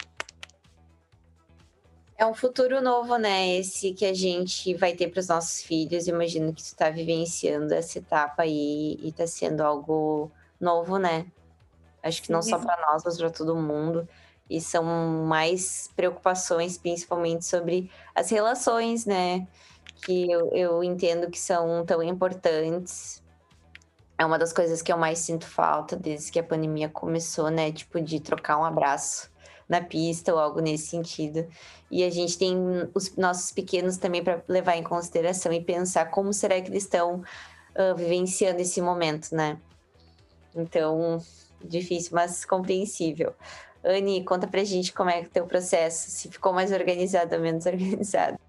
É 2.16 2.26
um 2.26 2.34
futuro 2.34 2.82
novo, 2.82 3.18
né? 3.18 3.58
Esse 3.58 3.92
que 3.92 4.06
a 4.06 4.14
gente 4.14 4.74
vai 4.76 4.94
ter 4.94 5.10
para 5.10 5.20
os 5.20 5.28
nossos 5.28 5.64
filhos. 5.64 6.08
Imagino 6.08 6.54
que 6.54 6.62
tu 6.62 6.68
está 6.68 6.90
vivenciando 6.90 7.74
essa 7.74 7.98
etapa 7.98 8.44
aí 8.44 8.98
e 9.02 9.10
está 9.10 9.26
sendo 9.26 9.62
algo 9.62 10.32
novo, 10.60 10.98
né? 10.98 11.26
Acho 12.04 12.22
que 12.22 12.32
não 12.32 12.42
só 12.42 12.60
Sim. 12.60 12.66
para 12.66 12.80
nós, 12.86 13.04
mas 13.04 13.18
para 13.18 13.30
todo 13.32 13.56
mundo. 13.56 14.08
E 14.54 14.62
são 14.62 14.84
mais 15.26 15.90
preocupações, 15.96 16.78
principalmente 16.78 17.44
sobre 17.44 17.90
as 18.14 18.30
relações, 18.30 19.04
né? 19.04 19.48
Que 20.06 20.32
eu, 20.32 20.50
eu 20.52 20.84
entendo 20.84 21.32
que 21.32 21.40
são 21.40 21.84
tão 21.84 22.04
importantes. 22.04 23.24
É 24.16 24.24
uma 24.24 24.38
das 24.38 24.54
coisas 24.54 24.84
que 24.84 24.94
eu 24.94 24.98
mais 24.98 25.18
sinto 25.18 25.48
falta 25.48 25.96
desde 25.96 26.32
que 26.32 26.38
a 26.38 26.44
pandemia 26.44 26.88
começou, 26.88 27.50
né? 27.50 27.72
Tipo, 27.72 28.00
de 28.00 28.20
trocar 28.20 28.60
um 28.60 28.64
abraço 28.64 29.32
na 29.68 29.82
pista 29.82 30.32
ou 30.32 30.40
algo 30.40 30.60
nesse 30.60 30.86
sentido. 30.86 31.48
E 31.90 32.04
a 32.04 32.12
gente 32.12 32.38
tem 32.38 32.56
os 32.94 33.16
nossos 33.16 33.52
pequenos 33.52 33.98
também 33.98 34.24
para 34.24 34.44
levar 34.48 34.76
em 34.76 34.84
consideração 34.84 35.52
e 35.52 35.64
pensar 35.64 36.12
como 36.12 36.32
será 36.32 36.62
que 36.62 36.70
eles 36.70 36.84
estão 36.84 37.24
ah, 37.76 37.96
vivenciando 37.96 38.62
esse 38.62 38.80
momento, 38.82 39.34
né? 39.34 39.58
Então, 40.56 41.20
difícil, 41.64 42.12
mas 42.14 42.46
compreensível. 42.46 43.34
Anne, 43.84 44.24
conta 44.24 44.48
pra 44.48 44.64
gente 44.64 44.94
como 44.94 45.10
é 45.10 45.20
que 45.20 45.26
é 45.26 45.30
teu 45.30 45.46
processo, 45.46 46.10
se 46.10 46.32
ficou 46.32 46.54
mais 46.54 46.72
organizado 46.72 47.36
ou 47.36 47.42
menos 47.42 47.66
organizado. 47.68 48.40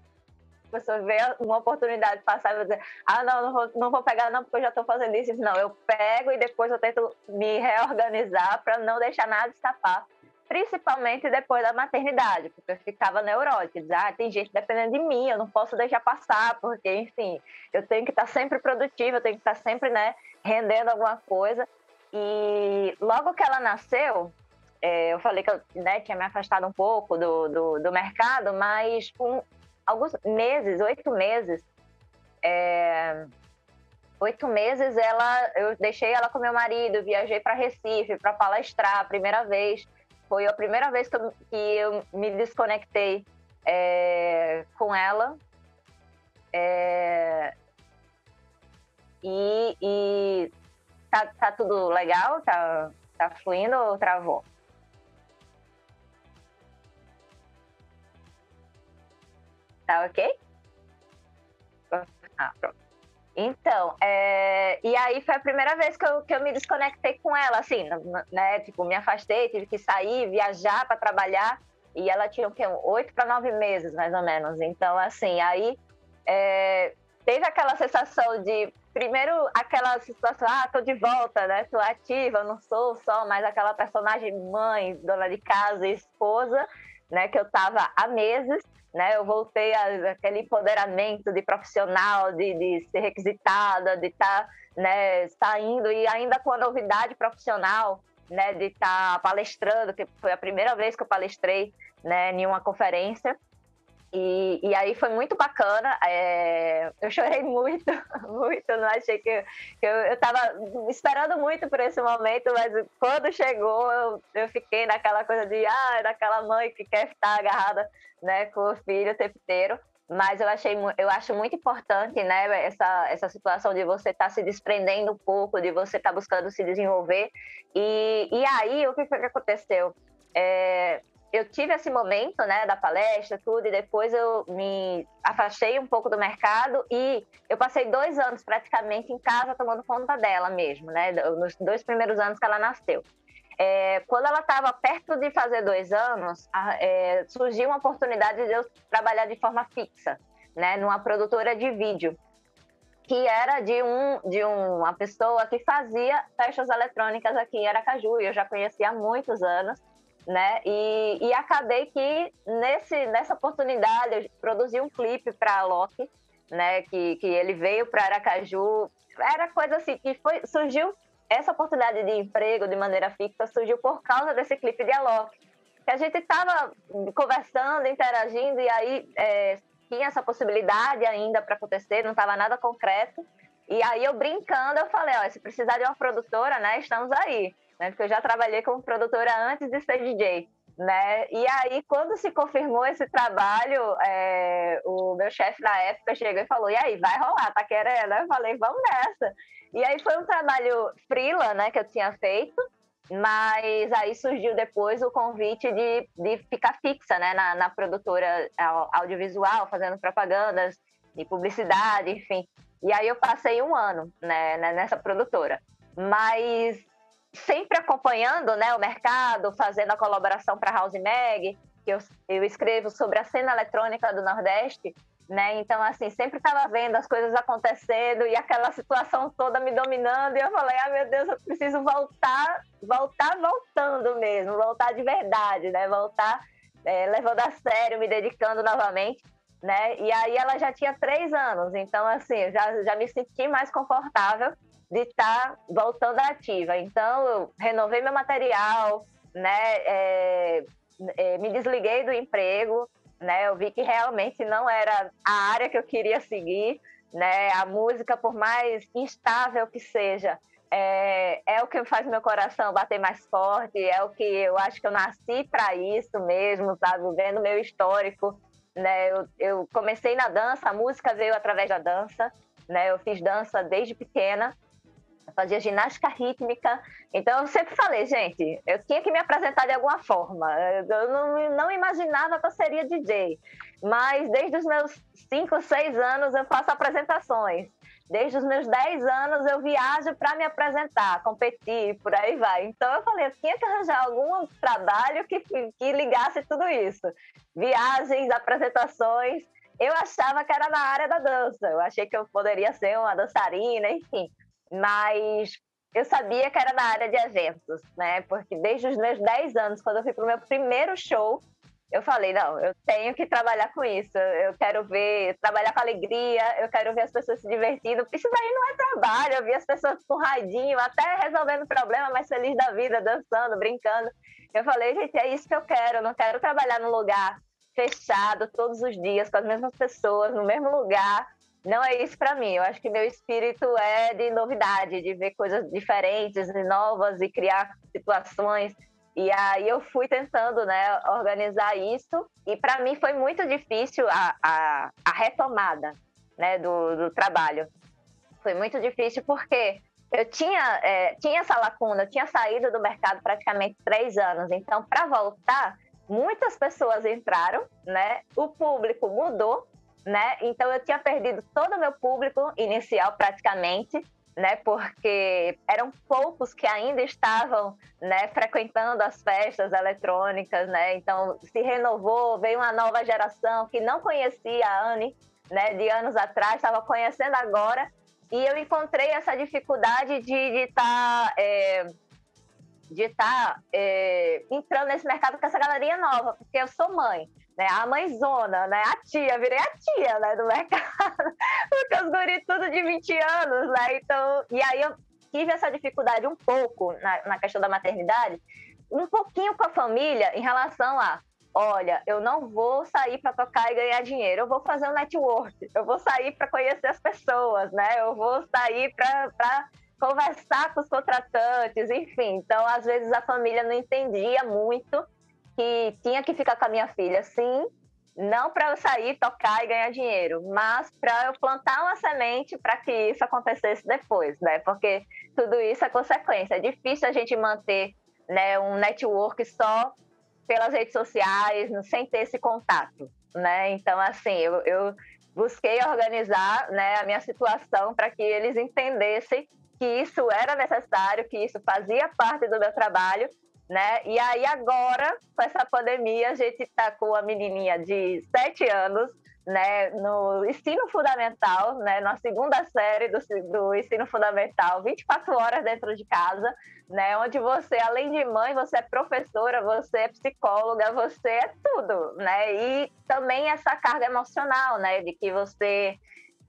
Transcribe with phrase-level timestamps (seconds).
[0.71, 4.29] Pessoa vê uma oportunidade passar e vai dizer, ah, não, não vou, não vou pegar
[4.29, 5.33] não, porque eu já estou fazendo isso.
[5.37, 10.05] Não, eu pego e depois eu tento me reorganizar para não deixar nada escapar.
[10.49, 13.79] Principalmente depois da maternidade, porque eu ficava neurótica.
[13.79, 17.39] Dizer, ah, tem gente dependendo de mim, eu não posso deixar passar, porque, enfim,
[17.71, 20.13] eu tenho que estar sempre produtiva, eu tenho que estar sempre, né,
[20.43, 21.65] rendendo alguma coisa.
[22.11, 24.31] E logo que ela nasceu,
[24.81, 28.53] é, eu falei que eu né, tinha me afastado um pouco do, do, do mercado,
[28.53, 29.43] mas com
[29.85, 31.63] alguns meses, oito meses,
[32.41, 33.25] é,
[34.19, 39.05] oito meses ela, eu deixei ela com meu marido, viajei para Recife para palestrar a
[39.05, 39.87] primeira vez.
[40.27, 43.25] Foi a primeira vez que eu, que eu me desconectei
[43.65, 45.37] é, com ela.
[46.51, 47.53] É,
[49.23, 50.51] e e
[51.11, 52.41] tá, tá tudo legal?
[52.41, 54.43] Tá, tá fluindo ou travou?
[59.85, 60.39] Tá ok?
[62.37, 62.85] Ah, pronto.
[63.35, 64.79] Então, é...
[64.81, 67.87] e aí foi a primeira vez que eu, que eu me desconectei com ela, assim,
[68.31, 68.61] né?
[68.61, 71.61] Tipo, me afastei, tive que sair, viajar para trabalhar.
[71.93, 72.63] E ela tinha o quê?
[72.65, 74.59] Oito para nove meses, mais ou menos.
[74.61, 75.77] Então, assim, aí
[76.25, 76.93] é...
[77.25, 81.65] teve aquela sensação de, primeiro, aquela situação, ah, tô de volta, né?
[81.65, 86.65] Tô ativa, não sou só mais aquela personagem mãe, dona de casa esposa,
[87.11, 87.27] né?
[87.27, 88.63] Que eu tava há meses
[88.95, 89.17] né?
[89.17, 95.27] Eu voltei a, aquele empoderamento de profissional, de, de ser requisitada, de estar tá, né,
[95.27, 100.37] saindo e ainda com a novidade profissional, né, de estar tá palestrando, que foi a
[100.37, 103.37] primeira vez que eu palestrei né, em uma conferência.
[104.17, 105.99] E, e aí foi muito bacana.
[106.07, 107.83] É, eu chorei muito,
[108.25, 108.77] muito.
[108.77, 109.43] Não achei que,
[109.81, 110.39] que eu estava
[110.89, 116.01] esperando muito por esse momento, mas quando chegou, eu, eu fiquei naquela coisa de ah,
[116.01, 117.89] daquela mãe que quer estar agarrada
[118.23, 119.77] né, com o filho o tempo inteiro.
[120.07, 124.29] Mas eu achei, eu acho muito importante, né, essa, essa situação de você estar tá
[124.29, 127.31] se desprendendo um pouco, de você estar tá buscando se desenvolver.
[127.75, 129.93] E, e aí, o que foi que aconteceu?
[130.33, 131.01] É,
[131.35, 136.09] eu tive esse momento, né, da palestra, tudo, e depois eu me afastei um pouco
[136.09, 141.11] do mercado e eu passei dois anos praticamente em casa tomando conta dela mesmo, né,
[141.11, 143.03] nos dois primeiros anos que ela nasceu.
[143.57, 148.65] É, quando ela estava perto de fazer dois anos, é, surgiu uma oportunidade de eu
[148.89, 150.17] trabalhar de forma fixa,
[150.55, 152.17] né, numa produtora de vídeo,
[153.03, 158.25] que era de, um, de uma pessoa que fazia festas eletrônicas aqui em Aracaju, e
[158.25, 159.79] eu já conhecia há muitos anos,
[160.27, 160.61] né?
[160.65, 166.09] E, e acabei que nesse, nessa oportunidade eu produzi um clipe para a Loki,
[166.49, 166.81] né?
[166.83, 168.89] Que, que ele veio para Aracaju.
[169.33, 170.93] Era coisa assim que foi surgiu
[171.29, 175.37] essa oportunidade de emprego de maneira fixa surgiu por causa desse clipe de Alok.
[175.83, 176.71] Que a gente estava
[177.13, 183.25] conversando, interagindo e aí é, tinha essa possibilidade ainda para acontecer, não estava nada concreto.
[183.67, 187.53] E aí eu brincando, eu falei, ó, se precisar de uma produtora, né, estamos aí
[187.79, 187.89] né?
[187.89, 190.49] Porque eu já trabalhei como produtora antes de ser DJ.
[190.77, 191.27] Né?
[191.31, 196.47] E aí, quando se confirmou esse trabalho, é, o meu chefe na época chegou e
[196.47, 198.13] falou: E aí, vai rolar, tá querendo?
[198.13, 199.33] Eu falei: Vamos nessa.
[199.73, 202.55] E aí foi um trabalho freela, né, que eu tinha feito,
[203.11, 208.49] mas aí surgiu depois o convite de, de ficar fixa, né, na, na produtora
[208.93, 210.77] audiovisual, fazendo propagandas
[211.17, 212.47] e publicidade, enfim.
[212.81, 215.61] E aí eu passei um ano, né, nessa produtora.
[215.93, 216.81] Mas
[217.35, 222.89] sempre acompanhando né, o mercado, fazendo a colaboração para House Mag, que eu, eu escrevo
[222.89, 224.93] sobre a cena eletrônica do Nordeste,
[225.29, 225.59] né?
[225.59, 230.41] Então, assim, sempre estava vendo as coisas acontecendo e aquela situação toda me dominando, e
[230.41, 235.87] eu falei, ah, meu Deus, eu preciso voltar, voltar voltando mesmo, voltar de verdade, né?
[235.87, 236.39] Voltar
[236.83, 239.23] é, levando a sério, me dedicando novamente,
[239.61, 239.97] né?
[239.97, 244.53] E aí ela já tinha três anos, então, assim, já, já me senti mais confortável
[244.89, 246.77] de estar tá voltando ativa.
[246.77, 249.75] Então, eu renovei meu material, né?
[249.85, 250.65] É,
[251.17, 253.47] é, me desliguei do emprego, né?
[253.47, 256.79] Eu vi que realmente não era a área que eu queria seguir,
[257.13, 257.51] né?
[257.53, 260.37] A música, por mais instável que seja,
[260.71, 264.81] é, é o que faz meu coração bater mais forte, é o que eu acho
[264.81, 267.03] que eu nasci para isso mesmo, sabe?
[267.15, 268.39] Vendo meu histórico,
[268.75, 269.11] né?
[269.11, 272.31] Eu, eu comecei na dança, a música veio através da dança,
[272.67, 272.91] né?
[272.91, 274.55] Eu fiz dança desde pequena,
[275.33, 276.81] fazia ginástica rítmica.
[277.13, 280.51] Então, eu sempre falei, gente, eu tinha que me apresentar de alguma forma.
[280.89, 283.39] Eu não, não imaginava que eu seria DJ.
[283.81, 287.69] Mas desde os meus 5, 6 anos eu faço apresentações.
[288.09, 292.65] Desde os meus 10 anos eu viajo para me apresentar, competir, por aí vai.
[292.65, 297.07] Então eu falei, eu tinha que arranjar algum trabalho que, que ligasse tudo isso.
[297.55, 299.43] Viagens, apresentações.
[299.79, 301.67] Eu achava que era na área da dança.
[301.67, 304.31] Eu achei que eu poderia ser uma dançarina, enfim
[304.79, 305.51] mas
[305.93, 308.21] eu sabia que era na área de eventos, né?
[308.23, 311.41] Porque desde os meus 10 anos, quando eu fui para o meu primeiro show,
[311.91, 316.61] eu falei, não, eu tenho que trabalhar com isso, eu quero ver, trabalhar com alegria,
[316.61, 318.05] eu quero ver as pessoas se divertindo.
[318.11, 322.27] Isso daí não é trabalho, eu vi as pessoas com raidinho, até resolvendo problema, mais
[322.27, 324.09] feliz da vida, dançando, brincando.
[324.53, 327.39] Eu falei, gente, é isso que eu quero, eu não quero trabalhar num lugar
[327.73, 331.27] fechado todos os dias, com as mesmas pessoas, no mesmo lugar,
[331.65, 332.53] não é isso para mim.
[332.53, 337.27] Eu acho que meu espírito é de novidade, de ver coisas diferentes e novas e
[337.27, 338.73] criar situações.
[339.15, 342.29] E aí eu fui tentando, né, organizar isso.
[342.45, 345.93] E para mim foi muito difícil a, a, a retomada,
[346.37, 347.67] né, do, do, trabalho.
[348.43, 349.81] Foi muito difícil porque
[350.13, 354.51] eu tinha, é, tinha essa lacuna, eu tinha saído do mercado praticamente três anos.
[354.51, 358.21] Então, para voltar, muitas pessoas entraram, né?
[358.35, 359.67] O público mudou
[360.05, 360.37] né?
[360.41, 364.05] Então eu tinha perdido todo o meu público inicial praticamente,
[364.37, 364.57] né?
[364.57, 370.95] Porque eram poucos que ainda estavam, né, frequentando as festas eletrônicas, né?
[370.95, 375.15] Então se renovou, veio uma nova geração que não conhecia a Anne,
[375.49, 377.91] né, de anos atrás, estava conhecendo agora,
[378.31, 381.87] e eu encontrei essa dificuldade de estar tá, é,
[382.89, 387.29] de estar tá, é, entrando nesse mercado com essa galerinha nova, porque eu sou mãe
[387.57, 387.67] né?
[387.69, 388.81] A mãezona, né?
[388.85, 390.35] A tia, virei a tia, né?
[390.35, 390.83] Do mercado.
[391.69, 393.97] Porque os guris tudo de 20 anos, né?
[393.97, 394.95] Então, e aí eu
[395.31, 398.41] tive essa dificuldade um pouco na, na questão da maternidade,
[398.91, 401.19] um pouquinho com a família em relação a
[401.57, 405.55] olha, eu não vou sair para tocar e ganhar dinheiro, eu vou fazer um network,
[405.73, 408.01] eu vou sair para conhecer as pessoas, né?
[408.01, 412.35] Eu vou sair para conversar com os contratantes, enfim.
[412.35, 415.01] Então, às vezes a família não entendia muito
[415.55, 417.67] que tinha que ficar com a minha filha, sim,
[418.15, 422.77] não para eu sair, tocar e ganhar dinheiro, mas para eu plantar uma semente para
[422.77, 424.59] que isso acontecesse depois, né?
[424.59, 425.03] Porque
[425.35, 426.55] tudo isso é consequência.
[426.55, 427.93] É difícil a gente manter
[428.29, 429.93] né, um network só
[430.47, 433.71] pelas redes sociais, sem ter esse contato, né?
[433.71, 434.95] Então, assim, eu, eu
[435.35, 439.47] busquei organizar né, a minha situação para que eles entendessem
[439.77, 443.29] que isso era necessário, que isso fazia parte do meu trabalho
[443.69, 444.01] né?
[444.05, 449.09] E aí agora, com essa pandemia, a gente está com a menininha de sete anos,
[449.45, 453.19] né, no ensino fundamental, né, na segunda série do,
[453.51, 456.51] do ensino fundamental, 24 horas dentro de casa,
[456.89, 462.13] né, onde você, além de mãe, você é professora, você é psicóloga, você é tudo,
[462.15, 465.95] né, e também essa carga emocional, né, de que você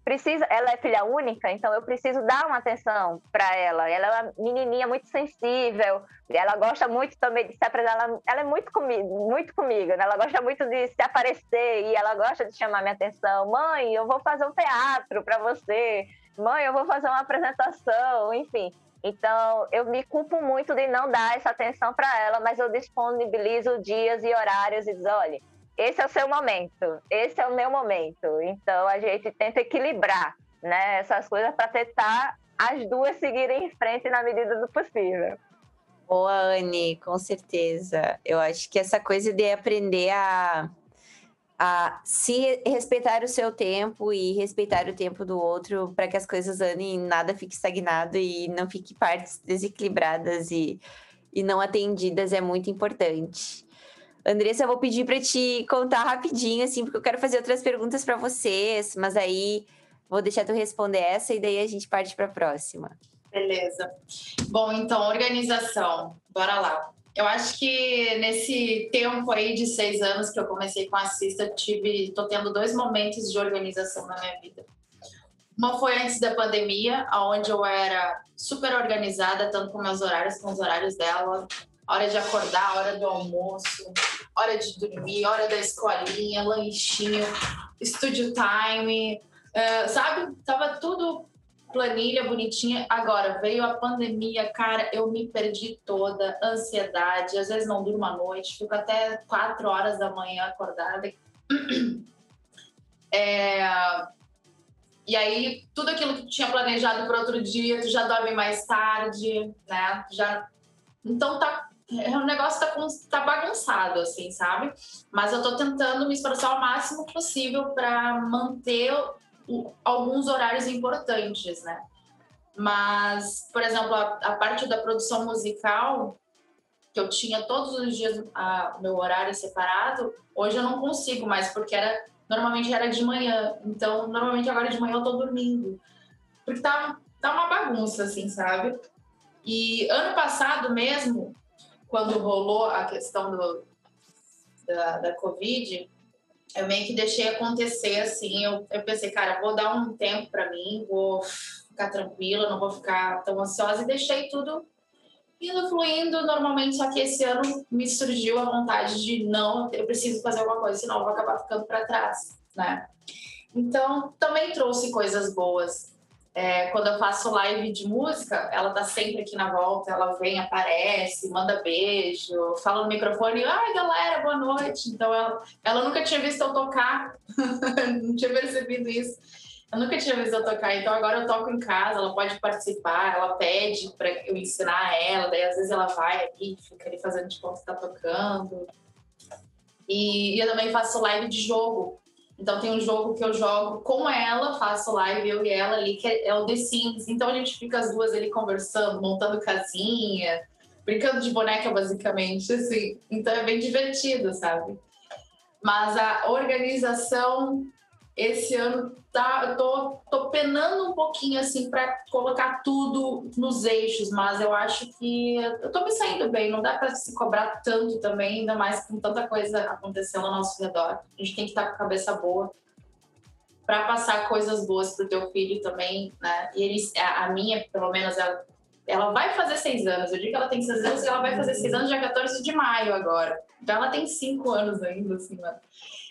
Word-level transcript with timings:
precisa, 0.06 0.46
ela 0.48 0.70
é 0.70 0.76
filha 0.76 1.04
única, 1.04 1.50
então 1.50 1.74
eu 1.74 1.82
preciso 1.82 2.24
dar 2.24 2.46
uma 2.46 2.58
atenção 2.58 3.20
para 3.32 3.56
ela. 3.56 3.90
Ela 3.90 4.06
é 4.06 4.22
uma 4.22 4.32
menininha 4.38 4.86
muito 4.86 5.08
sensível, 5.08 6.00
ela 6.30 6.54
gosta 6.54 6.86
muito 6.86 7.18
também 7.18 7.48
de 7.48 7.56
se 7.56 7.64
apresentar, 7.64 8.04
ela, 8.04 8.20
ela 8.24 8.40
é 8.42 8.44
muito 8.44 8.70
comigo, 8.70 9.28
muito 9.28 9.52
comigo, 9.52 9.88
né? 9.96 10.04
Ela 10.04 10.16
gosta 10.16 10.40
muito 10.40 10.64
de 10.64 10.86
se 10.86 11.02
aparecer 11.02 11.86
e 11.86 11.96
ela 11.96 12.14
gosta 12.14 12.44
de 12.44 12.56
chamar 12.56 12.82
minha 12.82 12.94
atenção. 12.94 13.50
Mãe, 13.50 13.92
eu 13.92 14.06
vou 14.06 14.20
fazer 14.20 14.46
um 14.46 14.52
teatro 14.52 15.24
para 15.24 15.38
você. 15.38 16.06
Mãe, 16.38 16.64
eu 16.64 16.72
vou 16.72 16.86
fazer 16.86 17.08
uma 17.08 17.20
apresentação, 17.20 18.32
enfim. 18.32 18.72
Então, 19.02 19.66
eu 19.72 19.86
me 19.86 20.04
culpo 20.04 20.40
muito 20.40 20.72
de 20.72 20.86
não 20.86 21.10
dar 21.10 21.36
essa 21.36 21.50
atenção 21.50 21.92
para 21.92 22.08
ela, 22.20 22.38
mas 22.38 22.60
eu 22.60 22.68
disponibilizo 22.70 23.82
dias 23.82 24.22
e 24.22 24.32
horários 24.32 24.86
e 24.86 24.94
diz, 24.94 25.04
olha, 25.04 25.40
esse 25.76 26.00
é 26.00 26.06
o 26.06 26.08
seu 26.08 26.28
momento, 26.28 27.00
esse 27.10 27.40
é 27.40 27.46
o 27.46 27.54
meu 27.54 27.70
momento. 27.70 28.40
Então 28.42 28.88
a 28.88 28.98
gente 28.98 29.30
tenta 29.32 29.60
equilibrar 29.60 30.36
né, 30.62 30.98
essas 30.98 31.28
coisas 31.28 31.54
para 31.54 31.68
tentar 31.68 32.38
as 32.58 32.88
duas 32.88 33.16
seguirem 33.16 33.66
em 33.66 33.70
frente 33.70 34.08
na 34.08 34.22
medida 34.22 34.58
do 34.58 34.68
possível. 34.68 35.36
Boa, 36.08 36.56
Anne, 36.56 36.96
com 36.96 37.18
certeza. 37.18 38.18
Eu 38.24 38.38
acho 38.38 38.70
que 38.70 38.78
essa 38.78 38.98
coisa 38.98 39.32
de 39.32 39.50
aprender 39.50 40.10
a, 40.10 40.70
a 41.58 42.00
se 42.04 42.62
respeitar 42.64 43.22
o 43.24 43.28
seu 43.28 43.50
tempo 43.50 44.12
e 44.12 44.32
respeitar 44.32 44.88
o 44.88 44.94
tempo 44.94 45.24
do 45.24 45.38
outro 45.38 45.92
para 45.94 46.06
que 46.06 46.16
as 46.16 46.24
coisas 46.24 46.60
andem 46.60 46.98
nada 46.98 47.36
fique 47.36 47.54
estagnado 47.54 48.16
e 48.16 48.48
não 48.48 48.70
fique 48.70 48.94
partes 48.94 49.42
desequilibradas 49.44 50.50
e, 50.50 50.80
e 51.34 51.42
não 51.42 51.60
atendidas 51.60 52.32
é 52.32 52.40
muito 52.40 52.70
importante. 52.70 53.65
Andressa, 54.26 54.64
eu 54.64 54.66
vou 54.66 54.78
pedir 54.78 55.04
para 55.04 55.20
te 55.20 55.64
contar 55.70 56.02
rapidinho, 56.02 56.64
assim, 56.64 56.82
porque 56.82 56.96
eu 56.96 57.02
quero 57.02 57.18
fazer 57.18 57.36
outras 57.36 57.62
perguntas 57.62 58.04
para 58.04 58.16
vocês, 58.16 58.96
mas 58.96 59.16
aí 59.16 59.64
vou 60.10 60.20
deixar 60.20 60.44
tu 60.44 60.52
responder 60.52 60.98
essa 60.98 61.32
e 61.32 61.38
daí 61.38 61.60
a 61.60 61.66
gente 61.68 61.86
parte 61.86 62.16
para 62.16 62.24
a 62.24 62.28
próxima. 62.28 62.90
Beleza. 63.30 63.88
Bom, 64.48 64.72
então, 64.72 65.08
organização. 65.08 66.16
Bora 66.30 66.58
lá. 66.58 66.90
Eu 67.14 67.24
acho 67.24 67.56
que 67.56 68.18
nesse 68.18 68.88
tempo 68.90 69.30
aí 69.30 69.54
de 69.54 69.64
seis 69.64 70.02
anos 70.02 70.30
que 70.30 70.40
eu 70.40 70.46
comecei 70.46 70.88
com 70.88 70.96
a 70.96 71.02
Assista, 71.02 71.48
tive, 71.48 72.12
tô 72.12 72.26
tendo 72.26 72.52
dois 72.52 72.74
momentos 72.74 73.30
de 73.30 73.38
organização 73.38 74.06
na 74.08 74.20
minha 74.20 74.40
vida. 74.40 74.66
Uma 75.56 75.78
foi 75.78 75.96
antes 75.98 76.18
da 76.18 76.34
pandemia, 76.34 77.06
onde 77.14 77.48
eu 77.48 77.64
era 77.64 78.22
super 78.36 78.74
organizada, 78.74 79.50
tanto 79.52 79.70
com 79.70 79.80
meus 79.80 80.02
horários 80.02 80.38
como 80.38 80.52
os 80.52 80.58
horários 80.58 80.96
dela 80.96 81.46
hora 81.88 82.08
de 82.08 82.18
acordar, 82.18 82.76
hora 82.76 82.98
do 82.98 83.06
almoço, 83.06 83.92
hora 84.36 84.58
de 84.58 84.78
dormir, 84.78 85.24
hora 85.24 85.48
da 85.48 85.56
escolinha, 85.56 86.42
lanchinho, 86.42 87.24
studio 87.82 88.32
time, 88.32 89.20
uh, 89.54 89.88
sabe? 89.88 90.34
Tava 90.44 90.76
tudo 90.76 91.26
planilha 91.72 92.24
bonitinha. 92.24 92.86
Agora 92.88 93.40
veio 93.40 93.64
a 93.64 93.74
pandemia, 93.74 94.50
cara, 94.52 94.90
eu 94.92 95.10
me 95.10 95.28
perdi 95.28 95.78
toda, 95.84 96.38
ansiedade, 96.42 97.38
às 97.38 97.48
vezes 97.48 97.68
não 97.68 97.82
durmo 97.82 98.04
à 98.04 98.16
noite, 98.16 98.56
fico 98.56 98.74
até 98.74 99.18
quatro 99.26 99.68
horas 99.68 99.98
da 99.98 100.10
manhã 100.10 100.44
acordada. 100.44 101.12
É... 103.14 103.60
E 105.06 105.14
aí, 105.14 105.64
tudo 105.72 105.90
aquilo 105.90 106.16
que 106.16 106.22
tu 106.22 106.28
tinha 106.28 106.50
planejado 106.50 107.06
para 107.06 107.20
outro 107.20 107.40
dia, 107.40 107.80
tu 107.80 107.88
já 107.88 108.06
dorme 108.08 108.32
mais 108.32 108.66
tarde, 108.66 109.54
né? 109.66 110.04
Já... 110.10 110.48
Então 111.04 111.38
tá 111.38 111.68
o 111.88 112.24
negócio 112.24 112.60
tá, 112.60 112.74
tá 113.10 113.24
bagunçado, 113.24 114.00
assim, 114.00 114.30
sabe? 114.30 114.72
Mas 115.10 115.32
eu 115.32 115.42
tô 115.42 115.56
tentando 115.56 116.08
me 116.08 116.14
esforçar 116.14 116.56
o 116.56 116.60
máximo 116.60 117.06
possível 117.06 117.70
para 117.70 118.20
manter 118.20 118.92
o, 119.46 119.72
alguns 119.84 120.26
horários 120.26 120.66
importantes, 120.66 121.62
né? 121.62 121.80
Mas, 122.56 123.48
por 123.52 123.62
exemplo, 123.62 123.94
a, 123.94 124.18
a, 124.22 124.36
parte 124.36 124.66
da 124.66 124.78
produção 124.78 125.24
musical, 125.26 126.18
que 126.92 126.98
eu 126.98 127.08
tinha 127.08 127.42
todos 127.42 127.74
os 127.74 127.96
dias 127.96 128.18
o 128.18 128.82
meu 128.82 128.96
horário 128.96 129.34
separado, 129.34 130.12
hoje 130.34 130.56
eu 130.56 130.62
não 130.62 130.80
consigo 130.80 131.26
mais, 131.26 131.52
porque 131.52 131.74
era 131.74 132.04
normalmente 132.28 132.72
era 132.72 132.88
de 132.88 133.04
manhã. 133.04 133.54
Então, 133.64 134.08
normalmente 134.08 134.48
agora 134.50 134.68
de 134.68 134.80
manhã 134.80 134.94
eu 134.94 135.04
tô 135.04 135.12
dormindo. 135.12 135.80
Porque 136.44 136.60
tá, 136.60 136.96
tá 137.20 137.32
uma 137.32 137.48
bagunça, 137.48 138.04
assim, 138.04 138.28
sabe? 138.28 138.76
E 139.44 139.88
ano 139.90 140.14
passado 140.14 140.74
mesmo, 140.74 141.36
quando 141.88 142.18
rolou 142.18 142.66
a 142.66 142.84
questão 142.84 143.30
do, 143.30 143.64
da, 144.66 144.98
da 144.98 145.14
Covid, 145.16 145.90
eu 146.54 146.66
meio 146.66 146.86
que 146.86 146.94
deixei 146.94 147.28
acontecer 147.28 148.00
assim. 148.00 148.44
Eu, 148.44 148.66
eu 148.70 148.84
pensei, 148.84 149.10
cara, 149.10 149.40
vou 149.40 149.54
dar 149.54 149.74
um 149.74 149.96
tempo 149.96 150.30
para 150.30 150.50
mim, 150.50 150.86
vou 150.88 151.22
ficar 151.68 151.90
tranquila, 151.90 152.48
não 152.48 152.58
vou 152.58 152.70
ficar 152.70 153.22
tão 153.24 153.40
ansiosa 153.40 153.82
e 153.82 153.86
deixei 153.86 154.28
tudo 154.28 154.66
indo 155.40 155.68
fluindo 155.68 156.26
normalmente. 156.26 156.76
Só 156.76 156.90
que 156.90 157.00
esse 157.00 157.22
ano 157.24 157.66
me 157.70 157.88
surgiu 157.88 158.38
a 158.38 158.44
vontade 158.44 159.02
de 159.02 159.24
não, 159.24 159.70
eu 159.72 159.86
preciso 159.86 160.22
fazer 160.22 160.40
alguma 160.40 160.60
coisa, 160.60 160.78
senão 160.78 160.98
eu 160.98 161.04
vou 161.04 161.12
acabar 161.12 161.38
ficando 161.38 161.66
para 161.66 161.86
trás, 161.86 162.38
né? 162.54 162.86
Então 163.54 164.14
também 164.18 164.52
trouxe 164.52 164.90
coisas 164.90 165.34
boas. 165.34 165.95
É, 166.36 166.66
quando 166.66 166.88
eu 166.88 166.98
faço 166.98 167.30
live 167.30 167.72
de 167.72 167.88
música, 167.88 168.36
ela 168.52 168.74
tá 168.74 168.84
sempre 168.84 169.22
aqui 169.22 169.34
na 169.34 169.50
volta, 169.50 169.90
ela 169.90 170.18
vem, 170.18 170.38
aparece, 170.38 171.30
manda 171.30 171.62
beijo, 171.62 172.54
fala 172.62 172.82
no 172.82 172.88
microfone, 172.88 173.42
ai 173.42 173.72
galera, 173.72 174.20
boa 174.20 174.36
noite. 174.36 174.90
Então 174.90 175.14
ela, 175.14 175.42
ela 175.64 175.84
nunca 175.84 176.04
tinha 176.04 176.20
visto 176.20 176.42
eu 176.42 176.52
tocar, 176.52 177.16
não 178.02 178.14
tinha 178.14 178.28
percebido 178.28 178.86
isso. 178.86 179.18
Eu 179.72 179.78
nunca 179.78 179.96
tinha 179.96 180.14
visto 180.14 180.34
eu 180.34 180.44
tocar, 180.44 180.76
então 180.76 180.92
agora 180.92 181.20
eu 181.20 181.26
toco 181.26 181.50
em 181.50 181.58
casa, 181.58 182.00
ela 182.00 182.14
pode 182.14 182.38
participar, 182.38 183.16
ela 183.16 183.36
pede 183.36 183.90
para 183.96 184.10
eu 184.26 184.36
ensinar 184.36 184.94
ela, 185.02 185.28
daí 185.28 185.42
às 185.42 185.56
vezes 185.56 185.70
ela 185.70 185.86
vai 185.86 186.22
aqui, 186.22 186.54
fica 186.60 186.86
ali 186.86 186.98
fazendo 186.98 187.28
de 187.28 187.40
conta 187.40 187.60
que 187.60 187.64
tá 187.64 187.74
tocando. 187.76 188.66
E, 189.88 190.36
e 190.36 190.40
eu 190.40 190.48
também 190.50 190.70
faço 190.70 191.00
live 191.00 191.28
de 191.28 191.40
jogo. 191.40 191.98
Então 192.38 192.60
tem 192.60 192.70
um 192.70 192.80
jogo 192.80 193.14
que 193.14 193.24
eu 193.24 193.32
jogo 193.32 193.80
com 193.80 194.08
ela, 194.08 194.58
faço 194.58 194.92
live 194.92 195.28
eu 195.28 195.44
e 195.44 195.48
ela 195.48 195.76
ali, 195.76 195.96
que 195.96 196.06
é, 196.06 196.34
o 196.34 196.44
The 196.44 196.56
Sims. 196.56 197.08
Então 197.08 197.28
a 197.28 197.34
gente 197.34 197.58
fica 197.58 197.78
as 197.78 197.94
duas 197.94 198.12
ali 198.12 198.30
conversando, 198.30 199.00
montando 199.00 199.40
casinha, 199.40 200.42
brincando 200.84 201.20
de 201.20 201.30
boneca 201.30 201.70
basicamente, 201.70 202.52
assim. 202.52 203.00
Então 203.10 203.32
é 203.32 203.42
bem 203.42 203.58
divertido, 203.58 204.34
sabe? 204.34 204.78
Mas 205.62 205.96
a 205.96 206.30
organização 206.30 207.66
esse 208.16 208.54
ano 208.54 208.96
tá, 209.12 209.44
eu 209.48 209.56
tô, 209.58 209.98
tô 210.10 210.30
penando 210.30 210.90
um 210.90 210.94
pouquinho 210.94 211.38
assim 211.38 211.68
para 211.68 212.02
colocar 212.10 212.62
tudo 212.62 213.30
nos 213.36 213.66
eixos, 213.66 214.10
mas 214.10 214.40
eu 214.40 214.54
acho 214.54 214.86
que 214.98 215.36
eu 215.36 215.70
tô 215.70 215.84
me 215.84 215.92
saindo 215.92 216.30
bem, 216.30 216.50
não 216.50 216.62
dá 216.62 216.78
para 216.78 216.94
se 216.94 217.14
cobrar 217.14 217.60
tanto 217.62 218.00
também, 218.00 218.40
ainda 218.40 218.54
mais 218.54 218.86
com 218.86 218.98
tanta 218.98 219.28
coisa 219.28 219.70
acontecendo 219.70 220.26
ao 220.26 220.32
nosso 220.32 220.62
redor. 220.62 220.98
A 220.98 221.22
gente 221.22 221.36
tem 221.36 221.44
que 221.44 221.50
estar 221.50 221.66
com 221.66 221.74
a 221.74 221.78
cabeça 221.78 222.14
boa 222.14 222.50
para 223.66 223.86
passar 223.86 224.28
coisas 224.28 224.66
boas 224.66 224.96
pro 224.96 225.08
teu 225.08 225.30
filho 225.30 225.60
também, 225.60 226.14
né? 226.20 226.50
E 226.54 226.62
eles, 226.62 226.92
a, 226.96 227.28
minha, 227.30 227.66
pelo 227.70 227.90
menos, 227.90 228.16
ela, 228.16 228.46
ela 228.86 229.10
vai 229.10 229.34
fazer 229.34 229.56
seis 229.56 229.86
anos. 229.86 230.10
Eu 230.12 230.18
digo 230.18 230.30
que 230.30 230.36
ela 230.36 230.48
tem 230.48 230.62
seis 230.62 230.84
anos 230.84 231.04
e 231.04 231.08
ela 231.08 231.20
vai 231.20 231.36
fazer 231.36 231.52
seis 231.54 231.74
anos 231.74 231.88
dia 231.88 232.00
14 232.00 232.42
de 232.42 232.52
maio 232.52 232.94
agora. 232.94 233.38
Então 233.60 233.76
ela 233.76 233.88
tem 233.88 234.06
cinco 234.06 234.52
anos 234.52 234.82
ainda, 234.82 235.16
assim, 235.16 235.36
mano 235.36 235.58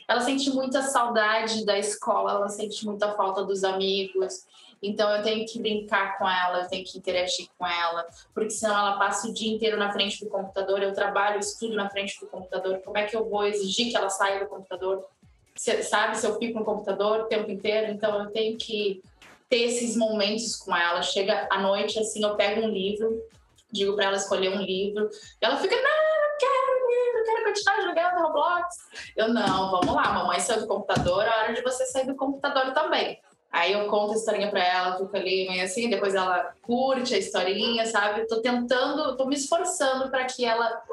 ela 0.07 0.21
sente 0.21 0.49
muita 0.51 0.81
saudade 0.81 1.65
da 1.65 1.77
escola, 1.77 2.31
ela 2.31 2.49
sente 2.49 2.85
muita 2.85 3.13
falta 3.13 3.43
dos 3.43 3.63
amigos. 3.63 4.45
Então 4.81 5.09
eu 5.15 5.23
tenho 5.23 5.45
que 5.47 5.59
brincar 5.59 6.17
com 6.17 6.29
ela, 6.29 6.61
eu 6.61 6.67
tenho 6.67 6.85
que 6.85 6.97
interagir 6.97 7.47
com 7.57 7.65
ela, 7.65 8.05
porque 8.33 8.51
senão 8.51 8.77
ela 8.77 8.97
passa 8.97 9.27
o 9.27 9.33
dia 9.33 9.53
inteiro 9.53 9.77
na 9.77 9.91
frente 9.91 10.23
do 10.23 10.29
computador. 10.29 10.81
Eu 10.83 10.93
trabalho, 10.93 11.39
estudo 11.39 11.75
na 11.75 11.89
frente 11.89 12.19
do 12.19 12.27
computador. 12.27 12.81
Como 12.83 12.97
é 12.97 13.05
que 13.05 13.15
eu 13.15 13.27
vou 13.27 13.45
exigir 13.45 13.89
que 13.89 13.97
ela 13.97 14.09
saia 14.09 14.39
do 14.39 14.47
computador? 14.47 15.05
Sabe, 15.55 16.17
se 16.17 16.27
eu 16.27 16.37
fico 16.37 16.59
no 16.59 16.65
computador 16.65 17.21
o 17.21 17.25
tempo 17.25 17.49
inteiro, 17.49 17.91
então 17.91 18.21
eu 18.21 18.29
tenho 18.29 18.57
que 18.57 19.01
ter 19.49 19.61
esses 19.61 19.95
momentos 19.95 20.55
com 20.57 20.75
ela. 20.75 21.01
Chega 21.01 21.47
à 21.49 21.59
noite, 21.61 21.97
assim, 21.97 22.21
eu 22.21 22.35
pego 22.35 22.61
um 22.61 22.69
livro, 22.69 23.23
digo 23.71 23.95
para 23.95 24.05
ela 24.05 24.17
escolher 24.17 24.49
um 24.49 24.61
livro, 24.61 25.09
ela 25.39 25.57
fica, 25.57 25.75
não, 25.75 26.04
continuar 27.43 27.81
jogando 27.81 28.21
Roblox? 28.21 28.75
Eu, 29.15 29.33
não, 29.33 29.71
vamos 29.71 29.93
lá, 29.93 30.13
mamãe 30.13 30.39
saiu 30.39 30.61
do 30.61 30.67
computador, 30.67 31.23
é 31.23 31.29
hora 31.29 31.53
de 31.53 31.61
você 31.61 31.85
sair 31.85 32.05
do 32.05 32.15
computador 32.15 32.73
também. 32.73 33.19
Aí 33.51 33.71
eu 33.71 33.87
conto 33.87 34.11
a 34.11 34.15
historinha 34.15 34.49
pra 34.49 34.61
ela, 34.61 34.97
fico 34.97 35.15
ali 35.15 35.47
meio 35.47 35.63
assim, 35.63 35.89
depois 35.89 36.13
ela 36.13 36.53
curte 36.61 37.15
a 37.15 37.17
historinha, 37.17 37.85
sabe? 37.85 38.27
Tô 38.27 38.41
tentando, 38.41 39.15
tô 39.15 39.25
me 39.25 39.35
esforçando 39.35 40.09
para 40.09 40.25
que 40.25 40.43
ela 40.43 40.83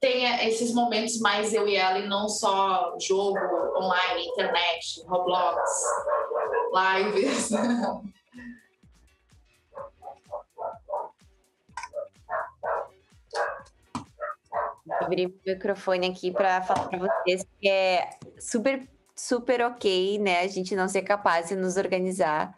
tenha 0.00 0.48
esses 0.48 0.72
momentos 0.72 1.20
mais 1.20 1.52
eu 1.52 1.68
e 1.68 1.76
ela 1.76 1.98
e 1.98 2.08
não 2.08 2.28
só 2.28 2.96
jogo 2.98 3.38
online, 3.76 4.26
internet, 4.26 5.02
Roblox, 5.06 5.60
lives. 6.72 7.50
abrir 15.04 15.26
o 15.26 15.34
microfone 15.46 16.08
aqui 16.08 16.30
para 16.30 16.62
falar 16.62 16.88
para 16.88 16.98
vocês 16.98 17.46
que 17.60 17.68
é 17.68 18.10
super, 18.38 18.88
super 19.14 19.62
ok, 19.62 20.18
né? 20.18 20.40
A 20.40 20.48
gente 20.48 20.74
não 20.74 20.88
ser 20.88 21.02
capaz 21.02 21.48
de 21.48 21.56
nos 21.56 21.76
organizar. 21.76 22.56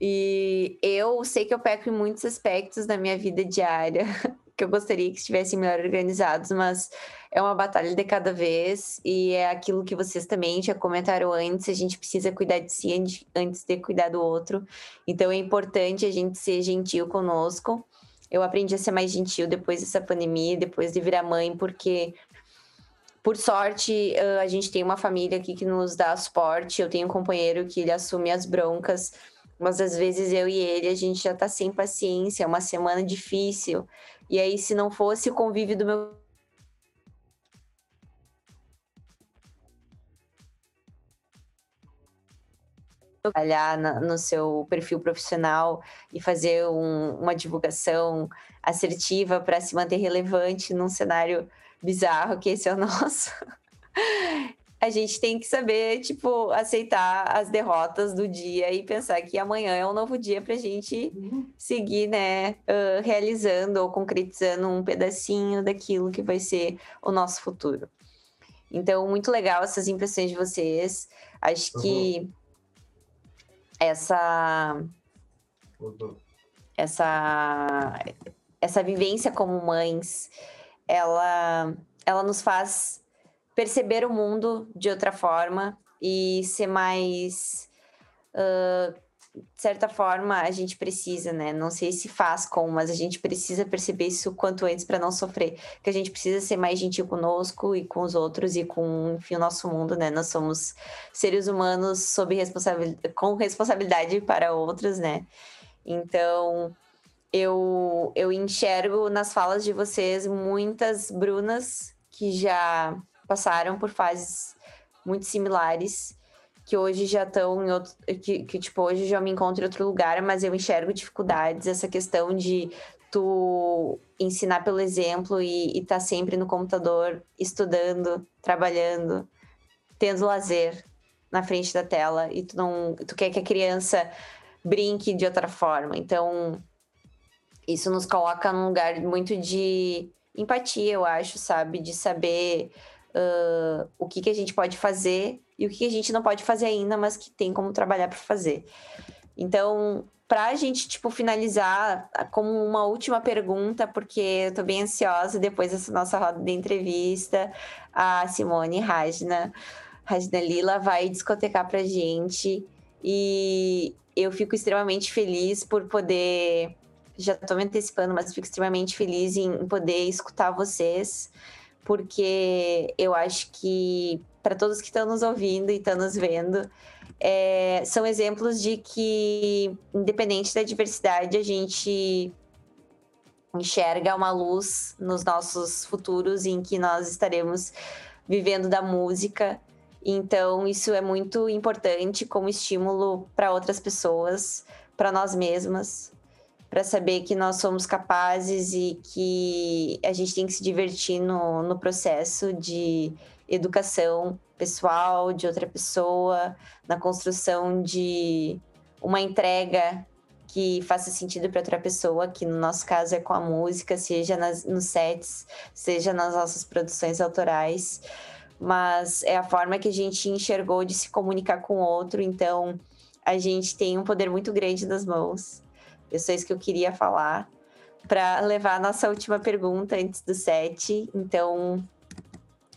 E 0.00 0.78
eu 0.82 1.24
sei 1.24 1.44
que 1.44 1.54
eu 1.54 1.58
peco 1.58 1.88
em 1.88 1.92
muitos 1.92 2.24
aspectos 2.24 2.86
da 2.86 2.96
minha 2.96 3.16
vida 3.16 3.44
diária, 3.44 4.04
que 4.56 4.64
eu 4.64 4.68
gostaria 4.68 5.10
que 5.10 5.18
estivessem 5.18 5.58
melhor 5.58 5.80
organizados, 5.80 6.50
mas 6.50 6.90
é 7.30 7.40
uma 7.40 7.54
batalha 7.54 7.94
de 7.94 8.04
cada 8.04 8.32
vez 8.32 9.00
e 9.04 9.32
é 9.32 9.50
aquilo 9.50 9.84
que 9.84 9.96
vocês 9.96 10.26
também 10.26 10.62
já 10.62 10.74
comentaram 10.74 11.32
antes, 11.32 11.68
a 11.68 11.72
gente 11.72 11.98
precisa 11.98 12.30
cuidar 12.32 12.60
de 12.60 12.72
si 12.72 12.92
antes 13.34 13.64
de 13.64 13.76
cuidar 13.78 14.08
do 14.08 14.20
outro. 14.22 14.64
Então 15.06 15.30
é 15.30 15.36
importante 15.36 16.06
a 16.06 16.12
gente 16.12 16.38
ser 16.38 16.62
gentil 16.62 17.08
conosco 17.08 17.84
eu 18.30 18.42
aprendi 18.42 18.74
a 18.74 18.78
ser 18.78 18.90
mais 18.90 19.10
gentil 19.10 19.46
depois 19.46 19.80
dessa 19.80 20.00
pandemia, 20.00 20.56
depois 20.56 20.92
de 20.92 21.00
virar 21.00 21.22
mãe, 21.22 21.56
porque 21.56 22.14
por 23.22 23.38
sorte, 23.38 24.14
a 24.38 24.46
gente 24.46 24.70
tem 24.70 24.82
uma 24.82 24.98
família 24.98 25.38
aqui 25.38 25.54
que 25.54 25.64
nos 25.64 25.96
dá 25.96 26.14
suporte. 26.14 26.82
Eu 26.82 26.90
tenho 26.90 27.06
um 27.06 27.10
companheiro 27.10 27.64
que 27.64 27.80
ele 27.80 27.90
assume 27.90 28.30
as 28.30 28.44
broncas, 28.44 29.14
mas 29.58 29.80
às 29.80 29.96
vezes 29.96 30.30
eu 30.30 30.46
e 30.46 30.58
ele 30.58 30.88
a 30.88 30.94
gente 30.94 31.22
já 31.22 31.32
tá 31.34 31.48
sem 31.48 31.72
paciência, 31.72 32.44
é 32.44 32.46
uma 32.46 32.60
semana 32.60 33.02
difícil. 33.02 33.88
E 34.28 34.38
aí, 34.38 34.58
se 34.58 34.74
não 34.74 34.90
fosse 34.90 35.30
o 35.30 35.34
convívio 35.34 35.74
do 35.74 35.86
meu 35.86 36.23
trabalhar 43.24 43.78
na, 43.78 44.00
no 44.00 44.18
seu 44.18 44.66
perfil 44.68 45.00
profissional 45.00 45.82
e 46.12 46.20
fazer 46.20 46.66
um, 46.66 47.14
uma 47.20 47.34
divulgação 47.34 48.28
assertiva 48.62 49.40
para 49.40 49.60
se 49.60 49.74
manter 49.74 49.96
relevante 49.96 50.74
num 50.74 50.88
cenário 50.88 51.48
bizarro 51.82 52.38
que 52.38 52.50
esse 52.50 52.68
é 52.68 52.74
o 52.74 52.76
nosso. 52.78 53.30
a 54.78 54.90
gente 54.90 55.18
tem 55.18 55.38
que 55.38 55.46
saber, 55.46 56.00
tipo, 56.00 56.50
aceitar 56.50 57.24
as 57.34 57.48
derrotas 57.48 58.12
do 58.12 58.28
dia 58.28 58.70
e 58.70 58.82
pensar 58.82 59.22
que 59.22 59.38
amanhã 59.38 59.74
é 59.74 59.86
um 59.86 59.94
novo 59.94 60.18
dia 60.18 60.42
para 60.42 60.54
a 60.54 60.58
gente 60.58 61.10
uhum. 61.14 61.46
seguir, 61.56 62.06
né, 62.06 62.50
uh, 62.50 63.02
realizando 63.02 63.78
ou 63.78 63.90
concretizando 63.90 64.68
um 64.68 64.84
pedacinho 64.84 65.62
daquilo 65.62 66.10
que 66.10 66.22
vai 66.22 66.38
ser 66.38 66.78
o 67.00 67.10
nosso 67.10 67.40
futuro. 67.40 67.88
Então, 68.70 69.08
muito 69.08 69.30
legal 69.30 69.62
essas 69.62 69.88
impressões 69.88 70.30
de 70.30 70.36
vocês. 70.36 71.08
Acho 71.40 71.70
uhum. 71.76 71.82
que 71.82 72.30
essa 73.78 74.82
essa 76.76 77.92
essa 78.60 78.82
vivência 78.82 79.30
como 79.30 79.64
mães, 79.64 80.30
ela 80.88 81.74
ela 82.06 82.22
nos 82.22 82.40
faz 82.40 83.02
perceber 83.54 84.04
o 84.04 84.12
mundo 84.12 84.70
de 84.74 84.90
outra 84.90 85.12
forma 85.12 85.78
e 86.02 86.42
ser 86.44 86.66
mais 86.66 87.68
uh, 88.34 89.03
de 89.34 89.60
certa 89.60 89.88
forma, 89.88 90.40
a 90.40 90.50
gente 90.52 90.76
precisa, 90.76 91.32
né? 91.32 91.52
Não 91.52 91.68
sei 91.68 91.90
se 91.90 92.08
faz 92.08 92.46
como, 92.46 92.70
mas 92.70 92.88
a 92.88 92.94
gente 92.94 93.18
precisa 93.18 93.64
perceber 93.64 94.06
isso 94.06 94.32
quanto 94.32 94.64
antes 94.64 94.84
para 94.84 94.98
não 94.98 95.10
sofrer. 95.10 95.58
Que 95.82 95.90
a 95.90 95.92
gente 95.92 96.10
precisa 96.12 96.40
ser 96.40 96.56
mais 96.56 96.78
gentil 96.78 97.04
conosco 97.06 97.74
e 97.74 97.84
com 97.84 98.02
os 98.02 98.14
outros 98.14 98.54
e 98.54 98.64
com, 98.64 99.16
enfim, 99.18 99.34
o 99.34 99.40
nosso 99.40 99.68
mundo, 99.68 99.96
né? 99.96 100.08
Nós 100.08 100.28
somos 100.28 100.74
seres 101.12 101.48
humanos 101.48 102.10
sob 102.10 102.32
responsabilidade, 102.32 103.12
com 103.14 103.34
responsabilidade 103.34 104.20
para 104.20 104.52
outros, 104.54 104.98
né? 104.98 105.26
Então, 105.84 106.72
eu, 107.32 108.12
eu 108.14 108.30
enxergo 108.30 109.10
nas 109.10 109.32
falas 109.32 109.64
de 109.64 109.72
vocês 109.72 110.28
muitas 110.28 111.10
Brunas 111.10 111.92
que 112.08 112.30
já 112.30 112.96
passaram 113.26 113.80
por 113.80 113.90
fases 113.90 114.54
muito 115.04 115.24
similares 115.24 116.16
que 116.64 116.76
hoje 116.76 117.06
já 117.06 117.24
estão 117.24 117.64
em 117.64 117.70
outro. 117.70 117.92
Que, 118.22 118.44
que, 118.44 118.58
tipo, 118.58 118.82
hoje 118.82 119.06
já 119.06 119.20
me 119.20 119.30
encontro 119.30 119.62
em 119.62 119.66
outro 119.66 119.86
lugar, 119.86 120.22
mas 120.22 120.42
eu 120.42 120.54
enxergo 120.54 120.92
dificuldades, 120.92 121.66
essa 121.66 121.88
questão 121.88 122.34
de 122.34 122.70
tu 123.10 123.98
ensinar 124.18 124.64
pelo 124.64 124.80
exemplo 124.80 125.40
e 125.40 125.78
estar 125.78 125.96
tá 125.96 126.00
sempre 126.00 126.36
no 126.36 126.46
computador, 126.46 127.22
estudando, 127.38 128.26
trabalhando, 128.42 129.28
tendo 129.98 130.26
lazer 130.26 130.84
na 131.30 131.42
frente 131.42 131.72
da 131.74 131.84
tela 131.84 132.32
e 132.32 132.42
tu 132.42 132.56
não. 132.56 132.94
Tu 132.94 133.14
quer 133.14 133.30
que 133.30 133.38
a 133.38 133.44
criança 133.44 134.10
brinque 134.64 135.12
de 135.12 135.26
outra 135.26 135.48
forma. 135.48 135.96
Então, 135.96 136.62
isso 137.68 137.90
nos 137.90 138.06
coloca 138.06 138.52
num 138.52 138.68
lugar 138.68 139.00
muito 139.00 139.36
de 139.36 140.10
empatia, 140.34 140.92
eu 140.92 141.04
acho, 141.04 141.38
sabe? 141.38 141.78
De 141.80 141.92
saber 141.92 142.72
uh, 143.14 143.88
o 143.98 144.08
que, 144.08 144.22
que 144.22 144.30
a 144.30 144.34
gente 144.34 144.54
pode 144.54 144.78
fazer 144.78 145.43
e 145.58 145.66
o 145.66 145.70
que 145.70 145.86
a 145.86 145.90
gente 145.90 146.12
não 146.12 146.22
pode 146.22 146.42
fazer 146.42 146.66
ainda, 146.66 146.96
mas 146.96 147.16
que 147.16 147.30
tem 147.30 147.52
como 147.52 147.72
trabalhar 147.72 148.08
para 148.08 148.18
fazer. 148.18 148.64
Então, 149.36 150.04
para 150.26 150.46
a 150.46 150.54
gente, 150.54 150.88
tipo, 150.88 151.10
finalizar 151.10 152.08
como 152.30 152.50
uma 152.50 152.86
última 152.86 153.20
pergunta, 153.20 153.86
porque 153.86 154.20
eu 154.20 154.48
estou 154.48 154.64
bem 154.64 154.82
ansiosa 154.82 155.38
depois 155.38 155.70
dessa 155.70 155.92
nossa 155.92 156.18
roda 156.18 156.40
de 156.40 156.52
entrevista, 156.52 157.52
a 157.92 158.26
Simone 158.28 158.80
Rajna, 158.80 159.52
Rajna 160.04 160.40
Lila 160.40 160.78
vai 160.78 161.08
discotecar 161.08 161.68
para 161.68 161.84
gente 161.84 162.66
e 163.02 163.94
eu 164.16 164.32
fico 164.32 164.54
extremamente 164.54 165.12
feliz 165.12 165.62
por 165.64 165.84
poder, 165.88 166.74
já 167.16 167.34
estou 167.34 167.56
me 167.56 167.64
antecipando, 167.64 168.14
mas 168.14 168.34
fico 168.34 168.46
extremamente 168.46 168.96
feliz 168.96 169.36
em 169.36 169.66
poder 169.66 170.08
escutar 170.08 170.50
vocês, 170.50 171.30
porque 171.84 172.94
eu 172.96 173.14
acho 173.14 173.50
que 173.52 174.22
para 174.44 174.54
todos 174.54 174.78
que 174.78 174.88
estão 174.88 175.06
nos 175.06 175.22
ouvindo 175.22 175.70
e 175.70 175.76
estão 175.76 175.96
nos 175.96 176.14
vendo, 176.14 176.70
é, 177.18 177.82
são 177.86 178.04
exemplos 178.04 178.60
de 178.60 178.76
que, 178.76 179.74
independente 179.94 180.54
da 180.54 180.62
diversidade, 180.62 181.38
a 181.38 181.42
gente 181.42 182.30
enxerga 183.54 184.14
uma 184.14 184.30
luz 184.30 184.94
nos 184.98 185.24
nossos 185.24 185.86
futuros 185.86 186.44
em 186.44 186.60
que 186.60 186.78
nós 186.78 187.08
estaremos 187.08 187.72
vivendo 188.28 188.68
da 188.68 188.82
música. 188.82 189.58
Então, 190.04 190.68
isso 190.68 190.92
é 190.92 191.00
muito 191.00 191.48
importante 191.48 192.26
como 192.26 192.46
estímulo 192.46 193.26
para 193.34 193.50
outras 193.50 193.80
pessoas, 193.80 194.66
para 194.94 195.10
nós 195.10 195.34
mesmas, 195.34 196.12
para 196.68 196.84
saber 196.84 197.22
que 197.22 197.34
nós 197.34 197.56
somos 197.56 197.86
capazes 197.86 198.74
e 198.74 199.00
que 199.02 199.98
a 200.04 200.12
gente 200.12 200.34
tem 200.34 200.44
que 200.44 200.52
se 200.52 200.62
divertir 200.62 201.18
no, 201.18 201.62
no 201.62 201.78
processo 201.78 202.52
de 202.52 203.14
educação 203.48 204.38
pessoal 204.56 205.32
de 205.32 205.46
outra 205.46 205.66
pessoa, 205.66 206.56
na 206.86 206.98
construção 206.98 207.82
de 207.82 208.60
uma 209.02 209.20
entrega 209.20 210.06
que 210.46 210.80
faça 210.82 211.10
sentido 211.10 211.48
para 211.50 211.60
outra 211.60 211.80
pessoa, 211.80 212.28
que 212.28 212.46
no 212.46 212.58
nosso 212.58 212.86
caso 212.86 213.14
é 213.14 213.20
com 213.20 213.32
a 213.32 213.40
música, 213.40 213.96
seja 213.96 214.36
nas, 214.36 214.64
nos 214.64 214.84
sets, 214.84 215.46
seja 215.74 216.12
nas 216.12 216.34
nossas 216.34 216.62
produções 216.64 217.20
autorais 217.20 218.00
mas 218.58 219.22
é 219.24 219.36
a 219.36 219.42
forma 219.42 219.78
que 219.78 219.88
a 219.88 219.92
gente 219.92 220.28
enxergou 220.28 220.84
de 220.84 220.94
se 220.94 221.10
comunicar 221.10 221.58
com 221.58 221.76
o 221.76 221.84
outro, 221.84 222.22
então 222.22 222.78
a 223.24 223.38
gente 223.38 223.76
tem 223.76 223.98
um 223.98 224.04
poder 224.04 224.30
muito 224.30 224.52
grande 224.52 224.86
nas 224.86 225.04
mãos. 225.04 225.62
Só 226.16 226.32
isso 226.32 226.46
que 226.46 226.52
eu 226.52 226.58
queria 226.58 226.92
falar 226.92 227.48
para 228.06 228.40
levar 228.40 228.76
a 228.76 228.80
nossa 228.80 229.08
última 229.08 229.38
pergunta 229.38 229.96
antes 229.96 230.20
do 230.20 230.34
set. 230.34 231.08
Então, 231.14 231.82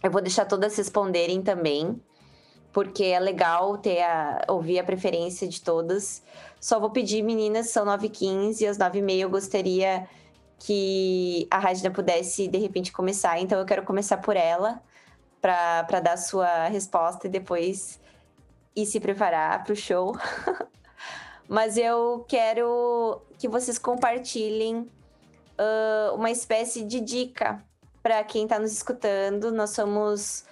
eu 0.03 0.11
vou 0.11 0.21
deixar 0.21 0.45
todas 0.45 0.75
responderem 0.77 1.41
também, 1.41 1.99
porque 2.71 3.05
é 3.05 3.19
legal 3.19 3.77
ter 3.77 4.01
a, 4.01 4.45
ouvir 4.49 4.79
a 4.79 4.83
preferência 4.83 5.47
de 5.47 5.61
todas. 5.61 6.23
Só 6.59 6.79
vou 6.79 6.89
pedir, 6.89 7.23
meninas, 7.23 7.69
são 7.69 7.85
9h15 7.85 8.61
e 8.61 8.67
às 8.67 8.77
9h30 8.77 9.17
eu 9.17 9.29
gostaria 9.29 10.07
que 10.59 11.47
a 11.51 11.59
Rajna 11.59 11.91
pudesse, 11.91 12.47
de 12.47 12.57
repente, 12.57 12.91
começar. 12.91 13.39
Então, 13.39 13.59
eu 13.59 13.65
quero 13.65 13.83
começar 13.83 14.17
por 14.17 14.35
ela 14.35 14.81
para 15.41 15.99
dar 15.99 16.17
sua 16.17 16.67
resposta 16.67 17.27
e 17.27 17.29
depois 17.29 17.99
ir 18.75 18.85
se 18.85 18.99
preparar 18.99 19.63
para 19.63 19.73
o 19.73 19.75
show. 19.75 20.15
Mas 21.47 21.77
eu 21.77 22.25
quero 22.27 23.21
que 23.39 23.47
vocês 23.47 23.77
compartilhem 23.77 24.79
uh, 24.79 26.15
uma 26.15 26.29
espécie 26.29 26.83
de 26.83 26.99
dica 26.99 27.63
para 28.07 28.23
quem 28.23 28.43
está 28.43 28.57
nos 28.57 28.71
escutando. 28.71 29.51
Nós 29.51 29.71
somos 29.71 30.45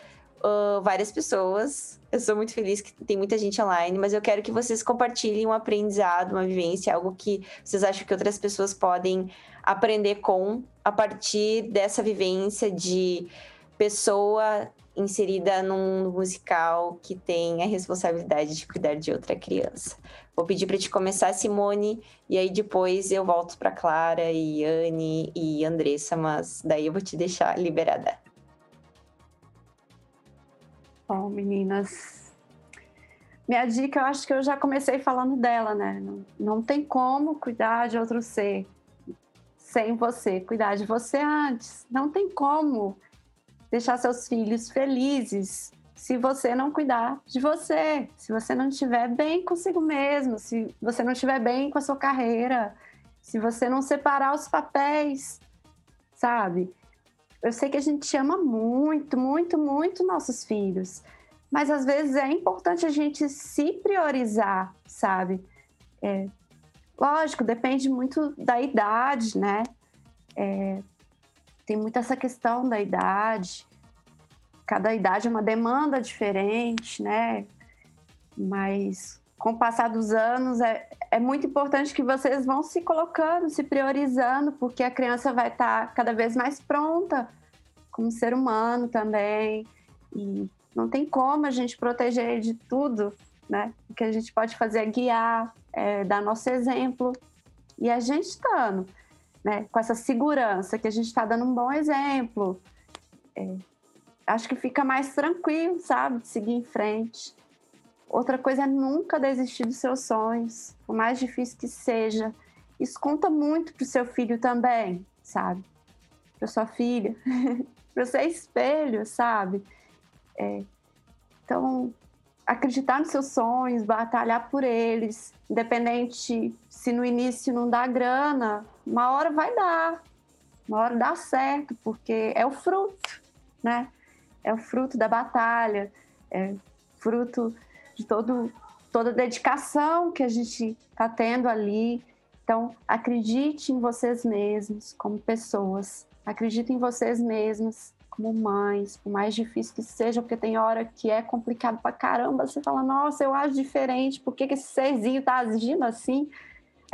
uh, 0.44 0.82
várias 0.82 1.10
pessoas. 1.10 1.98
Eu 2.12 2.20
sou 2.20 2.36
muito 2.36 2.54
feliz 2.54 2.82
que 2.82 2.92
tem 3.06 3.16
muita 3.16 3.38
gente 3.38 3.62
online, 3.62 3.98
mas 3.98 4.12
eu 4.12 4.20
quero 4.20 4.42
que 4.42 4.52
vocês 4.52 4.84
compartilhem 4.84 5.48
um 5.48 5.54
aprendizado, 5.54 6.34
uma 6.34 6.46
vivência, 6.46 6.94
algo 6.94 7.16
que 7.18 7.48
vocês 7.64 7.82
acham 7.82 8.06
que 8.06 8.12
outras 8.12 8.38
pessoas 8.38 8.74
podem 8.74 9.32
aprender 9.64 10.16
com 10.16 10.64
a 10.84 10.92
partir 10.92 11.62
dessa 11.72 12.04
vivência 12.04 12.70
de 12.70 13.26
pessoa 13.78 14.70
inserida 14.96 15.62
num 15.62 16.10
musical 16.12 17.00
que 17.02 17.16
tem 17.16 17.62
a 17.62 17.68
responsabilidade 17.68 18.56
de 18.56 18.68
cuidar 18.68 18.96
de 18.96 19.12
outra 19.12 19.36
criança. 19.36 19.98
Vou 20.36 20.46
pedir 20.46 20.66
para 20.66 20.78
te 20.78 20.90
começar, 20.90 21.34
Simone, 21.34 22.04
e 22.30 22.38
aí 22.38 22.50
depois 22.50 23.12
eu 23.12 23.26
volto 23.26 23.58
para 23.58 23.72
Clara 23.72 24.32
e 24.32 24.64
Anne 24.64 25.32
e 25.36 25.64
Andressa, 25.66 26.16
mas 26.16 26.62
daí 26.64 26.88
eu 26.88 26.94
vou 26.94 27.02
te 27.02 27.16
deixar 27.16 27.58
liberada. 27.58 28.20
Bom, 31.08 31.30
meninas, 31.30 32.34
minha 33.48 33.66
dica, 33.66 34.00
eu 34.00 34.06
acho 34.06 34.26
que 34.26 34.34
eu 34.34 34.42
já 34.42 34.58
comecei 34.58 35.00
falando 35.00 35.38
dela, 35.38 35.76
né? 35.76 36.00
Não, 36.02 36.26
não 36.40 36.62
tem 36.62 36.84
como 36.84 37.36
cuidar 37.36 37.88
de 37.88 37.98
outro 37.98 38.22
ser 38.22 38.68
sem 39.56 39.96
você, 39.96 40.40
cuidar 40.40 40.76
de 40.76 40.86
você 40.86 41.18
antes. 41.18 41.86
Não 41.92 42.10
tem 42.10 42.30
como 42.30 42.98
deixar 43.70 43.98
seus 43.98 44.28
filhos 44.28 44.70
felizes 44.70 45.72
se 45.96 46.18
você 46.18 46.54
não 46.54 46.72
cuidar 46.72 47.20
de 47.26 47.40
você, 47.40 48.08
se 48.18 48.32
você 48.32 48.54
não 48.54 48.68
estiver 48.68 49.08
bem 49.08 49.44
consigo 49.44 49.80
mesmo, 49.80 50.38
se 50.38 50.76
você 50.82 51.02
não 51.02 51.14
estiver 51.14 51.40
bem 51.40 51.70
com 51.70 51.78
a 51.78 51.82
sua 51.82 51.96
carreira, 51.96 52.76
se 53.22 53.40
você 53.40 53.70
não 53.70 53.82
separar 53.82 54.36
os 54.36 54.48
papéis, 54.48 55.40
sabe? 56.14 56.72
Eu 57.42 57.52
sei 57.52 57.70
que 57.70 57.78
a 57.78 57.82
gente 57.82 58.16
ama 58.18 58.38
muito, 58.38 59.18
muito, 59.18 59.58
muito 59.58 60.06
nossos 60.06 60.44
filhos, 60.44 61.02
mas 61.50 61.72
às 61.72 61.86
vezes 61.86 62.16
é 62.16 62.28
importante 62.28 62.86
a 62.86 62.90
gente 62.90 63.28
se 63.30 63.74
priorizar, 63.74 64.76
sabe? 64.86 65.44
É, 66.02 66.28
lógico, 67.00 67.44
depende 67.44 67.90
muito 67.90 68.34
da 68.38 68.62
idade, 68.62 69.38
né? 69.38 69.64
É, 70.36 70.84
tem 71.66 71.76
muito 71.76 71.98
essa 71.98 72.16
questão 72.16 72.68
da 72.68 72.80
idade. 72.80 73.66
Cada 74.66 74.94
idade 74.94 75.28
é 75.28 75.32
uma 75.32 75.42
demanda 75.42 76.00
diferente, 76.00 77.02
né? 77.02 77.46
Mas 78.38 79.22
com 79.38 79.52
o 79.52 79.58
passar 79.58 79.90
dos 79.90 80.12
anos, 80.12 80.62
é, 80.62 80.88
é 81.12 81.20
muito 81.20 81.46
importante 81.46 81.94
que 81.94 82.04
vocês 82.04 82.46
vão 82.46 82.64
se 82.64 82.82
colocando, 82.82 83.50
se 83.50 83.64
priorizando, 83.64 84.52
porque 84.52 84.84
a 84.84 84.92
criança 84.92 85.34
vai 85.34 85.50
estar 85.50 85.88
tá 85.88 85.94
cada 85.94 86.14
vez 86.14 86.36
mais 86.36 86.60
pronta 86.60 87.28
como 87.92 88.12
ser 88.12 88.34
humano 88.34 88.88
também. 88.88 89.66
E 90.16 90.50
não 90.76 90.90
tem 90.90 91.06
como 91.06 91.46
a 91.46 91.52
gente 91.52 91.78
proteger 91.78 92.40
de 92.40 92.54
tudo, 92.54 93.14
né? 93.50 93.74
O 93.90 93.94
que 93.94 94.04
a 94.04 94.12
gente 94.12 94.32
pode 94.34 94.56
fazer 94.56 94.80
é 94.80 94.86
guiar, 94.86 95.54
é, 95.72 96.04
dar 96.04 96.22
nosso 96.22 96.50
exemplo. 96.50 97.14
E 97.78 97.90
a 97.90 98.00
gente 98.00 98.26
estando 98.26 98.86
né, 99.46 99.68
com 99.72 99.80
essa 99.80 99.94
segurança, 99.94 100.80
que 100.80 100.88
a 100.88 100.92
gente 100.92 101.06
está 101.06 101.24
dando 101.24 101.46
um 101.46 101.54
bom 101.54 101.72
exemplo, 101.72 102.60
é, 103.36 103.56
acho 104.26 104.50
que 104.50 104.56
fica 104.56 104.84
mais 104.84 105.14
tranquilo, 105.14 105.80
sabe, 105.80 106.18
de 106.22 106.28
seguir 106.28 106.54
em 106.54 106.64
frente. 106.64 107.36
Outra 108.10 108.40
coisa 108.40 108.64
é 108.64 108.66
nunca 108.66 109.20
desistir 109.20 109.68
dos 109.68 109.78
seus 109.78 110.00
sonhos, 110.00 110.76
por 110.88 110.96
mais 110.96 111.20
difícil 111.20 111.60
que 111.60 111.68
seja. 111.68 112.34
Isso 112.80 113.00
conta 113.00 113.30
muito 113.30 113.72
para 113.76 113.84
o 113.84 113.88
seu 113.88 114.04
filho 114.04 114.40
também, 114.40 115.06
sabe? 115.22 115.64
Para 116.40 116.48
sua 116.48 116.66
filha, 116.66 117.16
para 117.94 118.04
seu 118.04 118.22
espelho, 118.22 119.06
sabe? 119.06 119.64
É, 120.36 120.64
então, 121.44 121.94
acreditar 122.48 122.98
nos 122.98 123.10
seus 123.10 123.28
sonhos, 123.28 123.84
batalhar 123.84 124.50
por 124.50 124.64
eles, 124.64 125.36
independente 125.48 126.52
se 126.68 126.92
no 126.92 127.06
início 127.06 127.54
não 127.54 127.70
dá 127.70 127.86
grana, 127.86 128.66
uma 128.86 129.12
hora 129.12 129.32
vai 129.32 129.54
dar, 129.56 130.04
uma 130.68 130.80
hora 130.80 130.96
dá 130.96 131.16
certo, 131.16 131.76
porque 131.84 132.34
é 132.36 132.46
o 132.46 132.52
fruto, 132.52 133.22
né? 133.64 133.88
É 134.44 134.54
o 134.54 134.58
fruto 134.58 134.98
da 134.98 135.08
batalha, 135.08 135.92
é 136.30 136.54
fruto 136.98 137.56
de 137.96 138.06
todo, 138.06 138.52
toda 138.92 139.10
a 139.10 139.14
dedicação 139.14 140.12
que 140.12 140.24
a 140.24 140.28
gente 140.28 140.78
está 140.92 141.10
tendo 141.10 141.48
ali. 141.48 142.04
Então, 142.44 142.76
acredite 142.88 143.72
em 143.72 143.80
vocês 143.80 144.24
mesmos 144.24 144.94
como 144.98 145.18
pessoas, 145.18 146.06
acredite 146.26 146.72
em 146.72 146.78
vocês 146.78 147.20
mesmos 147.20 147.94
como 148.16 148.34
mães, 148.34 148.98
por 148.98 149.12
mais 149.12 149.36
difícil 149.36 149.76
que 149.76 149.84
seja, 149.84 150.22
porque 150.22 150.38
tem 150.38 150.58
hora 150.58 150.86
que 150.86 151.12
é 151.12 151.22
complicado 151.22 151.82
pra 151.82 151.92
caramba, 151.92 152.48
você 152.48 152.62
fala, 152.62 152.82
nossa, 152.82 153.24
eu 153.24 153.34
acho 153.34 153.54
diferente, 153.54 154.22
por 154.22 154.34
que, 154.34 154.48
que 154.48 154.54
esse 154.54 154.72
serzinho 154.72 155.22
tá 155.22 155.38
agindo 155.38 155.84
assim? 155.84 156.30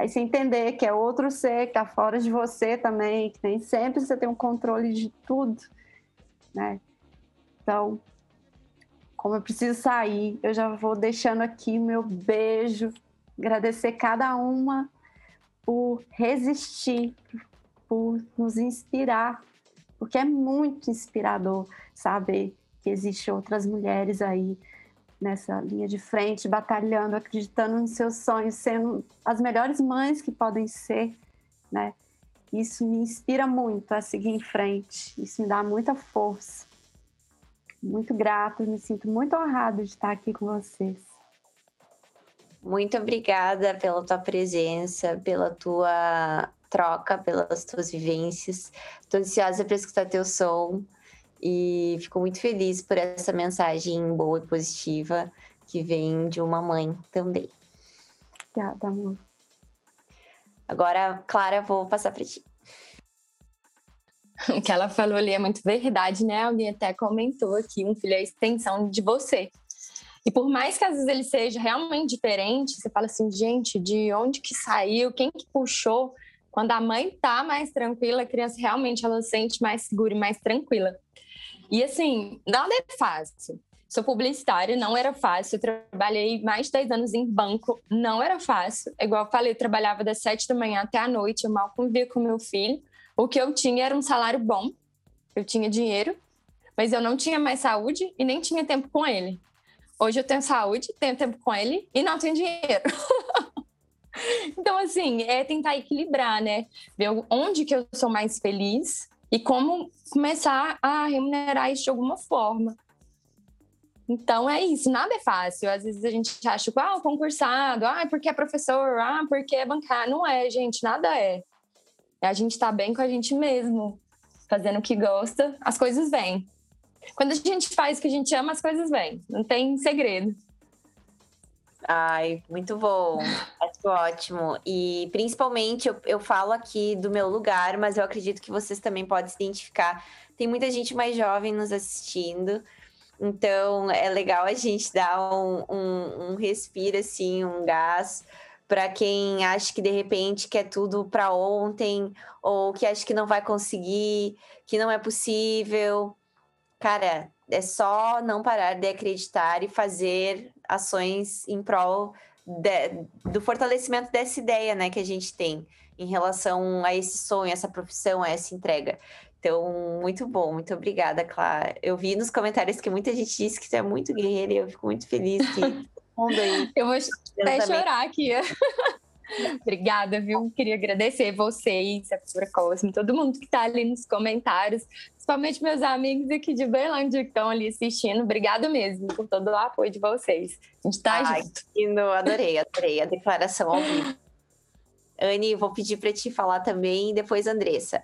Aí 0.02 0.10
você 0.10 0.20
entender 0.20 0.74
que 0.74 0.86
é 0.86 0.94
outro 0.94 1.30
ser 1.30 1.68
que 1.68 1.74
tá 1.74 1.86
fora 1.86 2.20
de 2.20 2.32
você 2.32 2.78
também, 2.78 3.30
que 3.30 3.40
nem 3.44 3.60
sempre 3.60 4.02
você 4.02 4.18
tem 4.18 4.28
um 4.28 4.36
controle 4.36 4.94
de 4.94 5.10
tudo, 5.26 5.62
né? 6.54 6.80
Então, 7.62 8.00
como 9.16 9.36
eu 9.36 9.42
preciso 9.42 9.80
sair, 9.80 10.40
eu 10.42 10.54
já 10.54 10.70
vou 10.70 10.96
deixando 10.96 11.42
aqui 11.42 11.78
meu 11.78 12.02
beijo, 12.02 12.92
agradecer 13.38 13.94
cada 13.94 14.36
uma 14.36 14.90
por 15.64 16.04
resistir, 16.10 17.16
por 17.88 18.20
nos 18.38 18.58
inspirar 18.58 19.44
porque 20.02 20.18
é 20.18 20.26
muito 20.26 20.90
inspirador 20.90 21.68
saber 21.94 22.58
que 22.82 22.90
existem 22.90 23.32
outras 23.32 23.68
mulheres 23.68 24.20
aí 24.20 24.58
nessa 25.22 25.62
linha 25.62 25.88
de 25.88 26.00
frente, 26.00 26.48
batalhando, 26.48 27.16
acreditando 27.16 27.80
nos 27.80 27.92
seus 27.92 28.18
sonhos, 28.18 28.56
sendo 28.56 29.06
as 29.24 29.40
melhores 29.40 29.80
mães 29.80 30.22
que 30.22 30.32
podem 30.32 30.68
ser, 30.68 31.16
né? 31.72 31.94
Isso 32.52 32.86
me 32.86 32.98
inspira 32.98 33.46
muito 33.46 33.94
a 33.94 34.02
seguir 34.02 34.30
em 34.30 34.40
frente, 34.40 35.14
isso 35.22 35.42
me 35.42 35.48
dá 35.48 35.64
muita 35.64 35.96
força. 35.96 36.66
Muito 37.82 38.14
grato, 38.14 38.64
me 38.64 38.78
sinto 38.78 39.08
muito 39.08 39.36
honrado 39.36 39.84
de 39.84 39.90
estar 39.90 40.12
aqui 40.12 40.34
com 40.34 40.48
vocês. 40.48 40.98
Muito 42.62 42.98
obrigada 42.98 43.74
pela 43.76 44.06
tua 44.06 44.20
presença, 44.20 45.20
pela 45.24 45.50
tua 45.50 46.50
troca, 46.70 47.18
pelas 47.18 47.64
tuas 47.66 47.92
vivências. 47.92 48.72
Estou 49.02 49.20
ansiosa 49.20 49.64
para 49.64 49.76
escutar 49.76 50.06
teu 50.08 50.26
som 50.26 50.84
e 51.42 51.98
fico 52.00 52.20
muito 52.20 52.40
feliz 52.40 52.82
por 52.82 52.98
essa 52.98 53.34
mensagem 53.34 54.16
boa 54.16 54.40
e 54.40 54.48
positiva 54.48 55.32
que 55.66 55.82
vem 55.82 56.30
de 56.30 56.42
uma 56.42 56.62
mãe 56.62 56.96
também. 57.12 57.50
Obrigada, 58.52 58.88
amor. 58.88 59.18
Agora, 60.68 61.24
Clara, 61.28 61.62
vou 61.62 61.86
passar 61.86 62.12
para 62.12 62.24
ti. 62.24 62.44
O 64.58 64.62
que 64.62 64.72
ela 64.72 64.90
falou 64.90 65.16
ali 65.16 65.32
é 65.32 65.38
muito 65.38 65.62
verdade, 65.64 66.26
né? 66.26 66.44
Alguém 66.44 66.70
até 66.70 66.94
comentou 66.94 67.56
aqui, 67.56 67.86
um 67.86 67.94
filho 67.94 68.14
é 68.14 68.18
a 68.18 68.22
extensão 68.22 68.90
de 68.90 69.02
você. 69.02 69.52
E 70.26 70.32
por 70.32 70.50
mais 70.50 70.78
que 70.78 70.84
às 70.84 70.94
vezes 70.94 71.08
ele 71.08 71.24
seja 71.24 71.60
realmente 71.60 72.16
diferente, 72.16 72.74
você 72.74 72.90
fala 72.90 73.06
assim, 73.06 73.32
gente, 73.32 73.80
de 73.80 74.14
onde 74.14 74.40
que 74.40 74.56
saiu, 74.56 75.12
quem 75.12 75.32
que 75.32 75.46
puxou? 75.52 76.14
Quando 76.52 76.72
a 76.72 76.82
mãe 76.82 77.18
tá 77.22 77.44
mais 77.44 77.72
tranquila, 77.72 78.24
a 78.24 78.26
criança 78.26 78.56
realmente 78.60 79.06
ela 79.06 79.22
se 79.22 79.30
sente 79.30 79.62
mais 79.62 79.84
segura 79.84 80.14
e 80.14 80.20
mais 80.20 80.38
tranquila. 80.40 80.96
E 81.72 81.82
assim, 81.82 82.42
nada 82.46 82.76
é 82.76 82.98
fácil. 82.98 83.58
Sou 83.88 84.04
publicitária, 84.04 84.76
não 84.76 84.96
era 84.96 85.14
fácil. 85.14 85.56
Eu 85.56 85.62
trabalhei 85.62 86.42
mais 86.44 86.66
de 86.66 86.74
10 86.74 86.92
anos 86.92 87.14
em 87.14 87.26
banco, 87.26 87.82
não 87.90 88.22
era 88.22 88.40
fácil. 88.42 88.94
É 89.00 89.06
igual 89.06 89.24
eu 89.24 89.32
falei, 89.32 89.54
eu 89.54 89.58
trabalhava 89.58 90.04
das 90.04 90.20
7 90.20 90.50
da 90.50 90.56
manhã 90.56 90.82
até 90.82 90.98
a 90.98 91.08
noite, 91.08 91.46
eu 91.46 91.52
mal 91.52 91.72
convivia 91.74 92.06
com 92.06 92.20
meu 92.20 92.38
filho. 92.40 92.82
O 93.16 93.26
que 93.28 93.40
eu 93.40 93.54
tinha 93.54 93.86
era 93.86 93.96
um 93.96 94.02
salário 94.02 94.40
bom, 94.40 94.72
eu 95.34 95.46
tinha 95.46 95.70
dinheiro, 95.70 96.16
mas 96.76 96.92
eu 96.92 97.02
não 97.02 97.16
tinha 97.16 97.40
mais 97.40 97.62
saúde 97.62 98.14
e 98.20 98.26
nem 98.26 98.42
tinha 98.42 98.66
tempo 98.66 98.90
com 98.90 99.06
ele. 99.06 99.40
Hoje 99.98 100.20
eu 100.20 100.24
tenho 100.24 100.42
saúde, 100.42 100.94
tenho 101.00 101.16
tempo 101.16 101.38
com 101.40 101.54
ele 101.54 101.88
e 101.94 102.04
não 102.04 102.18
tenho 102.18 102.34
dinheiro. 102.34 102.84
então, 104.58 104.78
assim, 104.78 105.22
é 105.24 105.44
tentar 105.44 105.78
equilibrar, 105.78 106.42
né? 106.42 106.66
Ver 106.98 107.10
onde 107.30 107.64
que 107.64 107.76
eu 107.76 107.88
sou 107.94 108.10
mais 108.10 108.40
feliz 108.40 109.11
e 109.32 109.40
como 109.40 109.90
começar 110.10 110.78
a 110.82 111.06
remunerar 111.06 111.72
isso 111.72 111.84
de 111.84 111.90
alguma 111.90 112.18
forma. 112.18 112.76
Então 114.10 114.50
é 114.50 114.62
isso, 114.62 114.92
nada 114.92 115.14
é 115.14 115.20
fácil. 115.20 115.72
Às 115.72 115.84
vezes 115.84 116.04
a 116.04 116.10
gente 116.10 116.46
acha, 116.46 116.72
ah, 116.76 116.98
o 116.98 117.02
concursado, 117.02 117.86
ah, 117.86 118.06
porque 118.10 118.28
é 118.28 118.34
professor, 118.34 119.00
ah, 119.00 119.24
porque 119.30 119.56
é 119.56 119.66
bancar. 119.66 120.10
Não 120.10 120.28
é, 120.28 120.50
gente, 120.50 120.84
nada 120.84 121.18
é. 121.18 121.44
É 122.22 122.28
a 122.28 122.34
gente 122.34 122.60
tá 122.60 122.72
bem 122.72 122.94
com 122.94 123.02
a 123.02 123.08
gente 123.08 123.34
mesmo, 123.34 123.98
fazendo 124.50 124.80
o 124.80 124.82
que 124.82 124.96
gosta, 124.96 125.56
as 125.62 125.78
coisas 125.78 126.12
vêm. 126.12 126.46
Quando 127.16 127.32
a 127.32 127.36
gente 127.36 127.70
faz 127.70 127.98
o 127.98 128.02
que 128.02 128.08
a 128.08 128.12
gente 128.12 128.36
ama, 128.36 128.52
as 128.52 128.62
coisas 128.62 128.90
vêm. 128.90 129.24
Não 129.30 129.44
tem 129.44 129.78
segredo. 129.78 130.36
Ai, 131.88 132.44
muito 132.50 132.78
bom. 132.78 133.20
Acho 133.60 133.88
ótimo. 133.88 134.58
E 134.66 135.10
principalmente 135.12 135.88
eu, 135.88 135.96
eu 136.06 136.20
falo 136.20 136.52
aqui 136.52 136.96
do 136.96 137.10
meu 137.10 137.28
lugar, 137.28 137.78
mas 137.78 137.98
eu 137.98 138.04
acredito 138.04 138.42
que 138.42 138.52
vocês 138.52 138.80
também 138.80 139.06
podem 139.06 139.30
se 139.30 139.36
identificar. 139.36 140.06
Tem 140.38 140.48
muita 140.48 140.70
gente 140.70 140.96
mais 140.96 141.16
jovem 141.16 141.54
nos 141.54 141.72
assistindo. 141.72 142.64
Então 143.20 143.90
é 143.92 144.10
legal 144.10 144.46
a 144.46 144.54
gente 144.54 144.94
dar 144.94 145.34
um, 145.34 145.64
um, 145.70 146.32
um 146.32 146.36
respiro, 146.36 146.98
assim, 146.98 147.44
um 147.46 147.66
gás 147.66 148.26
para 148.68 148.88
quem 148.88 149.46
acha 149.46 149.74
que 149.74 149.82
de 149.82 149.92
repente 149.92 150.48
quer 150.48 150.64
tudo 150.64 151.04
para 151.04 151.34
ontem, 151.34 152.14
ou 152.42 152.72
que 152.72 152.86
acha 152.86 153.06
que 153.06 153.14
não 153.14 153.28
vai 153.28 153.44
conseguir, 153.44 154.38
que 154.66 154.80
não 154.80 154.90
é 154.90 154.98
possível. 154.98 156.16
Cara, 156.80 157.30
é 157.50 157.62
só 157.62 158.22
não 158.24 158.42
parar 158.42 158.76
de 158.76 158.88
acreditar 158.88 159.62
e 159.62 159.68
fazer 159.68 160.54
ações 160.72 161.48
em 161.48 161.62
prol 161.62 162.14
de, 162.46 163.06
do 163.32 163.42
fortalecimento 163.42 164.12
dessa 164.12 164.40
ideia, 164.40 164.74
né, 164.74 164.90
que 164.90 165.00
a 165.00 165.06
gente 165.06 165.36
tem 165.36 165.66
em 165.98 166.06
relação 166.08 166.84
a 166.84 166.96
esse 166.96 167.18
sonho, 167.18 167.52
essa 167.52 167.68
profissão, 167.68 168.24
a 168.24 168.30
essa 168.30 168.56
entrega. 168.56 168.98
Então, 169.40 170.00
muito 170.02 170.28
bom, 170.28 170.54
muito 170.54 170.74
obrigada, 170.74 171.24
Clara. 171.24 171.76
Eu 171.82 171.98
vi 171.98 172.16
nos 172.16 172.30
comentários 172.30 172.80
que 172.80 172.90
muita 172.90 173.14
gente 173.14 173.36
disse 173.36 173.60
que 173.60 173.68
você 173.68 173.78
é 173.78 173.82
muito 173.82 174.14
guerreira 174.14 174.54
e 174.54 174.58
eu 174.58 174.70
fico 174.70 174.86
muito 174.86 175.08
feliz 175.08 175.48
que 175.54 175.62
mundo 176.18 176.40
aí. 176.40 176.70
Eu 176.76 176.86
vou 176.86 176.96
até 176.96 177.66
chorar 177.66 178.06
aqui. 178.06 178.32
Obrigada, 179.62 180.20
viu? 180.20 180.52
Queria 180.56 180.76
agradecer 180.76 181.32
vocês, 181.32 182.12
a 182.12 182.18
Cultura 182.18 182.50
Cosmo, 182.52 182.92
todo 182.92 183.14
mundo 183.14 183.40
que 183.40 183.46
está 183.46 183.62
ali 183.62 183.86
nos 183.86 184.06
comentários, 184.06 184.84
principalmente 185.12 185.64
meus 185.64 185.82
amigos 185.82 186.30
aqui 186.30 186.54
de 186.54 186.66
Berlândia 186.66 187.24
que 187.24 187.30
estão 187.30 187.50
ali 187.50 187.68
assistindo. 187.68 188.24
Obrigada 188.24 188.68
mesmo 188.70 189.08
por 189.08 189.28
todo 189.28 189.48
o 189.50 189.56
apoio 189.56 189.92
de 189.92 190.00
vocês. 190.00 190.60
A 190.84 190.88
gente 190.88 190.98
está 190.98 191.24
junto. 191.24 191.62
Lindo, 191.76 192.02
adorei, 192.02 192.58
adorei 192.58 193.02
a 193.02 193.06
declaração 193.06 193.72
ao 193.72 193.82
vivo. 193.82 194.16
Anne, 195.20 195.56
vou 195.56 195.72
pedir 195.72 195.98
para 195.98 196.12
te 196.12 196.32
falar 196.32 196.62
também, 196.62 197.14
depois 197.14 197.46
Andressa. 197.46 198.02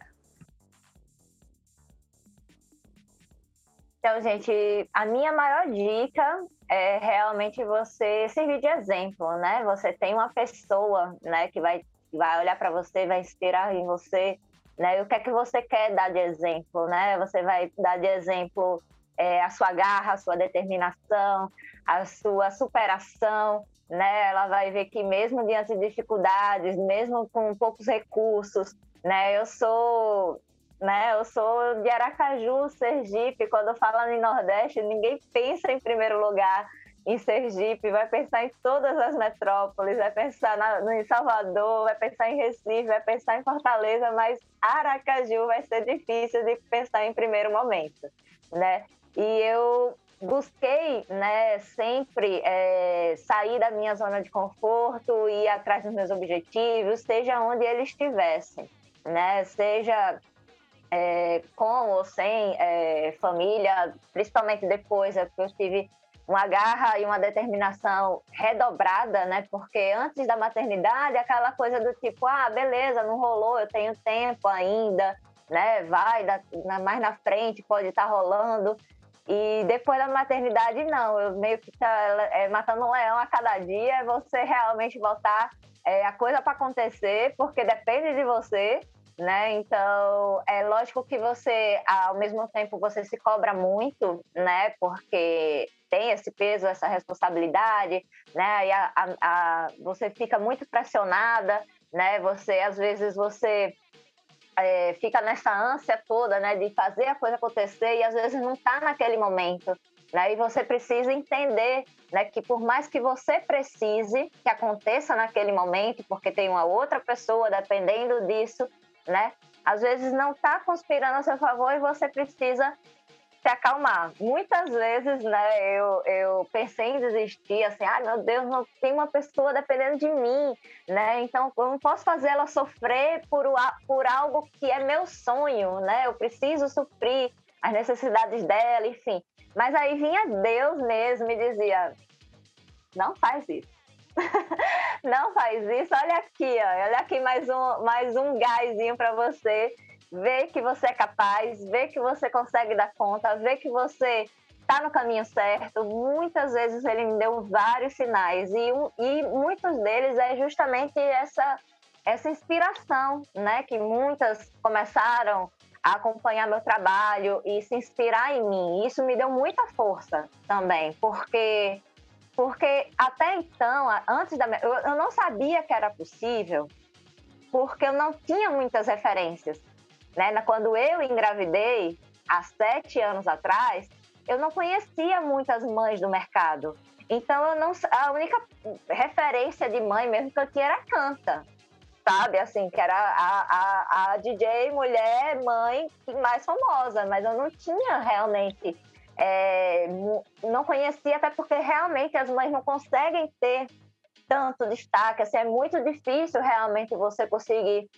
Então, 4.08 4.22
gente, 4.22 4.90
a 4.94 5.06
minha 5.06 5.34
maior 5.34 5.68
dica 5.70 6.46
é 6.70 6.98
realmente 6.98 7.62
você 7.66 8.30
servir 8.30 8.62
de 8.62 8.68
exemplo, 8.68 9.36
né? 9.36 9.66
Você 9.66 9.92
tem 9.92 10.14
uma 10.14 10.30
pessoa, 10.30 11.14
né, 11.22 11.50
que 11.50 11.60
vai, 11.60 11.82
vai 12.14 12.40
olhar 12.40 12.58
para 12.58 12.72
você, 12.72 13.06
vai 13.06 13.20
inspirar 13.20 13.76
em 13.76 13.86
você, 13.86 14.40
né? 14.80 14.98
E 14.98 15.02
o 15.02 15.06
que 15.08 15.16
é 15.16 15.20
que 15.20 15.30
você 15.30 15.62
quer 15.62 15.94
dar 15.94 16.10
de 16.10 16.20
exemplo, 16.20 16.88
né? 16.88 17.18
Você 17.18 17.44
vai 17.44 17.70
dar 17.78 18.00
de 18.00 18.08
exemplo 18.08 18.82
é, 19.18 19.44
a 19.44 19.50
sua 19.50 19.74
garra, 19.74 20.14
a 20.14 20.18
sua 20.18 20.38
determinação, 20.38 21.52
a 21.86 22.06
sua 22.06 22.50
superação, 22.50 23.66
né? 23.90 24.30
Ela 24.30 24.48
vai 24.48 24.72
ver 24.72 24.86
que 24.86 25.04
mesmo 25.04 25.46
diante 25.46 25.76
de 25.76 25.86
dificuldades, 25.86 26.78
mesmo 26.78 27.28
com 27.28 27.54
poucos 27.54 27.86
recursos, 27.86 28.74
né? 29.04 29.38
Eu 29.38 29.46
sou 29.46 30.40
né? 30.80 31.14
Eu 31.14 31.26
sou 31.26 31.82
de 31.82 31.90
Aracaju, 31.90 32.70
Sergipe. 32.70 33.48
Quando 33.48 33.76
fala 33.78 34.14
em 34.14 34.20
Nordeste, 34.20 34.82
ninguém 34.82 35.20
pensa 35.34 35.72
em 35.72 35.80
primeiro 35.80 36.20
lugar 36.20 36.70
em 37.08 37.18
Sergipe, 37.18 37.90
vai 37.90 38.06
pensar 38.06 38.44
em 38.44 38.52
todas 38.62 38.98
as 38.98 39.16
metrópoles, 39.16 39.96
vai 39.98 40.12
pensar 40.12 40.58
na, 40.58 40.94
em 40.94 41.06
Salvador, 41.06 41.86
vai 41.86 41.96
pensar 41.96 42.30
em 42.30 42.36
Recife, 42.36 42.84
vai 42.84 43.00
pensar 43.00 43.40
em 43.40 43.44
Fortaleza, 43.44 44.12
mas 44.12 44.38
Aracaju 44.62 45.48
vai 45.48 45.64
ser 45.64 45.86
difícil 45.86 46.44
de 46.44 46.58
pensar 46.70 47.06
em 47.06 47.14
primeiro 47.14 47.50
momento, 47.50 48.12
né? 48.52 48.84
E 49.16 49.22
eu 49.22 49.98
busquei, 50.22 51.06
né, 51.08 51.60
sempre 51.60 52.42
é, 52.44 53.16
sair 53.18 53.58
da 53.58 53.72
minha 53.72 53.96
zona 53.96 54.22
de 54.22 54.30
conforto 54.30 55.30
ir 55.30 55.48
atrás 55.48 55.84
dos 55.84 55.94
meus 55.94 56.12
objetivos, 56.12 57.00
seja 57.02 57.40
onde 57.40 57.64
eles 57.64 57.88
estivessem, 57.88 58.70
né? 59.06 59.46
Seja 59.46 60.20
é, 60.92 61.42
com 61.56 61.90
ou 61.90 62.06
sem 62.06 62.56
é, 62.60 63.16
família, 63.20 63.94
principalmente 64.14 64.66
depois, 64.68 65.16
porque 65.16 65.42
eu 65.42 65.56
tive 65.56 65.90
uma 66.28 66.46
garra 66.46 67.00
e 67.00 67.06
uma 67.06 67.18
determinação 67.18 68.22
redobrada, 68.32 69.26
né? 69.26 69.48
Porque 69.50 69.94
antes 69.96 70.28
da 70.28 70.36
maternidade, 70.36 71.18
aquela 71.18 71.54
coisa 71.54 71.80
do 71.80 71.94
tipo, 71.96 72.28
ah, 72.28 72.50
beleza, 72.50 73.04
não 73.04 73.18
rolou, 73.18 73.58
eu 73.60 73.68
tenho 73.68 73.96
tempo 74.04 74.48
ainda, 74.48 75.16
né? 75.50 75.84
Vai, 75.84 76.26
da, 76.26 76.42
na, 76.66 76.80
mais 76.80 77.00
na 77.00 77.16
frente 77.16 77.64
pode 77.64 77.88
estar 77.88 78.04
tá 78.06 78.10
rolando. 78.10 78.76
E 79.26 79.64
depois 79.68 79.98
da 80.00 80.08
maternidade, 80.08 80.84
não, 80.86 81.20
eu 81.20 81.38
meio 81.38 81.58
que 81.60 81.72
tá 81.78 81.90
é, 82.32 82.48
matando 82.50 82.86
um 82.86 82.92
leão 82.92 83.18
a 83.18 83.26
cada 83.26 83.58
dia, 83.60 84.00
é 84.00 84.04
você 84.04 84.44
realmente 84.44 85.00
voltar 85.00 85.50
é, 85.86 86.06
a 86.06 86.12
coisa 86.12 86.42
para 86.42 86.54
acontecer, 86.54 87.34
porque 87.38 87.64
depende 87.64 88.14
de 88.14 88.24
você, 88.26 88.82
né? 89.18 89.54
Então, 89.54 90.42
é 90.48 90.64
lógico 90.68 91.04
que 91.04 91.18
você, 91.18 91.82
ao 91.88 92.18
mesmo 92.18 92.48
tempo, 92.50 92.80
você 92.80 93.04
se 93.04 93.18
cobra 93.18 93.54
muito, 93.54 94.24
né? 94.36 94.74
Porque 94.80 95.68
tem 95.90 96.12
esse 96.12 96.32
peso, 96.32 96.68
essa 96.68 96.88
responsabilidade, 96.88 98.06
né? 98.36 98.68
E 98.68 98.72
a, 98.72 98.92
a, 98.96 99.16
a, 99.22 99.68
você 99.80 100.10
fica 100.12 100.38
muito 100.38 100.68
pressionada, 100.70 101.64
né? 101.92 102.20
Você, 102.20 102.60
às 102.60 102.78
vezes, 102.78 103.16
você 103.16 103.74
é, 104.56 104.94
fica 105.02 105.20
nessa 105.22 105.52
ânsia 105.52 106.00
toda, 106.08 106.40
né? 106.40 106.56
De 106.56 106.70
fazer 106.76 107.06
a 107.06 107.16
coisa 107.16 107.38
acontecer 107.38 107.98
e, 107.98 108.04
às 108.04 108.14
vezes, 108.14 108.40
não 108.40 108.54
está 108.54 108.80
naquele 108.80 109.18
momento, 109.18 109.76
né? 110.14 110.32
E 110.32 110.36
você 110.36 110.64
precisa 110.64 111.12
entender 111.12 111.86
né, 112.12 112.26
que 112.26 112.42
por 112.42 112.62
mais 112.62 112.88
que 112.88 113.00
você 113.00 113.40
precise 113.40 114.30
que 114.44 114.50
aconteça 114.50 115.16
naquele 115.16 115.52
momento, 115.52 116.04
porque 116.08 116.32
tem 116.32 116.50
uma 116.50 116.64
outra 116.64 117.00
pessoa 117.00 117.50
dependendo 117.50 118.26
disso, 118.28 118.68
né? 119.08 119.34
Às 119.64 119.82
vezes 119.82 120.14
não 120.14 120.32
está 120.32 120.60
conspirando 120.62 121.18
a 121.18 121.24
seu 121.24 121.38
favor 121.38 121.74
e 121.74 121.80
você 121.80 122.08
precisa 122.08 122.78
se 123.42 123.48
acalmar. 123.48 124.12
Muitas 124.20 124.70
vezes, 124.70 125.24
né, 125.24 125.78
eu, 125.78 126.02
eu 126.06 126.48
pensei 126.52 126.96
em 126.96 127.00
desistir, 127.00 127.64
assim, 127.64 127.84
ah, 127.86 128.02
meu 128.02 128.24
Deus, 128.24 128.46
não 128.46 128.66
tem 128.82 128.94
uma 128.94 129.08
pessoa 129.08 129.54
dependendo 129.54 129.98
de 129.98 130.10
mim, 130.10 130.54
né? 130.88 131.22
Então 131.22 131.52
eu 131.58 131.66
não 131.66 131.80
posso 131.80 132.04
fazer 132.04 132.30
ela 132.30 132.48
sofrer 132.48 133.22
por, 133.30 133.46
por 133.86 134.06
algo 134.06 134.48
que 134.60 134.70
é 134.70 134.84
meu 134.84 135.06
sonho, 135.06 135.80
né? 135.82 136.08
Eu 136.08 136.14
preciso 136.14 136.68
suprir 136.68 137.32
as 137.62 137.74
necessidades 137.74 138.44
dela, 138.44 138.88
enfim. 138.88 139.22
Mas 139.56 139.74
aí 139.76 139.96
vinha 139.96 140.28
Deus 140.28 140.82
mesmo 140.82 141.30
e 141.30 141.36
dizia: 141.36 141.94
não 142.96 143.16
faz 143.16 143.48
isso. 143.48 143.77
não 145.04 145.34
faz 145.34 145.64
isso. 145.64 145.94
Olha 145.94 146.18
aqui, 146.18 146.58
ó. 146.60 146.86
olha 146.86 146.98
aqui 146.98 147.20
mais 147.20 147.48
um, 147.50 147.84
mais 147.84 148.16
um 148.16 148.40
gásinho 148.40 148.98
para 148.98 149.14
você. 149.14 149.74
Ver 150.12 150.48
que 150.48 150.62
você 150.62 150.88
é 150.88 150.94
capaz, 150.94 151.64
ver 151.70 151.90
que 151.90 152.00
você 152.00 152.30
consegue 152.30 152.76
dar 152.76 152.92
conta, 152.98 153.36
ver 153.36 153.58
que 153.58 153.70
você 153.70 154.26
está 154.62 154.82
no 154.82 154.90
caminho 154.90 155.26
certo. 155.26 155.84
Muitas 155.84 156.54
vezes 156.54 156.84
ele 156.86 157.06
me 157.06 157.20
deu 157.20 157.42
vários 157.44 157.94
sinais 157.94 158.54
e, 158.54 158.72
e 159.00 159.24
muitos 159.24 159.78
deles 159.80 160.18
é 160.18 160.38
justamente 160.38 160.98
essa 160.98 161.60
essa 162.06 162.30
inspiração, 162.30 163.22
né? 163.36 163.64
Que 163.64 163.78
muitas 163.78 164.50
começaram 164.64 165.52
a 165.84 165.96
acompanhar 165.96 166.48
meu 166.48 166.62
trabalho 166.62 167.42
e 167.46 167.62
se 167.62 167.76
inspirar 167.76 168.34
em 168.34 168.48
mim. 168.48 168.86
Isso 168.86 169.04
me 169.04 169.18
deu 169.18 169.30
muita 169.30 169.68
força 169.68 170.30
também, 170.48 170.94
porque 171.02 171.82
Porque 172.38 172.88
até 172.96 173.38
então, 173.38 173.90
antes 174.08 174.38
da 174.38 174.46
eu, 174.62 174.72
eu 174.72 174.96
não 174.96 175.10
sabia 175.10 175.64
que 175.64 175.74
era 175.74 175.90
possível, 175.90 176.68
porque 177.52 177.84
eu 177.84 177.94
não 177.94 178.14
tinha 178.14 178.52
muitas 178.52 178.86
referências. 178.86 179.60
Né? 180.16 180.40
Quando 180.44 180.78
eu 180.78 181.02
engravidei, 181.02 181.98
há 182.30 182.44
sete 182.44 183.02
anos 183.02 183.28
atrás, 183.28 183.90
eu 184.28 184.38
não 184.38 184.52
conhecia 184.52 185.20
muitas 185.20 185.64
mães 185.64 186.00
do 186.00 186.10
mercado. 186.10 186.78
Então, 187.10 187.44
eu 187.44 187.60
não, 187.60 187.72
a 187.90 188.12
única 188.12 188.40
referência 188.88 189.68
de 189.68 189.82
mãe 189.82 190.08
mesmo 190.08 190.30
que 190.30 190.40
eu 190.40 190.52
tinha 190.52 190.66
era 190.66 190.84
Canta, 190.84 191.44
sabe? 192.08 192.38
Assim, 192.38 192.70
que 192.70 192.80
era 192.80 192.94
a, 192.94 193.48
a, 193.50 194.14
a 194.14 194.18
DJ 194.18 194.72
mulher, 194.72 195.42
mãe 195.44 195.90
mais 196.22 196.46
famosa, 196.46 197.04
mas 197.08 197.26
eu 197.26 197.34
não 197.34 197.50
tinha 197.50 197.98
realmente. 197.98 198.78
É, 199.18 199.88
não 200.44 200.64
conhecia, 200.64 201.16
até 201.16 201.30
porque 201.32 201.56
realmente 201.56 202.16
as 202.16 202.30
mães 202.30 202.52
não 202.52 202.62
conseguem 202.62 203.32
ter 203.40 203.68
tanto 204.28 204.68
destaque. 204.68 205.24
Assim, 205.24 205.38
é 205.38 205.46
muito 205.46 205.84
difícil 205.84 206.42
realmente 206.42 206.96
você 206.96 207.26
conseguir 207.26 207.90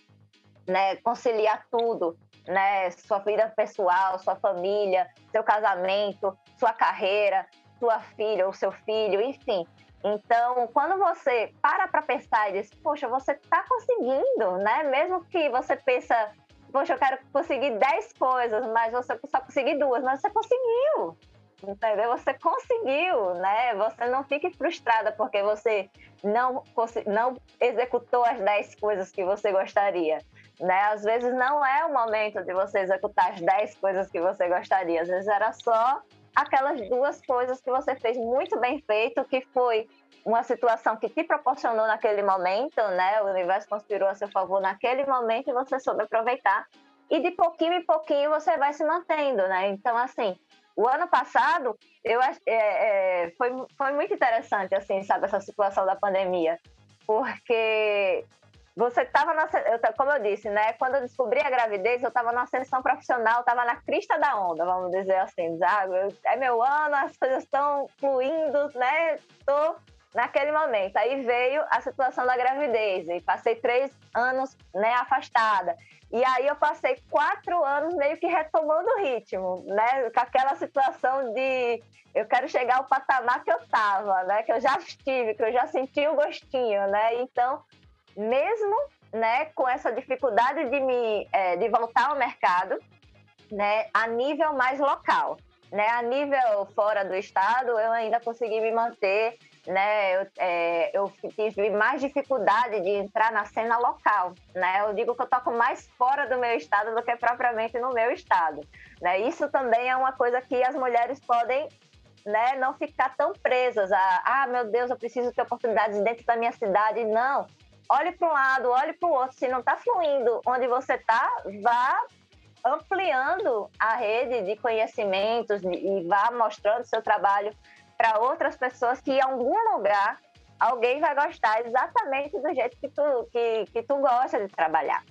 né, 0.66 0.96
conciliar 0.96 1.66
tudo 1.70 2.16
né? 2.46 2.90
Sua 2.90 3.18
vida 3.18 3.52
pessoal, 3.56 4.18
sua 4.18 4.36
família, 4.36 5.08
seu 5.30 5.42
casamento, 5.42 6.36
sua 6.58 6.72
carreira, 6.72 7.46
sua 7.78 8.00
filha 8.00 8.46
ou 8.46 8.52
seu 8.52 8.72
filho, 8.72 9.20
enfim. 9.20 9.66
Então, 10.02 10.66
quando 10.68 10.98
você 10.98 11.52
para 11.60 11.86
para 11.86 12.02
pensar 12.02 12.50
e 12.50 12.60
diz, 12.60 12.70
poxa, 12.82 13.06
você 13.08 13.32
está 13.32 13.64
conseguindo, 13.68 14.58
né? 14.58 14.84
Mesmo 14.84 15.24
que 15.26 15.48
você 15.50 15.76
pensa, 15.76 16.32
poxa, 16.70 16.94
eu 16.94 16.98
quero 16.98 17.18
conseguir 17.32 17.78
10 17.78 18.12
coisas, 18.14 18.66
mas 18.68 18.92
você 18.92 19.18
só 19.26 19.40
conseguir 19.40 19.78
duas, 19.78 20.02
mas 20.02 20.20
você 20.20 20.30
conseguiu, 20.30 21.16
entendeu? 21.66 22.10
Você 22.10 22.34
conseguiu, 22.34 23.34
né? 23.34 23.74
Você 23.74 24.06
não 24.06 24.24
fique 24.24 24.50
frustrada 24.50 25.12
porque 25.12 25.42
você 25.42 25.90
não, 26.22 26.62
não 27.06 27.36
executou 27.60 28.24
as 28.24 28.40
10 28.40 28.74
coisas 28.76 29.10
que 29.10 29.24
você 29.24 29.52
gostaria. 29.52 30.18
Né? 30.58 30.80
Às 30.92 31.02
vezes 31.02 31.32
não 31.34 31.64
é 31.64 31.86
o 31.86 31.92
momento 31.92 32.44
de 32.44 32.52
você 32.52 32.80
executar 32.80 33.32
as 33.32 33.40
10 33.40 33.76
coisas 33.76 34.10
que 34.10 34.20
você 34.20 34.46
gostaria, 34.46 35.00
às 35.00 35.08
vezes 35.08 35.26
era 35.26 35.52
só 35.52 36.02
aquelas 36.34 36.88
duas 36.88 37.20
coisas 37.24 37.60
que 37.60 37.70
você 37.70 37.94
fez 37.96 38.16
muito 38.16 38.58
bem 38.58 38.80
feito, 38.82 39.24
que 39.24 39.40
foi 39.52 39.88
uma 40.24 40.42
situação 40.42 40.96
que 40.96 41.08
te 41.08 41.24
proporcionou 41.24 41.86
naquele 41.86 42.22
momento, 42.22 42.80
né? 42.88 43.22
O 43.22 43.30
universo 43.30 43.68
conspirou 43.68 44.08
a 44.08 44.14
seu 44.14 44.28
favor 44.28 44.60
naquele 44.60 45.04
momento 45.06 45.48
e 45.48 45.52
você 45.52 45.78
soube 45.78 46.02
aproveitar. 46.02 46.66
E 47.10 47.20
de 47.20 47.32
pouquinho 47.32 47.74
em 47.74 47.84
pouquinho 47.84 48.30
você 48.30 48.56
vai 48.56 48.72
se 48.72 48.84
mantendo, 48.84 49.48
né? 49.48 49.68
Então, 49.68 49.96
assim, 49.96 50.38
o 50.76 50.86
ano 50.86 51.08
passado 51.08 51.76
eu 52.04 52.22
é, 52.22 52.36
é, 52.46 53.32
foi, 53.36 53.50
foi 53.76 53.92
muito 53.92 54.14
interessante, 54.14 54.74
assim, 54.74 55.02
sabe, 55.02 55.24
essa 55.24 55.40
situação 55.40 55.84
da 55.84 55.96
pandemia, 55.96 56.58
porque 57.06 58.24
você 58.80 59.02
estava 59.02 59.34
na. 59.34 59.46
Eu, 59.66 59.78
como 59.94 60.10
eu 60.10 60.22
disse, 60.22 60.48
né? 60.48 60.72
Quando 60.72 60.94
eu 60.94 61.02
descobri 61.02 61.38
a 61.38 61.50
gravidez, 61.50 62.02
eu 62.02 62.08
estava 62.08 62.32
na 62.32 62.42
ascensão 62.42 62.82
profissional, 62.82 63.40
estava 63.40 63.62
na 63.66 63.76
crista 63.76 64.18
da 64.18 64.40
onda, 64.40 64.64
vamos 64.64 64.90
dizer 64.90 65.16
assim. 65.16 65.58
Ah, 65.62 65.84
é 66.24 66.36
meu 66.36 66.62
ano, 66.62 66.96
as 66.96 67.14
coisas 67.14 67.44
estão 67.44 67.86
fluindo, 67.98 68.70
né? 68.74 69.16
Estou 69.38 69.76
naquele 70.14 70.50
momento. 70.50 70.96
Aí 70.96 71.22
veio 71.22 71.62
a 71.68 71.80
situação 71.82 72.24
da 72.26 72.36
gravidez, 72.36 73.06
e 73.06 73.20
passei 73.20 73.54
três 73.56 73.92
anos 74.14 74.56
né, 74.74 74.94
afastada. 74.94 75.76
E 76.10 76.24
aí 76.24 76.46
eu 76.46 76.56
passei 76.56 77.00
quatro 77.10 77.62
anos 77.62 77.94
meio 77.94 78.16
que 78.16 78.26
retomando 78.26 78.88
o 78.96 79.02
ritmo, 79.02 79.62
né? 79.66 80.08
Com 80.10 80.20
aquela 80.20 80.54
situação 80.54 81.34
de 81.34 81.82
eu 82.14 82.26
quero 82.26 82.48
chegar 82.48 82.78
ao 82.78 82.84
patamar 82.84 83.44
que 83.44 83.52
eu 83.52 83.58
estava, 83.58 84.24
né? 84.24 84.42
Que 84.42 84.52
eu 84.52 84.60
já 84.60 84.78
estive, 84.78 85.34
que 85.34 85.42
eu 85.42 85.52
já 85.52 85.66
senti 85.66 86.08
o 86.08 86.16
gostinho, 86.16 86.88
né? 86.88 87.16
Então 87.16 87.62
mesmo 88.16 88.76
né, 89.12 89.46
com 89.46 89.68
essa 89.68 89.92
dificuldade 89.92 90.68
de, 90.70 90.80
me, 90.80 91.28
é, 91.32 91.56
de 91.56 91.68
voltar 91.68 92.10
ao 92.10 92.16
mercado 92.16 92.78
né, 93.50 93.86
a 93.92 94.06
nível 94.06 94.54
mais 94.54 94.78
local. 94.78 95.36
Né, 95.72 95.86
a 95.86 96.02
nível 96.02 96.66
fora 96.74 97.04
do 97.04 97.14
estado, 97.14 97.70
eu 97.70 97.92
ainda 97.92 98.18
consegui 98.18 98.60
me 98.60 98.72
manter, 98.72 99.38
né, 99.68 100.16
eu, 100.16 100.26
é, 100.36 100.98
eu 100.98 101.12
tive 101.36 101.70
mais 101.70 102.00
dificuldade 102.00 102.80
de 102.80 102.88
entrar 102.88 103.30
na 103.30 103.44
cena 103.44 103.78
local. 103.78 104.34
Né, 104.52 104.80
eu 104.80 104.94
digo 104.94 105.14
que 105.14 105.22
eu 105.22 105.28
toco 105.28 105.52
mais 105.52 105.88
fora 105.96 106.28
do 106.28 106.38
meu 106.38 106.56
estado 106.56 106.92
do 106.92 107.02
que 107.04 107.14
propriamente 107.14 107.78
no 107.78 107.92
meu 107.92 108.10
estado. 108.10 108.62
Né, 109.00 109.20
isso 109.20 109.48
também 109.48 109.88
é 109.88 109.96
uma 109.96 110.12
coisa 110.12 110.40
que 110.40 110.60
as 110.60 110.74
mulheres 110.74 111.20
podem 111.20 111.68
né, 112.26 112.56
não 112.56 112.74
ficar 112.74 113.14
tão 113.16 113.32
presas 113.32 113.92
a, 113.92 114.22
ah, 114.24 114.46
meu 114.48 114.70
Deus, 114.70 114.90
eu 114.90 114.96
preciso 114.96 115.32
ter 115.32 115.42
oportunidades 115.42 116.00
dentro 116.02 116.24
da 116.26 116.36
minha 116.36 116.52
cidade. 116.52 117.04
Não, 117.04 117.46
olhe 117.90 118.12
para 118.12 118.28
um 118.28 118.32
lado, 118.32 118.70
olhe 118.70 118.92
para 118.92 119.08
o 119.08 119.12
outro. 119.12 119.36
Se 119.36 119.48
não 119.48 119.60
está 119.60 119.76
fluindo 119.76 120.40
onde 120.46 120.66
você 120.68 120.94
está, 120.94 121.28
vá 121.62 122.00
ampliando 122.64 123.68
a 123.78 123.96
rede 123.96 124.42
de 124.42 124.56
conhecimentos 124.60 125.62
e 125.64 126.06
vá 126.06 126.30
mostrando 126.30 126.84
seu 126.84 127.02
trabalho 127.02 127.52
para 127.96 128.20
outras 128.20 128.56
pessoas 128.56 129.00
que 129.00 129.12
em 129.12 129.20
algum 129.20 129.56
lugar 129.72 130.20
alguém 130.58 131.00
vai 131.00 131.14
gostar 131.14 131.66
exatamente 131.66 132.38
do 132.38 132.54
jeito 132.54 132.76
que 132.78 132.88
tu, 132.88 133.28
que, 133.32 133.64
que 133.72 133.82
tu 133.82 133.96
gosta 133.96 134.46
de 134.46 134.48
trabalhar. 134.48 135.02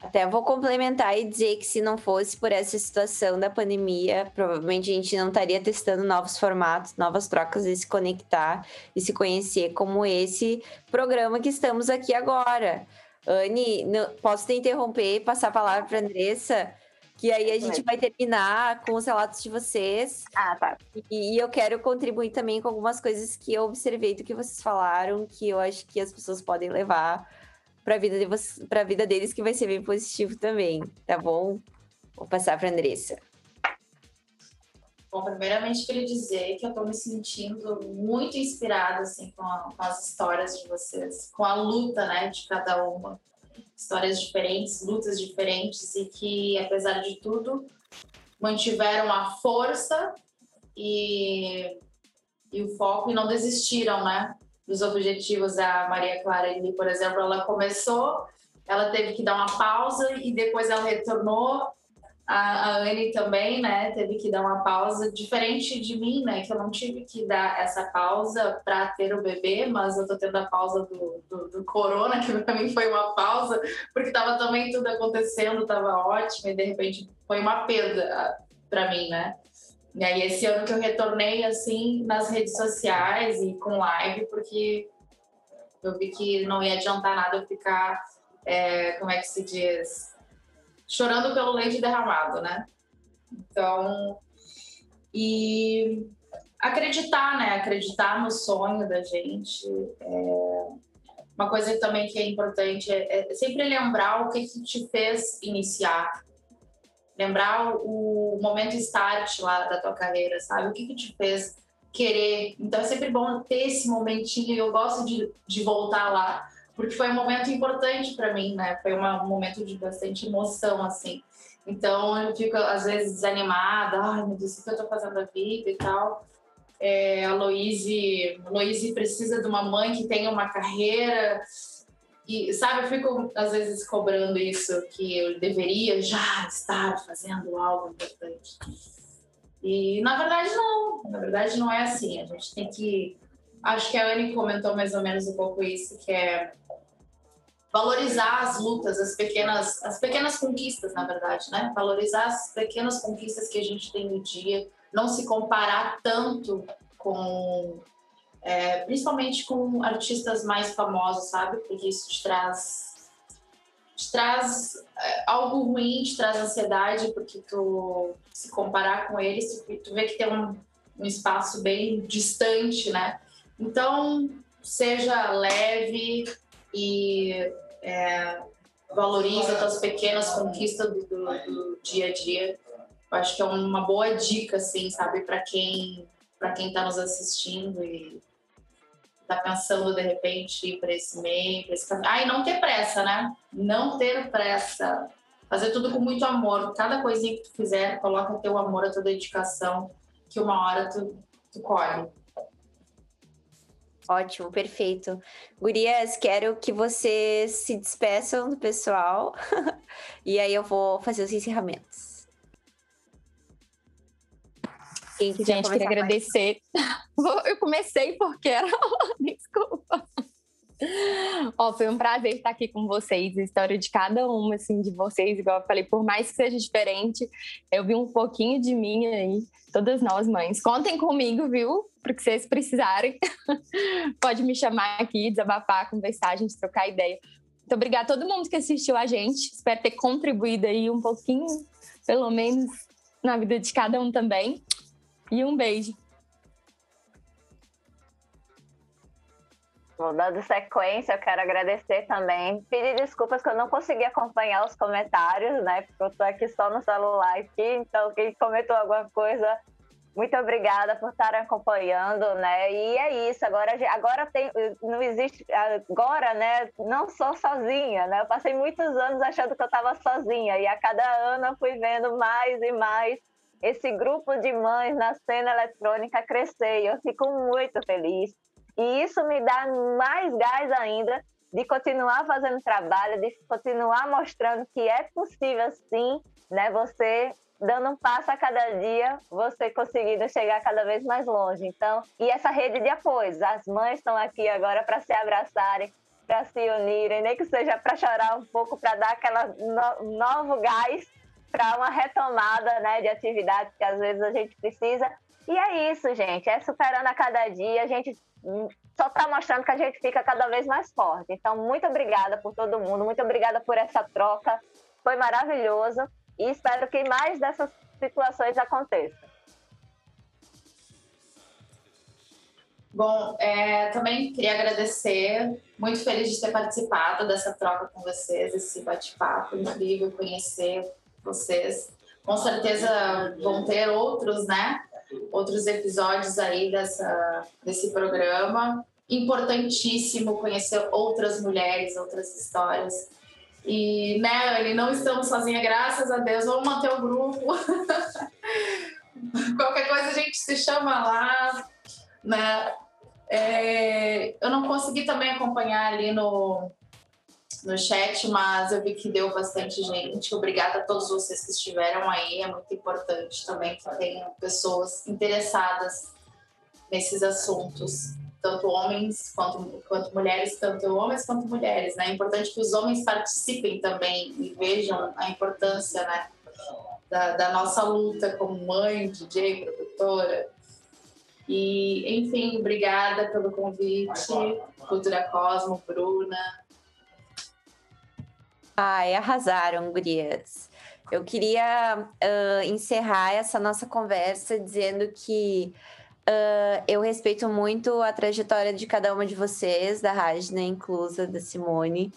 Até 0.00 0.26
vou 0.26 0.44
complementar 0.44 1.18
e 1.18 1.24
dizer 1.24 1.56
que 1.56 1.64
se 1.64 1.80
não 1.80 1.98
fosse 1.98 2.36
por 2.36 2.52
essa 2.52 2.78
situação 2.78 3.38
da 3.38 3.50
pandemia, 3.50 4.30
provavelmente 4.32 4.90
a 4.90 4.94
gente 4.94 5.16
não 5.16 5.28
estaria 5.28 5.60
testando 5.60 6.04
novos 6.04 6.38
formatos, 6.38 6.96
novas 6.96 7.26
trocas 7.26 7.66
e 7.66 7.74
se 7.76 7.86
conectar 7.86 8.64
e 8.94 9.00
se 9.00 9.12
conhecer 9.12 9.72
como 9.72 10.06
esse 10.06 10.62
programa 10.90 11.40
que 11.40 11.48
estamos 11.48 11.90
aqui 11.90 12.14
agora. 12.14 12.86
Anne, 13.26 13.84
posso 14.22 14.46
te 14.46 14.54
interromper 14.54 15.16
e 15.16 15.20
passar 15.20 15.48
a 15.48 15.52
palavra 15.52 15.84
para 15.84 15.98
a 15.98 16.00
Andressa? 16.00 16.72
Que 17.16 17.32
aí 17.32 17.50
a 17.50 17.58
gente 17.58 17.82
vai 17.82 17.98
terminar 17.98 18.80
com 18.82 18.94
os 18.94 19.04
relatos 19.04 19.42
de 19.42 19.50
vocês. 19.50 20.24
Ah, 20.32 20.54
tá. 20.54 20.78
E 21.10 21.36
eu 21.36 21.48
quero 21.48 21.80
contribuir 21.80 22.30
também 22.30 22.62
com 22.62 22.68
algumas 22.68 23.00
coisas 23.00 23.34
que 23.34 23.52
eu 23.52 23.64
observei 23.64 24.14
do 24.14 24.22
que 24.22 24.32
vocês 24.32 24.62
falaram, 24.62 25.26
que 25.26 25.48
eu 25.48 25.58
acho 25.58 25.84
que 25.86 26.00
as 26.00 26.12
pessoas 26.12 26.40
podem 26.40 26.70
levar 26.70 27.28
para 27.88 27.94
a 27.94 27.98
vida, 27.98 28.18
de 28.18 28.26
a 28.78 28.84
vida 28.84 29.06
deles, 29.06 29.32
que 29.32 29.42
vai 29.42 29.54
ser 29.54 29.66
bem 29.66 29.82
positivo 29.82 30.36
também, 30.36 30.82
tá 31.06 31.16
bom? 31.16 31.58
Vou 32.14 32.28
passar 32.28 32.58
para 32.58 32.68
Andressa. 32.68 33.16
Bom, 35.10 35.24
primeiramente 35.24 35.86
queria 35.86 36.04
dizer 36.04 36.56
que 36.56 36.66
eu 36.66 36.68
estou 36.68 36.86
me 36.86 36.92
sentindo 36.92 37.80
muito 37.88 38.36
inspirada 38.36 39.00
assim, 39.00 39.30
com, 39.34 39.42
a, 39.42 39.72
com, 39.74 39.82
as 39.82 40.06
histórias 40.06 40.60
de 40.60 40.68
vocês, 40.68 41.30
com 41.34 41.42
a 41.42 41.54
luta 41.54 42.06
né, 42.06 42.28
de 42.28 42.46
cada 42.46 42.86
uma. 42.86 43.18
Histórias 43.74 44.20
diferentes, 44.20 44.84
lutas 44.84 45.18
diferentes 45.18 45.94
e 45.94 46.04
que, 46.04 46.58
apesar 46.58 47.00
de 47.00 47.16
tudo, 47.16 47.66
mantiveram 48.38 49.10
a 49.10 49.30
força 49.36 50.14
e, 50.76 51.78
e 52.52 52.62
o 52.62 52.76
foco 52.76 53.10
e 53.10 53.14
não 53.14 53.26
desistiram, 53.26 54.04
né? 54.04 54.34
Dos 54.68 54.82
objetivos 54.82 55.58
a 55.58 55.88
Maria 55.88 56.22
Clara 56.22 56.50
ali, 56.50 56.72
por 56.74 56.86
exemplo, 56.86 57.18
ela 57.18 57.46
começou, 57.46 58.26
ela 58.66 58.90
teve 58.90 59.14
que 59.14 59.22
dar 59.22 59.34
uma 59.34 59.58
pausa 59.58 60.12
e 60.22 60.30
depois 60.30 60.68
ela 60.68 60.82
retornou. 60.84 61.66
A, 62.26 62.36
a 62.36 62.76
Anne 62.80 63.10
também, 63.10 63.62
né, 63.62 63.92
teve 63.92 64.16
que 64.16 64.30
dar 64.30 64.42
uma 64.42 64.62
pausa, 64.62 65.10
diferente 65.10 65.80
de 65.80 65.96
mim, 65.96 66.22
né, 66.22 66.42
que 66.42 66.52
eu 66.52 66.58
não 66.58 66.70
tive 66.70 67.06
que 67.06 67.26
dar 67.26 67.58
essa 67.58 67.84
pausa 67.84 68.60
para 68.62 68.88
ter 68.88 69.14
o 69.14 69.22
bebê, 69.22 69.64
mas 69.64 69.96
eu 69.96 70.06
tô 70.06 70.18
tendo 70.18 70.36
a 70.36 70.44
pausa 70.44 70.82
do, 70.82 71.24
do, 71.30 71.48
do 71.48 71.64
corona, 71.64 72.20
que 72.20 72.30
para 72.40 72.54
mim 72.54 72.68
foi 72.68 72.86
uma 72.90 73.14
pausa, 73.14 73.58
porque 73.94 74.10
tava 74.10 74.36
também 74.36 74.70
tudo 74.70 74.86
acontecendo, 74.88 75.66
tava 75.66 76.06
ótimo, 76.06 76.50
e 76.50 76.54
de 76.54 76.64
repente 76.64 77.08
foi 77.26 77.40
uma 77.40 77.64
perda 77.64 78.04
ah, 78.12 78.36
para 78.68 78.90
mim, 78.90 79.08
né. 79.08 79.34
E 79.94 80.04
aí, 80.04 80.22
esse 80.22 80.46
ano 80.46 80.64
que 80.64 80.72
eu 80.72 80.80
retornei, 80.80 81.44
assim, 81.44 82.04
nas 82.04 82.30
redes 82.30 82.56
sociais 82.56 83.42
e 83.42 83.54
com 83.54 83.78
live, 83.78 84.26
porque 84.26 84.88
eu 85.82 85.98
vi 85.98 86.10
que 86.10 86.46
não 86.46 86.62
ia 86.62 86.74
adiantar 86.74 87.16
nada 87.16 87.38
eu 87.38 87.46
ficar, 87.46 88.02
é, 88.44 88.92
como 88.92 89.10
é 89.10 89.18
que 89.18 89.26
se 89.26 89.44
diz? 89.44 90.14
Chorando 90.86 91.34
pelo 91.34 91.52
leite 91.52 91.80
derramado, 91.80 92.40
né? 92.40 92.66
Então, 93.32 94.18
e 95.12 96.06
acreditar, 96.60 97.38
né? 97.38 97.56
Acreditar 97.56 98.22
no 98.22 98.30
sonho 98.30 98.88
da 98.88 99.02
gente. 99.02 99.66
É... 100.00 100.88
Uma 101.36 101.48
coisa 101.48 101.78
também 101.78 102.08
que 102.08 102.18
é 102.18 102.28
importante 102.28 102.90
é, 102.90 103.30
é 103.30 103.34
sempre 103.34 103.62
lembrar 103.68 104.26
o 104.26 104.30
que, 104.30 104.44
que 104.44 104.62
te 104.62 104.88
fez 104.88 105.40
iniciar 105.40 106.24
lembrar 107.18 107.74
o, 107.76 108.38
momento 108.40 108.76
start 108.76 109.40
lá 109.40 109.64
da 109.64 109.80
tua 109.80 109.92
carreira, 109.92 110.38
sabe? 110.38 110.68
O 110.68 110.72
que, 110.72 110.86
que 110.86 110.94
te 110.94 111.16
fez 111.16 111.56
querer. 111.92 112.54
Então 112.60 112.80
é 112.80 112.84
sempre 112.84 113.10
bom 113.10 113.40
ter 113.40 113.66
esse 113.66 113.88
momentinho 113.88 114.54
e 114.54 114.58
eu 114.58 114.70
gosto 114.70 115.04
de, 115.04 115.32
de 115.46 115.64
voltar 115.64 116.12
lá, 116.12 116.48
porque 116.76 116.94
foi 116.94 117.10
um 117.10 117.14
momento 117.14 117.50
importante 117.50 118.14
para 118.14 118.32
mim, 118.32 118.54
né? 118.54 118.78
Foi 118.82 118.92
uma, 118.94 119.22
um 119.24 119.26
momento 119.26 119.64
de 119.64 119.76
bastante 119.76 120.26
emoção, 120.26 120.82
assim. 120.84 121.22
Então 121.66 122.16
eu 122.22 122.36
fico 122.36 122.56
às 122.56 122.84
vezes 122.84 123.14
desanimada, 123.14 124.00
ai 124.00 124.24
meu 124.24 124.36
Deus, 124.36 124.58
o 124.58 124.64
que 124.64 124.70
eu 124.70 124.76
tô 124.76 124.86
fazendo 124.86 125.14
da 125.14 125.24
vida 125.24 125.70
e 125.70 125.76
tal. 125.76 126.24
é, 126.80 127.24
a 127.24 127.34
Loise 127.34 128.94
precisa 128.94 129.42
de 129.42 129.48
uma 129.48 129.62
mãe 129.62 129.92
que 129.92 130.06
tenha 130.06 130.30
uma 130.30 130.48
carreira. 130.48 131.42
E, 132.28 132.52
sabe, 132.52 132.82
eu 132.82 132.88
fico 132.88 133.32
às 133.34 133.52
vezes 133.52 133.88
cobrando 133.88 134.38
isso, 134.38 134.86
que 134.90 135.16
eu 135.16 135.40
deveria 135.40 136.02
já 136.02 136.46
estar 136.46 136.98
fazendo 136.98 137.56
algo 137.56 137.88
importante. 137.88 138.58
E 139.62 140.02
na 140.02 140.18
verdade 140.18 140.54
não, 140.54 141.02
na 141.04 141.18
verdade 141.18 141.58
não 141.58 141.72
é 141.72 141.84
assim. 141.84 142.20
A 142.20 142.26
gente 142.26 142.54
tem 142.54 142.68
que. 142.68 143.16
Acho 143.62 143.90
que 143.90 143.96
a 143.96 144.12
Anne 144.12 144.34
comentou 144.34 144.76
mais 144.76 144.92
ou 144.92 145.00
menos 145.00 145.26
um 145.26 145.34
pouco 145.34 145.62
isso, 145.62 145.98
que 145.98 146.12
é 146.12 146.52
valorizar 147.72 148.42
as 148.42 148.60
lutas, 148.60 149.00
as 149.00 149.16
pequenas, 149.16 149.82
as 149.82 149.98
pequenas 149.98 150.36
conquistas, 150.36 150.92
na 150.92 151.06
verdade, 151.06 151.50
né? 151.50 151.72
Valorizar 151.74 152.26
as 152.26 152.52
pequenas 152.52 153.00
conquistas 153.00 153.48
que 153.48 153.58
a 153.58 153.64
gente 153.64 153.90
tem 153.90 154.08
no 154.08 154.22
dia, 154.22 154.68
não 154.92 155.08
se 155.08 155.24
comparar 155.24 155.98
tanto 156.02 156.62
com, 156.98 157.80
é, 158.42 158.84
principalmente 158.84 159.44
com 159.44 159.82
artistas 159.82 160.44
mais 160.44 160.74
famosos, 160.74 161.30
sabe? 161.30 161.58
Porque 161.58 161.88
isso 161.88 162.08
te 162.08 162.22
traz, 162.22 163.10
te 163.96 164.10
traz 164.10 164.76
é, 164.98 165.24
algo 165.26 165.62
ruim, 165.62 166.02
te 166.02 166.16
traz 166.16 166.36
ansiedade, 166.36 167.12
porque 167.12 167.40
tu 167.48 168.14
se 168.32 168.50
comparar 168.50 169.08
com 169.08 169.18
eles, 169.18 169.64
tu, 169.66 169.76
tu 169.78 169.94
vê 169.94 170.04
que 170.04 170.16
tem 170.18 170.32
um, 170.32 170.56
um 170.98 171.04
espaço 171.04 171.62
bem 171.62 172.00
distante, 172.06 172.90
né? 172.90 173.20
Então, 173.58 174.30
seja 174.62 175.32
leve 175.32 176.24
e 176.72 177.52
é, 177.82 178.40
valoriza 178.94 179.64
as 179.64 179.78
pequenas 179.78 180.30
conquistas 180.30 180.88
do, 180.92 181.04
do, 181.04 181.24
do, 181.24 181.78
dia 181.82 182.06
a 182.06 182.12
dia. 182.12 182.58
Eu 183.10 183.18
acho 183.18 183.36
que 183.36 183.42
é 183.42 183.44
uma 183.44 183.80
boa 183.82 184.14
dica, 184.14 184.58
assim, 184.58 184.90
sabe, 184.90 185.22
para 185.22 185.40
quem 185.40 186.06
para 186.38 186.52
quem 186.52 186.68
está 186.68 186.84
nos 186.84 186.96
assistindo 186.96 187.82
e 187.82 188.22
está 189.28 189.36
pensando 189.36 189.94
de 189.94 190.00
repente 190.00 190.66
ir 190.66 190.80
para 190.80 190.92
esse 190.92 191.20
meio, 191.20 191.66
para 191.66 191.74
esse 191.74 191.86
caminho. 191.86 192.10
Ah, 192.10 192.22
e 192.22 192.26
não 192.26 192.42
ter 192.42 192.58
pressa, 192.58 193.04
né? 193.04 193.36
Não 193.52 193.98
ter 193.98 194.30
pressa. 194.30 195.10
Fazer 195.50 195.70
tudo 195.70 195.92
com 195.92 196.00
muito 196.00 196.24
amor. 196.24 196.72
Cada 196.74 197.02
coisinha 197.02 197.36
que 197.36 197.42
tu 197.42 197.52
fizer, 197.52 198.00
coloca 198.00 198.38
teu 198.38 198.56
amor, 198.56 198.86
a 198.86 198.90
tua 198.90 199.02
dedicação, 199.02 199.90
que 200.30 200.40
uma 200.40 200.66
hora 200.66 200.88
tu, 200.88 201.14
tu 201.52 201.60
colhe. 201.60 202.08
Ótimo, 204.08 204.50
perfeito. 204.50 205.20
Gurias, 205.60 206.16
quero 206.16 206.56
que 206.56 206.72
vocês 206.72 207.50
se 207.50 207.76
despeçam 207.76 208.48
do 208.48 208.56
pessoal 208.56 209.34
e 210.24 210.40
aí 210.40 210.54
eu 210.54 210.62
vou 210.62 210.98
fazer 211.02 211.22
os 211.22 211.32
encerramentos. 211.32 212.07
Quem 215.18 215.34
Gente, 215.34 215.68
queria 215.68 215.86
agradecer. 215.86 216.58
Eu 217.44 217.56
comecei 217.58 218.12
porque 218.12 218.48
era. 218.48 218.68
Desculpa. 219.18 220.06
Ó, 221.58 221.72
foi 221.72 221.88
um 221.88 221.98
prazer 221.98 222.36
estar 222.36 222.50
aqui 222.50 222.68
com 222.68 222.86
vocês. 222.86 223.36
A 223.36 223.42
história 223.42 223.76
de 223.76 223.90
cada 223.90 224.28
uma, 224.28 224.54
assim, 224.54 224.80
de 224.80 224.92
vocês, 224.92 225.38
igual 225.38 225.60
eu 225.60 225.66
falei, 225.66 225.82
por 225.82 226.04
mais 226.04 226.30
que 226.30 226.36
seja 226.36 226.56
diferente, 226.56 227.28
eu 227.72 227.84
vi 227.84 227.96
um 227.96 228.06
pouquinho 228.06 228.60
de 228.60 228.74
mim 228.74 229.06
aí. 229.06 229.40
Todas 229.72 230.00
nós, 230.00 230.28
mães. 230.28 230.62
Contem 230.62 230.96
comigo, 230.96 231.48
viu? 231.48 231.84
Porque 232.02 232.22
vocês 232.22 232.46
precisarem. 232.46 233.18
Pode 234.22 234.42
me 234.42 234.54
chamar 234.54 235.00
aqui, 235.00 235.30
desabafar, 235.30 235.90
conversar, 235.90 236.30
a 236.30 236.36
gente 236.36 236.58
trocar 236.58 236.88
ideia. 236.88 237.18
Muito 237.58 237.74
obrigada 237.74 238.04
a 238.04 238.16
todo 238.16 238.26
mundo 238.26 238.48
que 238.48 238.56
assistiu 238.56 238.96
a 238.96 239.04
gente. 239.04 239.52
Espero 239.52 239.82
ter 239.82 239.90
contribuído 239.90 240.66
aí 240.66 240.88
um 240.88 241.02
pouquinho, 241.02 241.46
pelo 242.06 242.30
menos, 242.30 242.70
na 243.22 243.36
vida 243.36 243.58
de 243.58 243.72
cada 243.72 244.00
um 244.00 244.10
também. 244.12 244.62
E 245.30 245.44
um 245.44 245.56
beijo. 245.56 245.92
Bom, 249.98 250.14
dando 250.14 250.40
sequência, 250.42 251.14
eu 251.14 251.18
quero 251.18 251.40
agradecer 251.40 252.02
também. 252.02 252.62
Pedir 252.70 252.94
desculpas 252.94 253.42
que 253.42 253.48
eu 253.48 253.56
não 253.56 253.68
consegui 253.68 254.04
acompanhar 254.04 254.64
os 254.64 254.76
comentários, 254.76 255.60
né? 255.64 255.82
Porque 255.82 256.02
eu 256.04 256.16
tô 256.16 256.22
aqui 256.22 256.46
só 256.48 256.70
no 256.70 256.80
celular 256.84 257.36
aqui, 257.36 257.74
então 257.74 258.14
quem 258.14 258.32
comentou 258.34 258.76
alguma 258.76 259.10
coisa, 259.10 259.58
muito 260.14 260.36
obrigada 260.36 260.94
por 260.94 261.10
estar 261.10 261.34
acompanhando, 261.34 262.32
né? 262.36 262.72
E 262.72 262.96
é 262.96 263.30
isso, 263.30 263.44
agora, 263.44 263.72
agora 263.92 264.26
tem, 264.26 264.48
não 264.80 265.02
existe, 265.02 265.44
agora, 265.52 266.32
né? 266.34 266.70
Não 266.78 267.08
sou 267.08 267.36
sozinha, 267.36 268.06
né? 268.06 268.20
Eu 268.20 268.26
passei 268.26 268.54
muitos 268.54 268.86
anos 268.96 269.20
achando 269.20 269.56
que 269.56 269.62
eu 269.62 269.66
estava 269.66 269.96
sozinha 269.96 270.58
e 270.58 270.66
a 270.68 270.78
cada 270.78 271.04
ano 271.34 271.46
eu 271.46 271.56
fui 271.56 271.76
vendo 271.76 272.16
mais 272.16 272.62
e 272.62 272.70
mais 272.70 273.18
esse 273.62 273.90
grupo 273.92 274.36
de 274.36 274.52
mães 274.52 274.96
na 274.96 275.14
cena 275.14 275.52
eletrônica 275.52 276.22
crescer. 276.22 276.84
Eu 276.84 277.00
fico 277.00 277.28
muito 277.28 277.80
feliz. 277.84 278.32
E 278.76 279.02
isso 279.02 279.26
me 279.26 279.40
dá 279.40 279.66
mais 279.96 280.34
gás 280.36 280.72
ainda 280.80 281.24
de 281.52 281.64
continuar 281.64 282.26
fazendo 282.26 282.60
trabalho, 282.62 283.20
de 283.20 283.30
continuar 283.48 284.08
mostrando 284.08 284.66
que 284.74 284.80
é 284.80 285.08
possível 285.14 285.70
sim, 285.72 286.20
né? 286.50 286.70
Você 286.70 287.32
dando 287.60 287.90
um 287.90 287.96
passo 287.96 288.30
a 288.30 288.36
cada 288.36 288.78
dia, 288.78 289.18
você 289.28 289.70
conseguindo 289.70 290.28
chegar 290.28 290.60
cada 290.62 290.84
vez 290.84 291.02
mais 291.02 291.26
longe. 291.26 291.66
Então, 291.66 292.02
e 292.18 292.30
essa 292.30 292.50
rede 292.50 292.80
de 292.80 292.88
apoios, 292.88 293.40
as 293.42 293.66
mães 293.66 293.98
estão 293.98 294.16
aqui 294.16 294.48
agora 294.48 294.84
para 294.84 295.00
se 295.00 295.12
abraçarem, 295.12 295.92
para 296.26 296.44
se 296.44 296.70
unirem, 296.70 297.22
nem 297.22 297.36
que 297.36 297.44
seja 297.44 297.76
para 297.78 297.96
chorar 297.96 298.38
um 298.38 298.44
pouco, 298.44 298.76
para 298.76 298.94
dar 298.94 299.10
aquela 299.10 299.46
no, 299.46 300.16
novo 300.16 300.60
gás 300.60 301.04
para 301.50 301.76
uma 301.76 301.90
retomada 301.90 302.80
né, 302.80 303.00
de 303.00 303.08
atividades 303.08 303.74
que 303.76 303.84
às 303.84 303.98
vezes 303.98 304.22
a 304.22 304.30
gente 304.32 304.56
precisa. 304.56 305.10
E 305.46 305.56
é 305.56 305.90
isso, 305.92 306.14
gente. 306.14 306.48
É 306.48 306.60
superando 306.60 307.06
a 307.06 307.14
cada 307.14 307.48
dia. 307.48 307.82
A 307.82 307.86
gente 307.86 308.14
só 308.96 309.06
está 309.06 309.28
mostrando 309.28 309.64
que 309.64 309.70
a 309.70 309.76
gente 309.76 309.98
fica 309.98 310.22
cada 310.22 310.46
vez 310.48 310.66
mais 310.66 310.92
forte. 310.92 311.32
Então, 311.32 311.56
muito 311.56 311.86
obrigada 311.86 312.36
por 312.38 312.54
todo 312.54 312.78
mundo. 312.78 313.04
Muito 313.04 313.22
obrigada 313.22 313.60
por 313.60 313.78
essa 313.78 314.04
troca. 314.04 314.60
Foi 315.02 315.16
maravilhoso. 315.16 316.00
E 316.38 316.50
espero 316.50 316.86
que 316.88 317.02
mais 317.08 317.40
dessas 317.40 317.70
situações 317.98 318.56
aconteçam. 318.58 319.28
Bom, 322.92 323.36
é, 323.38 323.90
também 323.90 324.32
queria 324.32 324.54
agradecer, 324.54 325.62
muito 325.78 326.02
feliz 326.02 326.30
de 326.30 326.40
ter 326.40 326.50
participado 326.50 327.28
dessa 327.28 327.52
troca 327.52 327.86
com 327.88 328.00
vocês, 328.02 328.54
esse 328.54 328.82
bate-papo 328.82 329.56
incrível, 329.56 330.10
conhecer 330.10 330.90
vocês. 331.22 331.92
Com 332.24 332.36
certeza 332.36 333.36
vão 333.42 333.64
ter 333.64 333.88
outros, 333.88 334.46
né? 334.46 334.82
Outros 335.32 335.66
episódios 335.66 336.38
aí 336.38 336.70
dessa, 336.70 337.46
desse 337.64 337.90
programa. 337.92 338.84
Importantíssimo 339.08 340.38
conhecer 340.38 340.86
outras 340.92 341.40
mulheres, 341.40 341.96
outras 341.96 342.38
histórias. 342.38 343.08
E, 343.64 344.20
né, 344.20 344.60
Anne, 344.60 344.74
não 344.74 344.90
estamos 344.90 345.28
sozinhas, 345.28 345.62
graças 345.62 346.10
a 346.10 346.18
Deus. 346.18 346.44
Vamos 346.44 346.68
manter 346.68 346.92
o 346.92 347.00
grupo. 347.00 347.40
Qualquer 349.56 349.88
coisa 349.88 350.08
a 350.08 350.12
gente 350.12 350.36
se 350.36 350.56
chama 350.56 351.04
lá, 351.04 351.68
né? 352.22 352.74
É, 353.30 354.36
eu 354.40 354.50
não 354.50 354.66
consegui 354.66 355.04
também 355.04 355.30
acompanhar 355.30 355.92
ali 355.92 356.12
no, 356.12 356.70
no 357.64 357.76
chat, 357.76 358.28
mas 358.28 358.72
eu 358.72 358.82
vi 358.82 358.94
que 358.94 359.10
deu 359.10 359.32
bastante 359.32 359.82
gente. 359.82 360.34
Obrigada 360.34 360.78
a 360.78 360.82
todos 360.82 361.08
vocês 361.08 361.44
que 361.44 361.50
estiveram 361.50 362.08
aí. 362.08 362.42
É 362.42 362.46
muito 362.46 362.72
importante 362.72 363.44
também 363.44 363.76
que 363.76 363.96
tenham 363.96 364.30
pessoas 364.40 365.06
interessadas 365.06 366.12
nesses 366.90 367.22
assuntos, 367.22 368.14
tanto 368.40 368.68
homens 368.68 369.32
quanto, 369.34 369.82
quanto 369.88 370.14
mulheres, 370.14 370.58
tanto 370.58 370.86
homens 370.94 371.26
quanto 371.26 371.46
mulheres. 371.46 371.96
Né? 371.96 372.08
É 372.08 372.12
importante 372.12 372.52
que 372.52 372.60
os 372.60 372.72
homens 372.72 373.04
participem 373.04 373.80
também 373.80 374.34
e 374.38 374.54
vejam 374.58 375.12
a 375.16 375.30
importância 375.30 376.02
né, 376.02 376.28
da, 377.10 377.36
da 377.36 377.52
nossa 377.52 377.82
luta 377.82 378.36
como 378.36 378.66
mãe, 378.66 379.10
DJ, 379.10 379.64
produtora. 379.64 380.48
E, 381.48 382.20
enfim, 382.20 382.58
obrigada 382.58 383.28
pelo 383.28 383.50
convite, 383.50 384.26
Cultura 384.86 385.22
Cosmo, 385.24 385.82
Bruna, 385.86 386.36
Ai, 388.80 389.12
arrasaram, 389.16 389.90
gurias. 389.90 390.70
Eu 391.10 391.24
queria 391.24 391.98
uh, 391.98 392.62
encerrar 392.64 393.32
essa 393.32 393.58
nossa 393.58 393.86
conversa 393.86 394.56
dizendo 394.56 395.08
que 395.08 395.74
uh, 396.20 396.84
eu 396.86 397.00
respeito 397.00 397.48
muito 397.48 398.00
a 398.00 398.12
trajetória 398.12 398.72
de 398.72 398.86
cada 398.86 399.12
uma 399.12 399.26
de 399.26 399.34
vocês, 399.34 400.00
da 400.00 400.12
Rajna, 400.12 400.60
inclusa 400.60 401.26
da 401.26 401.40
Simone, 401.40 402.12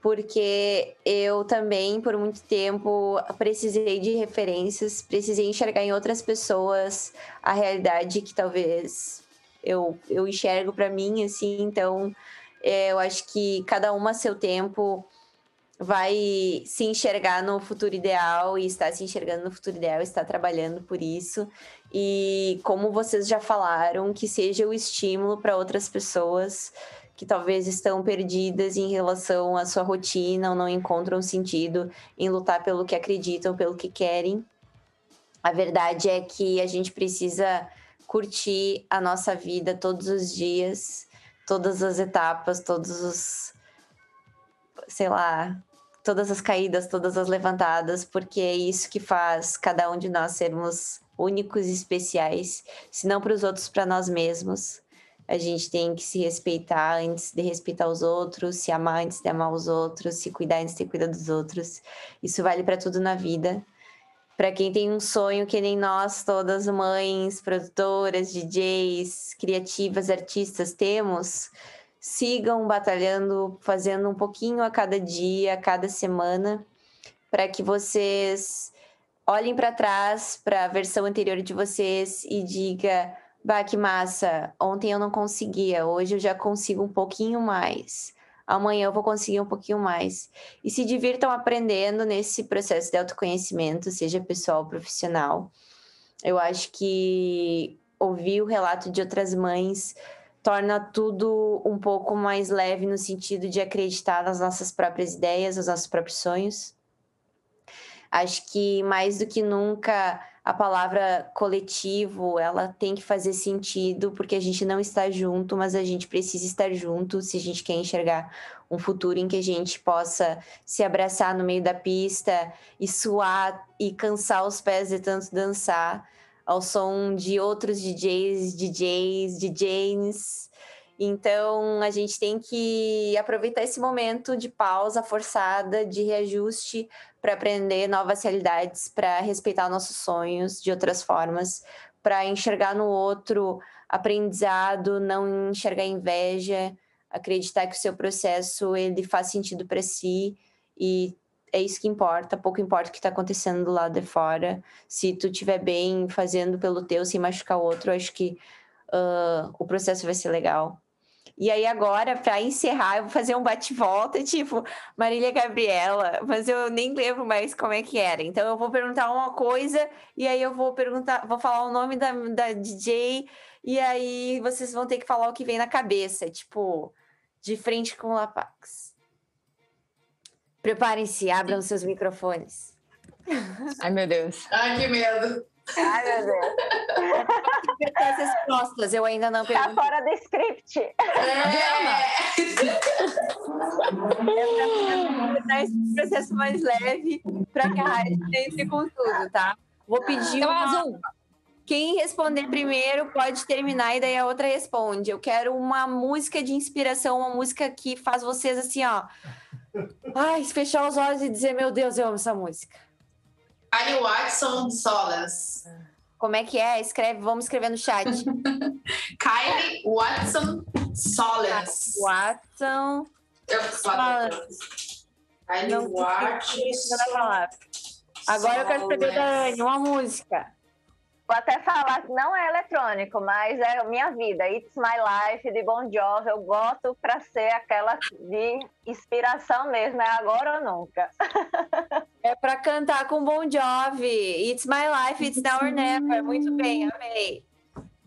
porque 0.00 0.96
eu 1.04 1.44
também, 1.44 2.00
por 2.00 2.16
muito 2.16 2.40
tempo, 2.40 3.20
precisei 3.36 4.00
de 4.00 4.12
referências, 4.12 5.02
precisei 5.02 5.46
enxergar 5.50 5.82
em 5.82 5.92
outras 5.92 6.22
pessoas 6.22 7.12
a 7.42 7.52
realidade 7.52 8.22
que 8.22 8.32
talvez 8.32 9.22
eu, 9.62 9.98
eu 10.08 10.26
enxergo 10.26 10.72
para 10.72 10.88
mim, 10.88 11.22
assim. 11.22 11.60
Então, 11.60 12.16
é, 12.62 12.92
eu 12.92 12.98
acho 12.98 13.30
que 13.30 13.62
cada 13.64 13.92
uma 13.92 14.12
a 14.12 14.14
seu 14.14 14.34
tempo 14.34 15.06
vai 15.78 16.62
se 16.66 16.84
enxergar 16.84 17.42
no 17.42 17.60
futuro 17.60 17.94
ideal 17.94 18.58
e 18.58 18.66
está 18.66 18.90
se 18.90 19.04
enxergando 19.04 19.44
no 19.44 19.50
futuro 19.52 19.76
ideal, 19.76 20.00
está 20.00 20.24
trabalhando 20.24 20.82
por 20.82 21.00
isso. 21.00 21.48
E 21.92 22.60
como 22.64 22.90
vocês 22.90 23.28
já 23.28 23.38
falaram, 23.38 24.12
que 24.12 24.26
seja 24.26 24.66
o 24.66 24.74
estímulo 24.74 25.38
para 25.38 25.56
outras 25.56 25.88
pessoas 25.88 26.72
que 27.14 27.24
talvez 27.24 27.66
estão 27.66 28.02
perdidas 28.02 28.76
em 28.76 28.90
relação 28.90 29.56
à 29.56 29.66
sua 29.66 29.82
rotina 29.82 30.50
ou 30.50 30.56
não 30.56 30.68
encontram 30.68 31.20
sentido 31.22 31.90
em 32.16 32.28
lutar 32.28 32.62
pelo 32.62 32.84
que 32.84 32.94
acreditam, 32.94 33.56
pelo 33.56 33.76
que 33.76 33.88
querem. 33.88 34.44
A 35.42 35.52
verdade 35.52 36.08
é 36.08 36.20
que 36.20 36.60
a 36.60 36.66
gente 36.66 36.92
precisa 36.92 37.68
curtir 38.06 38.84
a 38.90 39.00
nossa 39.00 39.34
vida 39.34 39.74
todos 39.74 40.08
os 40.08 40.32
dias, 40.32 41.06
todas 41.46 41.82
as 41.82 41.98
etapas, 41.98 42.60
todos 42.60 43.02
os 43.02 43.52
sei 44.88 45.08
lá, 45.08 45.60
todas 46.08 46.30
as 46.30 46.40
caídas, 46.40 46.86
todas 46.86 47.18
as 47.18 47.28
levantadas, 47.28 48.02
porque 48.02 48.40
é 48.40 48.56
isso 48.56 48.88
que 48.88 48.98
faz 48.98 49.58
cada 49.58 49.90
um 49.90 49.98
de 49.98 50.08
nós 50.08 50.32
sermos 50.32 51.02
únicos 51.18 51.66
e 51.66 51.72
especiais, 51.72 52.64
se 52.90 53.06
não 53.06 53.20
para 53.20 53.34
os 53.34 53.44
outros, 53.44 53.68
para 53.68 53.84
nós 53.84 54.08
mesmos 54.08 54.80
a 55.28 55.36
gente 55.36 55.70
tem 55.70 55.94
que 55.94 56.02
se 56.02 56.20
respeitar 56.20 57.02
antes 57.02 57.34
de 57.34 57.42
respeitar 57.42 57.86
os 57.86 58.00
outros, 58.00 58.56
se 58.56 58.72
amar 58.72 59.04
antes 59.04 59.20
de 59.20 59.28
amar 59.28 59.52
os 59.52 59.68
outros, 59.68 60.14
se 60.14 60.30
cuidar 60.30 60.62
antes 60.62 60.74
de 60.74 60.86
cuidar 60.86 61.08
dos 61.08 61.28
outros. 61.28 61.82
Isso 62.22 62.42
vale 62.42 62.62
para 62.62 62.78
tudo 62.78 62.98
na 62.98 63.14
vida. 63.14 63.62
Para 64.38 64.50
quem 64.50 64.72
tem 64.72 64.90
um 64.90 64.98
sonho 64.98 65.46
que 65.46 65.60
nem 65.60 65.76
nós, 65.76 66.24
todas 66.24 66.66
mães, 66.68 67.42
produtoras, 67.42 68.32
DJs, 68.32 69.34
criativas, 69.34 70.08
artistas 70.08 70.72
temos, 70.72 71.50
sigam 72.08 72.66
batalhando, 72.66 73.58
fazendo 73.60 74.08
um 74.08 74.14
pouquinho 74.14 74.62
a 74.62 74.70
cada 74.70 74.98
dia, 74.98 75.52
a 75.52 75.56
cada 75.58 75.90
semana, 75.90 76.64
para 77.30 77.46
que 77.46 77.62
vocês 77.62 78.72
olhem 79.26 79.54
para 79.54 79.70
trás, 79.70 80.40
para 80.42 80.64
a 80.64 80.68
versão 80.68 81.04
anterior 81.04 81.42
de 81.42 81.52
vocês 81.52 82.24
e 82.24 82.42
diga 82.42 83.14
Bah, 83.44 83.62
que 83.62 83.76
massa. 83.76 84.52
Ontem 84.58 84.90
eu 84.90 84.98
não 84.98 85.10
conseguia, 85.10 85.86
hoje 85.86 86.16
eu 86.16 86.18
já 86.18 86.34
consigo 86.34 86.82
um 86.82 86.88
pouquinho 86.88 87.40
mais. 87.40 88.14
Amanhã 88.46 88.86
eu 88.86 88.92
vou 88.92 89.02
conseguir 89.02 89.40
um 89.40 89.46
pouquinho 89.46 89.78
mais. 89.78 90.30
E 90.64 90.70
se 90.70 90.84
divirtam 90.86 91.30
aprendendo 91.30 92.06
nesse 92.06 92.44
processo 92.44 92.90
de 92.90 92.96
autoconhecimento, 92.96 93.90
seja 93.90 94.20
pessoal 94.20 94.62
ou 94.62 94.68
profissional. 94.68 95.52
Eu 96.24 96.38
acho 96.38 96.70
que 96.72 97.78
ouvir 97.98 98.40
o 98.40 98.46
relato 98.46 98.90
de 98.90 99.00
outras 99.02 99.34
mães 99.34 99.94
torna 100.42 100.80
tudo 100.80 101.62
um 101.64 101.78
pouco 101.78 102.14
mais 102.16 102.48
leve 102.48 102.86
no 102.86 102.96
sentido 102.96 103.48
de 103.48 103.60
acreditar 103.60 104.22
nas 104.22 104.40
nossas 104.40 104.72
próprias 104.72 105.14
ideias, 105.14 105.56
nos 105.56 105.66
nossos 105.66 105.86
próprios 105.86 106.18
sonhos. 106.18 106.74
Acho 108.10 108.50
que 108.50 108.82
mais 108.84 109.18
do 109.18 109.26
que 109.26 109.42
nunca 109.42 110.20
a 110.42 110.54
palavra 110.54 111.30
coletivo, 111.34 112.38
ela 112.38 112.68
tem 112.78 112.94
que 112.94 113.02
fazer 113.02 113.34
sentido, 113.34 114.12
porque 114.12 114.34
a 114.34 114.40
gente 114.40 114.64
não 114.64 114.80
está 114.80 115.10
junto, 115.10 115.54
mas 115.54 115.74
a 115.74 115.84
gente 115.84 116.08
precisa 116.08 116.46
estar 116.46 116.72
junto 116.72 117.20
se 117.20 117.36
a 117.36 117.40
gente 117.40 117.62
quer 117.62 117.74
enxergar 117.74 118.34
um 118.70 118.78
futuro 118.78 119.18
em 119.18 119.28
que 119.28 119.36
a 119.36 119.42
gente 119.42 119.78
possa 119.78 120.38
se 120.64 120.82
abraçar 120.82 121.36
no 121.36 121.44
meio 121.44 121.62
da 121.62 121.74
pista 121.74 122.50
e 122.80 122.88
suar 122.88 123.68
e 123.78 123.92
cansar 123.92 124.46
os 124.46 124.58
pés 124.58 124.88
de 124.88 125.00
tanto 125.00 125.30
dançar 125.34 126.08
ao 126.48 126.62
som 126.62 127.14
de 127.14 127.38
outros 127.38 127.78
DJs, 127.78 128.56
DJs, 128.56 129.38
DJs. 129.38 130.50
Então, 130.98 131.82
a 131.82 131.90
gente 131.90 132.18
tem 132.18 132.38
que 132.38 133.14
aproveitar 133.18 133.62
esse 133.62 133.78
momento 133.78 134.34
de 134.34 134.48
pausa 134.48 135.02
forçada, 135.02 135.84
de 135.84 136.02
reajuste, 136.04 136.88
para 137.20 137.34
aprender 137.34 137.86
novas 137.86 138.22
realidades, 138.22 138.88
para 138.88 139.20
respeitar 139.20 139.68
nossos 139.68 139.98
sonhos 139.98 140.62
de 140.62 140.70
outras 140.70 141.02
formas, 141.02 141.62
para 142.02 142.24
enxergar 142.24 142.74
no 142.74 142.86
outro 142.86 143.60
aprendizado, 143.86 144.98
não 144.98 145.50
enxergar 145.50 145.84
inveja, 145.84 146.74
acreditar 147.10 147.66
que 147.66 147.76
o 147.76 147.78
seu 147.78 147.94
processo 147.94 148.74
ele 148.74 149.02
faz 149.02 149.26
sentido 149.26 149.66
para 149.66 149.82
si 149.82 150.34
e 150.80 151.14
é 151.52 151.60
isso 151.60 151.80
que 151.80 151.88
importa, 151.88 152.36
pouco 152.36 152.60
importa 152.60 152.88
o 152.88 152.92
que 152.92 152.98
está 152.98 153.08
acontecendo 153.08 153.64
do 153.64 153.70
lado 153.70 154.00
de 154.00 154.06
fora. 154.06 154.62
Se 154.86 155.14
tu 155.14 155.28
estiver 155.28 155.58
bem 155.58 156.08
fazendo 156.08 156.58
pelo 156.58 156.84
teu, 156.84 157.04
sem 157.04 157.20
machucar 157.20 157.58
o 157.58 157.62
outro, 157.62 157.92
acho 157.92 158.12
que 158.12 158.38
uh, 158.92 159.54
o 159.58 159.66
processo 159.66 160.04
vai 160.04 160.14
ser 160.14 160.30
legal. 160.30 160.80
E 161.36 161.52
aí 161.52 161.64
agora, 161.66 162.16
para 162.16 162.40
encerrar, 162.40 162.96
eu 162.96 163.02
vou 163.04 163.12
fazer 163.12 163.36
um 163.36 163.42
bate-volta, 163.42 164.22
tipo, 164.24 164.64
Marília 164.96 165.30
Gabriela, 165.30 166.20
mas 166.26 166.48
eu 166.48 166.68
nem 166.68 166.92
lembro 166.94 167.24
mais 167.24 167.54
como 167.54 167.72
é 167.72 167.82
que 167.82 167.98
era. 167.98 168.22
Então 168.22 168.46
eu 168.46 168.58
vou 168.58 168.70
perguntar 168.70 169.12
uma 169.12 169.32
coisa 169.34 169.88
e 170.16 170.26
aí 170.26 170.42
eu 170.42 170.54
vou 170.54 170.74
perguntar, 170.74 171.26
vou 171.26 171.38
falar 171.38 171.64
o 171.64 171.72
nome 171.72 171.96
da, 171.96 172.12
da 172.12 172.52
DJ 172.52 173.28
e 173.62 173.78
aí 173.78 174.40
vocês 174.40 174.72
vão 174.72 174.86
ter 174.86 174.98
que 174.98 175.06
falar 175.06 175.28
o 175.28 175.32
que 175.32 175.44
vem 175.44 175.58
na 175.58 175.66
cabeça, 175.68 176.28
tipo, 176.28 176.92
de 177.40 177.56
frente 177.56 177.96
com 177.96 178.08
o 178.08 178.14
Lapax. 178.14 178.87
Preparem-se, 180.62 181.30
abram 181.30 181.60
seus 181.62 181.84
microfones. 181.84 182.76
Ai, 183.80 183.90
meu 183.90 184.06
Deus. 184.06 184.46
Ai, 184.50 184.78
que 184.78 184.88
medo. 184.88 185.44
Ai, 185.76 186.04
meu 186.04 186.26
Deus. 186.26 186.54
As 187.96 188.16
respostas, 188.16 188.94
eu 188.94 189.04
ainda 189.04 189.30
não 189.30 189.44
Tá 189.44 189.52
perguntei. 189.52 189.74
fora 189.74 190.00
do 190.00 190.08
script. 190.14 190.80
É. 190.80 190.94
tornar 195.34 195.62
esse 195.62 195.94
processo 195.94 196.34
mais 196.34 196.62
leve 196.62 197.22
para 197.52 197.70
que 197.72 197.80
a 197.80 197.84
rádio 197.84 198.18
entre 198.34 198.66
com 198.66 198.88
tudo, 198.88 199.30
tá? 199.32 199.56
Vou 199.86 200.02
pedir 200.04 200.38
Então, 200.38 200.50
uma... 200.50 200.64
azul. 200.80 200.98
Quem 201.66 201.96
responder 201.96 202.48
primeiro 202.48 203.10
pode 203.12 203.46
terminar 203.46 203.94
e 203.94 204.00
daí 204.00 204.16
a 204.16 204.24
outra 204.26 204.46
responde. 204.46 205.10
Eu 205.10 205.18
quero 205.18 205.54
uma 205.54 205.86
música 205.86 206.42
de 206.42 206.54
inspiração, 206.54 207.18
uma 207.18 207.28
música 207.34 207.68
que 207.68 207.94
faz 207.94 208.22
vocês 208.22 208.56
assim, 208.58 208.84
ó. 208.86 209.02
Ai, 210.14 210.44
fechar 210.44 210.88
os 210.88 210.96
olhos 210.96 211.22
e 211.22 211.28
dizer, 211.28 211.54
meu 211.54 211.70
Deus, 211.70 211.98
eu 211.98 212.06
amo 212.06 212.16
essa 212.16 212.34
música. 212.34 212.78
Kylie 213.72 214.00
Watson 214.00 214.70
Solas. 214.70 215.64
Como 216.16 216.34
é 216.34 216.44
que 216.44 216.58
é? 216.58 216.80
Escreve, 216.80 217.20
vamos 217.20 217.44
escrever 217.44 217.70
no 217.70 217.76
chat. 217.76 218.04
Kylie 218.04 219.82
Watson 219.84 220.64
Solas. 220.94 221.94
Watson. 222.00 223.06
Eu. 223.46 223.60
Kylie 225.46 225.70
Não 225.70 225.92
Watson. 225.92 226.58
Agora 228.26 228.60
eu 228.60 228.66
quero 228.66 228.80
saber 228.88 228.98
da 228.98 229.14
Solas. 229.14 229.52
Anne, 229.52 229.62
uma 229.62 229.78
música. 229.78 230.57
Vou 231.28 231.36
até 231.36 231.58
falar 231.60 232.00
que 232.00 232.08
não 232.08 232.34
é 232.34 232.48
eletrônico, 232.48 233.20
mas 233.20 233.60
é 233.60 233.84
minha 233.84 234.10
vida. 234.12 234.48
It's 234.48 234.74
My 234.74 234.96
Life, 235.30 235.52
de 235.52 235.62
Bon 235.62 235.82
Jovi. 235.92 236.30
Eu 236.30 236.40
boto 236.40 236.96
para 237.02 237.20
ser 237.20 237.50
aquela 237.52 237.98
de 238.18 238.58
inspiração 238.86 239.70
mesmo. 239.70 240.00
É 240.00 240.08
agora 240.08 240.58
ou 240.58 240.64
nunca. 240.78 241.10
É 242.20 242.34
para 242.34 242.56
cantar 242.56 243.06
com 243.06 243.24
Bon 243.24 243.42
Jovi. 243.48 244.50
It's 244.50 244.66
my 244.66 244.88
life, 244.88 245.24
it's 245.24 245.40
now 245.42 245.58
or 245.62 245.70
never. 245.70 246.22
Muito 246.22 246.50
bem, 246.56 246.90
amei. 246.90 247.44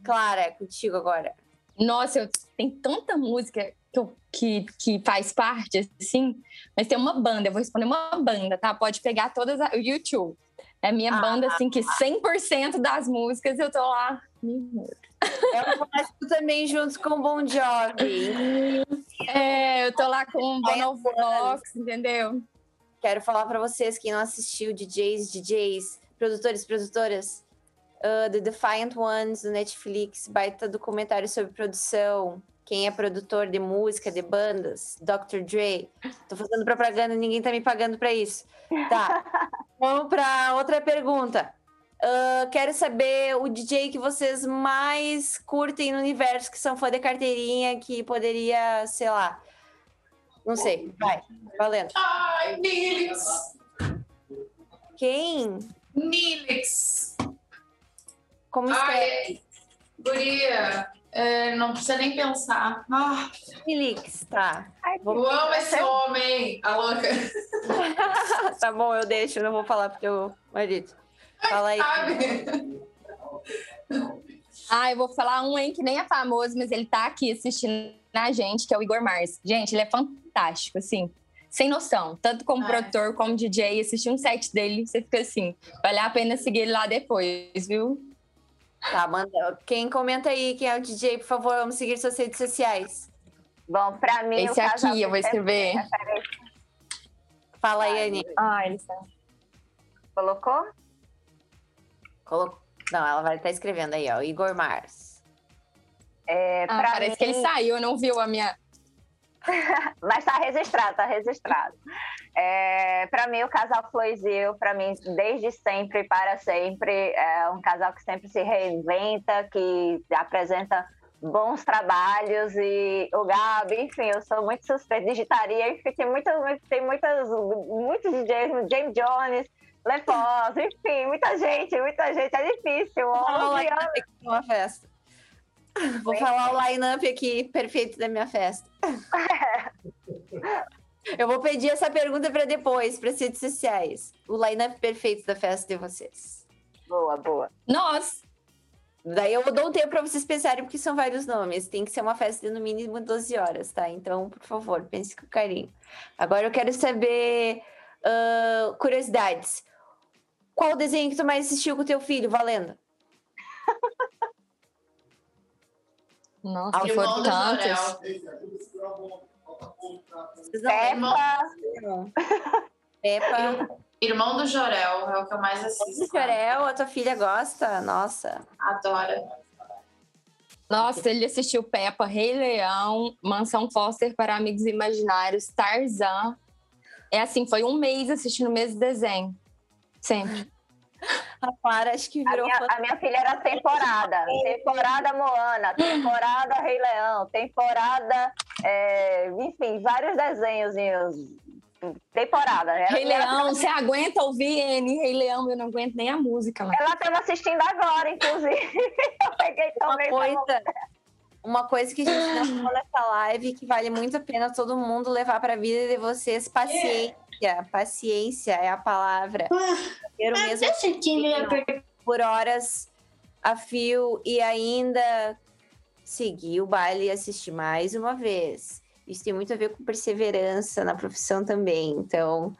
Clara, 0.04 0.42
é 0.42 0.52
contigo 0.52 0.98
agora. 0.98 1.34
Nossa, 1.80 2.20
eu, 2.20 2.30
tem 2.58 2.70
tanta 2.70 3.18
música 3.18 3.72
que, 3.92 4.00
eu- 4.00 4.16
que, 4.32 4.66
que 4.78 5.02
faz 5.04 5.32
parte, 5.32 5.90
assim, 6.00 6.36
mas 6.78 6.88
tem 6.88 6.98
uma 6.98 7.14
banda, 7.20 7.48
eu 7.48 7.52
vou 7.52 7.60
responder 7.60 7.86
uma 7.86 8.12
banda, 8.22 8.58
tá? 8.58 8.74
Pode 8.74 9.02
pegar 9.02 9.34
todas, 9.34 9.60
a, 9.62 9.72
o 9.74 9.78
YouTube. 9.78 10.38
É 10.82 10.90
a 10.90 10.92
minha 10.92 11.12
banda, 11.22 11.48
assim, 11.48 11.70
que 11.70 11.82
100% 11.82 12.80
das 12.80 13.08
músicas 13.08 13.60
eu 13.60 13.72
tô 13.72 13.80
lá. 13.80 14.22
Eu 14.44 15.78
gosto 15.78 16.28
também 16.28 16.66
juntos 16.66 16.98
com 16.98 17.22
Bon 17.22 17.46
Jovi. 17.46 18.84
É, 19.28 19.86
eu 19.88 19.96
tô 19.96 20.08
lá 20.08 20.26
com 20.26 20.60
Ai, 20.68 20.80
Bono 20.80 20.96
Vox, 20.96 21.76
entendeu? 21.76 22.42
Quero 23.00 23.22
falar 23.22 23.46
para 23.46 23.60
vocês, 23.60 24.00
quem 24.00 24.12
não 24.12 24.20
assistiu, 24.20 24.74
DJs, 24.74 25.32
DJs, 25.32 26.00
produtores, 26.18 26.66
produtoras, 26.66 27.46
uh, 27.98 28.32
The 28.32 28.40
Defiant 28.40 28.96
Ones 28.96 29.44
do 29.44 29.52
Netflix, 29.52 30.28
baita 30.28 30.68
documentário 30.68 31.28
sobre 31.28 31.54
produção. 31.54 32.42
Quem 32.72 32.88
é 32.88 32.92
produtor 32.92 33.48
de 33.48 33.60
música, 33.60 34.10
de 34.10 34.22
bandas, 34.22 34.98
Dr. 35.02 35.42
Dre. 35.44 35.90
Tô 36.30 36.38
fazendo 36.38 36.64
propaganda, 36.64 37.14
ninguém 37.14 37.42
tá 37.42 37.52
me 37.52 37.60
pagando 37.60 37.98
para 37.98 38.14
isso. 38.14 38.46
Tá. 38.88 39.52
Vamos 39.78 40.08
para 40.08 40.56
outra 40.56 40.80
pergunta. 40.80 41.54
Ah, 42.02 42.48
quero 42.50 42.72
saber 42.72 43.36
o 43.36 43.50
DJ 43.50 43.90
que 43.90 44.00
vocês 44.00 44.46
mais 44.46 45.38
curtem 45.38 45.92
no 45.92 46.00
universo, 46.00 46.50
que 46.50 46.58
são 46.58 46.78
fã 46.78 46.90
de 46.90 47.00
carteirinha, 47.00 47.78
que 47.78 48.04
poderia, 48.04 48.88
sei 48.88 49.10
lá. 49.10 49.44
Não 50.46 50.56
sei. 50.56 50.96
Vai, 50.98 51.22
valendo. 51.58 51.92
Ai, 51.94 52.56
Nilix. 52.56 53.54
Quem? 54.96 55.60
Nilix. 55.94 57.18
Como 58.50 58.72
escreve? 58.72 59.02
Ai, 59.04 59.42
guria. 60.00 61.01
É, 61.12 61.56
não 61.56 61.74
precisa 61.74 61.98
nem 61.98 62.16
pensar. 62.16 62.86
Ah, 62.90 63.30
Felix, 63.66 64.26
tá. 64.30 64.72
eu 65.06 65.30
amo 65.30 65.54
esse 65.56 65.82
homem, 65.82 66.62
a 66.64 66.78
louca. 66.78 67.10
tá 68.60 68.72
bom, 68.72 68.96
eu 68.96 69.06
deixo, 69.06 69.40
eu 69.40 69.44
não 69.44 69.52
vou 69.52 69.66
falar 69.66 69.90
pro 69.90 70.00
teu 70.00 70.34
marido. 70.54 70.94
Fala 71.50 71.70
aí. 71.70 71.80
Ah, 74.70 74.92
eu 74.92 74.98
vou 74.98 75.10
falar 75.10 75.42
um, 75.44 75.58
hein, 75.58 75.74
que 75.74 75.84
nem 75.84 76.00
é 76.00 76.06
famoso, 76.06 76.58
mas 76.58 76.72
ele 76.72 76.86
tá 76.86 77.06
aqui 77.06 77.32
assistindo 77.32 77.94
a 78.14 78.32
gente, 78.32 78.68
que 78.68 78.74
é 78.74 78.78
o 78.78 78.84
Igor 78.84 79.04
Mars. 79.04 79.40
Gente, 79.44 79.74
ele 79.74 79.82
é 79.82 79.86
fantástico, 79.90 80.78
assim. 80.78 81.12
Sem 81.50 81.68
noção. 81.68 82.18
Tanto 82.22 82.46
como 82.46 82.64
Ah, 82.64 82.68
produtor, 82.68 83.14
como 83.16 83.36
DJ. 83.36 83.82
Assistir 83.82 84.10
um 84.10 84.18
set 84.18 84.54
dele, 84.54 84.88
você 84.88 85.02
fica 85.02 85.20
assim. 85.20 85.54
Vale 85.84 86.00
a 86.00 86.10
pena 86.10 86.38
seguir 86.38 86.60
ele 86.60 86.72
lá 86.72 86.88
depois, 86.88 87.68
viu? 87.68 88.02
Tá, 88.90 89.08
manda. 89.08 89.60
Quem 89.66 89.90
comenta 89.90 90.30
aí 90.30 90.56
quem 90.56 90.68
é 90.68 90.78
o 90.78 90.82
DJ, 90.82 91.20
por 91.20 91.28
favor, 91.28 91.56
vamos 91.56 91.76
seguir 91.76 91.98
suas 91.98 92.18
redes 92.18 92.38
sociais. 92.38 93.10
Bom, 93.70 93.98
pra 93.98 94.24
mim. 94.24 94.44
Esse 94.44 94.60
aqui, 94.60 95.02
eu 95.02 95.10
vou 95.10 95.18
escrever. 95.18 95.76
refere- 95.76 96.22
Fala 97.62 97.84
aí, 97.84 98.08
Anny. 98.08 98.24
Ah, 98.38 98.66
ele 98.66 98.80
tá. 98.80 98.96
Colocou? 100.16 100.68
Colo... 102.26 102.60
Não, 102.92 103.08
ela 103.08 103.22
vai 103.22 103.38
estar 103.38 103.50
escrevendo 103.52 103.94
aí, 103.94 104.10
ó. 104.12 104.22
Igor 104.22 104.56
Mars. 104.56 105.24
É, 106.28 106.64
Ah, 106.68 106.82
parece 106.82 107.18
que 107.18 107.24
ele 107.24 107.34
mim- 107.34 107.42
saiu, 107.42 107.80
não 107.80 107.98
viu 107.98 108.20
a 108.20 108.26
minha. 108.28 108.58
Mas 110.02 110.24
tá 110.24 110.34
registrado, 110.38 110.96
tá 110.96 111.06
registrado. 111.06 111.76
É, 112.36 113.08
para 113.08 113.28
mim, 113.28 113.44
o 113.44 113.50
casal 113.50 113.90
Floizil, 113.92 114.56
para 114.56 114.74
mim, 114.74 114.94
desde 115.16 115.52
sempre 115.52 116.02
e 116.02 116.08
para 116.08 116.38
sempre, 116.38 117.12
é 117.14 117.50
um 117.50 117.62
casal 117.62 117.94
que 117.94 118.04
sempre 118.04 118.28
se 118.28 118.42
reinventa, 118.42 119.48
que 119.52 120.04
apresenta 120.12 120.88
bons 121.22 121.64
trabalhos 121.64 122.56
e 122.56 123.10
o 123.14 123.26
Gabi, 123.26 123.82
enfim, 123.82 124.10
eu 124.14 124.22
sou 124.24 124.44
muito 124.44 124.66
suspeita, 124.66 125.06
digitaria, 125.06 125.70
enfim, 125.70 125.92
tem, 125.92 126.06
muitas, 126.08 126.60
tem 126.68 126.84
muitas, 126.84 127.30
muitos 127.30 128.12
DJs, 128.12 128.68
James 128.72 128.94
Jones, 128.94 129.48
Lefoz, 129.86 130.58
enfim, 130.58 131.06
muita 131.08 131.38
gente, 131.38 131.80
muita 131.80 132.14
gente, 132.14 132.36
é 132.36 132.52
difícil. 132.52 133.06
Vou 133.06 133.24
falar 133.24 133.50
o 133.50 133.54
11 133.54 133.64
line-up 133.64 133.84
anos, 133.84 133.92
aqui 133.98 134.12
de 134.20 134.28
uma 134.28 134.44
festa. 134.44 134.90
Vou 136.04 136.16
falar 136.18 136.54
o 136.54 136.68
line-up 136.68 137.08
aqui 137.08 137.46
perfeito 137.46 137.98
da 137.98 138.08
minha 138.08 138.28
festa. 138.28 138.70
Eu 141.18 141.28
vou 141.28 141.40
pedir 141.40 141.70
essa 141.70 141.90
pergunta 141.90 142.30
para 142.30 142.46
depois, 142.46 143.00
para 143.00 143.10
as 143.10 143.20
redes 143.20 143.40
sociais. 143.40 144.14
O 144.28 144.38
line-up 144.38 144.80
perfeito 144.80 145.26
da 145.26 145.36
festa 145.36 145.68
de 145.68 145.76
vocês. 145.76 146.46
boa, 146.88 147.18
boa. 147.18 147.50
Nós! 147.68 148.22
Daí 149.04 149.34
eu 149.34 149.44
dou 149.52 149.70
um 149.70 149.72
tempo 149.72 149.88
para 149.88 150.02
vocês 150.02 150.24
pensarem, 150.24 150.64
porque 150.64 150.78
são 150.78 150.96
vários 150.96 151.26
nomes. 151.26 151.68
Tem 151.68 151.84
que 151.84 151.90
ser 151.90 152.02
uma 152.02 152.14
festa 152.14 152.48
de 152.48 152.54
no 152.54 152.62
mínimo 152.62 153.02
12 153.02 153.36
horas, 153.36 153.72
tá? 153.72 153.90
Então, 153.90 154.30
por 154.30 154.44
favor, 154.44 154.84
pense 154.84 155.16
com 155.16 155.26
carinho. 155.26 155.74
Agora 156.16 156.46
eu 156.46 156.52
quero 156.52 156.72
saber 156.72 157.64
ah, 158.04 158.76
curiosidades. 158.80 159.64
Qual 160.54 160.76
desenho 160.76 161.10
que 161.10 161.16
tu 161.16 161.26
mais 161.26 161.48
assistiu 161.48 161.76
com 161.76 161.82
o 161.82 161.86
teu 161.86 162.00
filho, 162.00 162.30
Valendo? 162.30 162.78
Nossa, 166.44 166.78
Ah, 166.78 166.80
foram 166.82 166.90
Irmão 166.90 167.16
do 167.18 167.24
tantos. 167.24 167.98
Peppa, 170.62 171.40
Peppa. 173.02 173.70
Irmão 174.02 174.38
do 174.38 174.48
Jorel 174.48 175.10
é 175.12 175.18
o 175.20 175.26
que 175.28 175.34
eu 175.34 175.38
mais 175.40 175.60
Do 175.60 175.68
assisto. 175.68 176.08
Jorel, 176.08 176.66
a 176.66 176.74
tua 176.74 176.88
filha 176.88 177.16
gosta? 177.16 177.82
Nossa. 177.82 178.42
Adora. 178.60 179.22
Nossa, 180.70 181.10
ele 181.10 181.26
assistiu 181.26 181.62
Peppa, 181.64 182.06
Rei 182.06 182.34
Leão, 182.34 183.16
Mansão 183.22 183.70
Foster 183.70 184.16
para 184.16 184.36
Amigos 184.36 184.66
Imaginários, 184.66 185.48
Tarzan. 185.50 186.36
É 187.12 187.22
assim, 187.22 187.46
foi 187.46 187.64
um 187.64 187.74
mês 187.74 188.10
assistindo 188.10 188.48
o 188.48 188.54
mesmo 188.54 188.80
desenho. 188.80 189.36
Sempre. 190.02 190.52
A 191.42 191.48
Clara 191.62 191.92
acho 191.96 192.10
que 192.12 192.22
A 192.28 192.32
virou 192.32 192.46
minha, 192.46 192.58
fã. 192.60 192.68
a 192.70 192.80
minha 192.80 192.98
filha 192.98 193.18
era 193.18 193.38
temporada. 193.38 194.26
Temporada 194.44 195.14
Moana, 195.14 195.74
temporada 195.74 196.54
Rei 196.62 196.80
Leão, 196.80 197.26
temporada. 197.28 198.32
é, 198.64 199.30
enfim, 199.40 199.82
vários 199.82 200.16
desenhozinhos. 200.16 201.16
Temporada. 202.14 202.72
Ela, 202.78 202.90
Rei 202.90 203.06
Leão, 203.06 203.48
você 203.56 203.66
aguenta 203.66 204.22
ouvir, 204.22 204.60
N? 204.60 204.98
Rei 205.00 205.14
Leão, 205.14 205.50
eu 205.50 205.58
não 205.58 205.66
aguento 205.66 205.96
nem 205.96 206.10
a 206.10 206.18
música, 206.18 206.64
mano. 206.64 206.76
Ela 206.80 206.94
estava 206.94 207.18
assistindo 207.18 207.60
agora, 207.60 208.10
inclusive. 208.12 208.54
Eu 209.26 209.36
peguei 209.38 209.72
Uma 209.82 209.90
também. 209.90 210.10
coisa, 210.12 210.62
uma 211.44 211.68
coisa 211.68 211.96
que 211.96 212.04
a 212.04 212.06
gente 212.06 212.36
não 212.36 212.46
falou 212.58 212.74
nessa 212.74 213.08
live 213.10 213.54
que 213.54 213.66
vale 213.66 213.90
muito 213.90 214.16
a 214.16 214.20
pena 214.20 214.54
todo 214.54 214.78
mundo 214.78 215.10
levar 215.10 215.40
para 215.42 215.54
a 215.54 215.56
vida 215.56 215.88
de 215.88 215.98
vocês, 215.98 216.48
paciência. 216.48 217.16
Paciência 217.72 218.54
é 218.54 218.70
a 218.70 218.78
palavra. 218.78 219.48
Ter 220.18 220.34
o 220.34 220.38
mesmo 221.22 221.48
por 222.04 222.22
horas 222.22 222.90
a 223.42 223.56
fio 223.56 224.22
e 224.26 224.40
ainda 224.42 225.38
seguir 226.04 226.62
o 226.62 226.68
baile 226.68 227.06
e 227.06 227.12
assistir 227.12 227.52
mais 227.52 227.96
uma 227.96 228.14
vez. 228.14 228.82
Isso 229.08 229.24
tem 229.24 229.34
muito 229.34 229.52
a 229.52 229.56
ver 229.56 229.70
com 229.70 229.84
perseverança 229.84 230.84
na 230.84 230.96
profissão 230.96 231.44
também. 231.44 231.92
Então, 231.92 232.56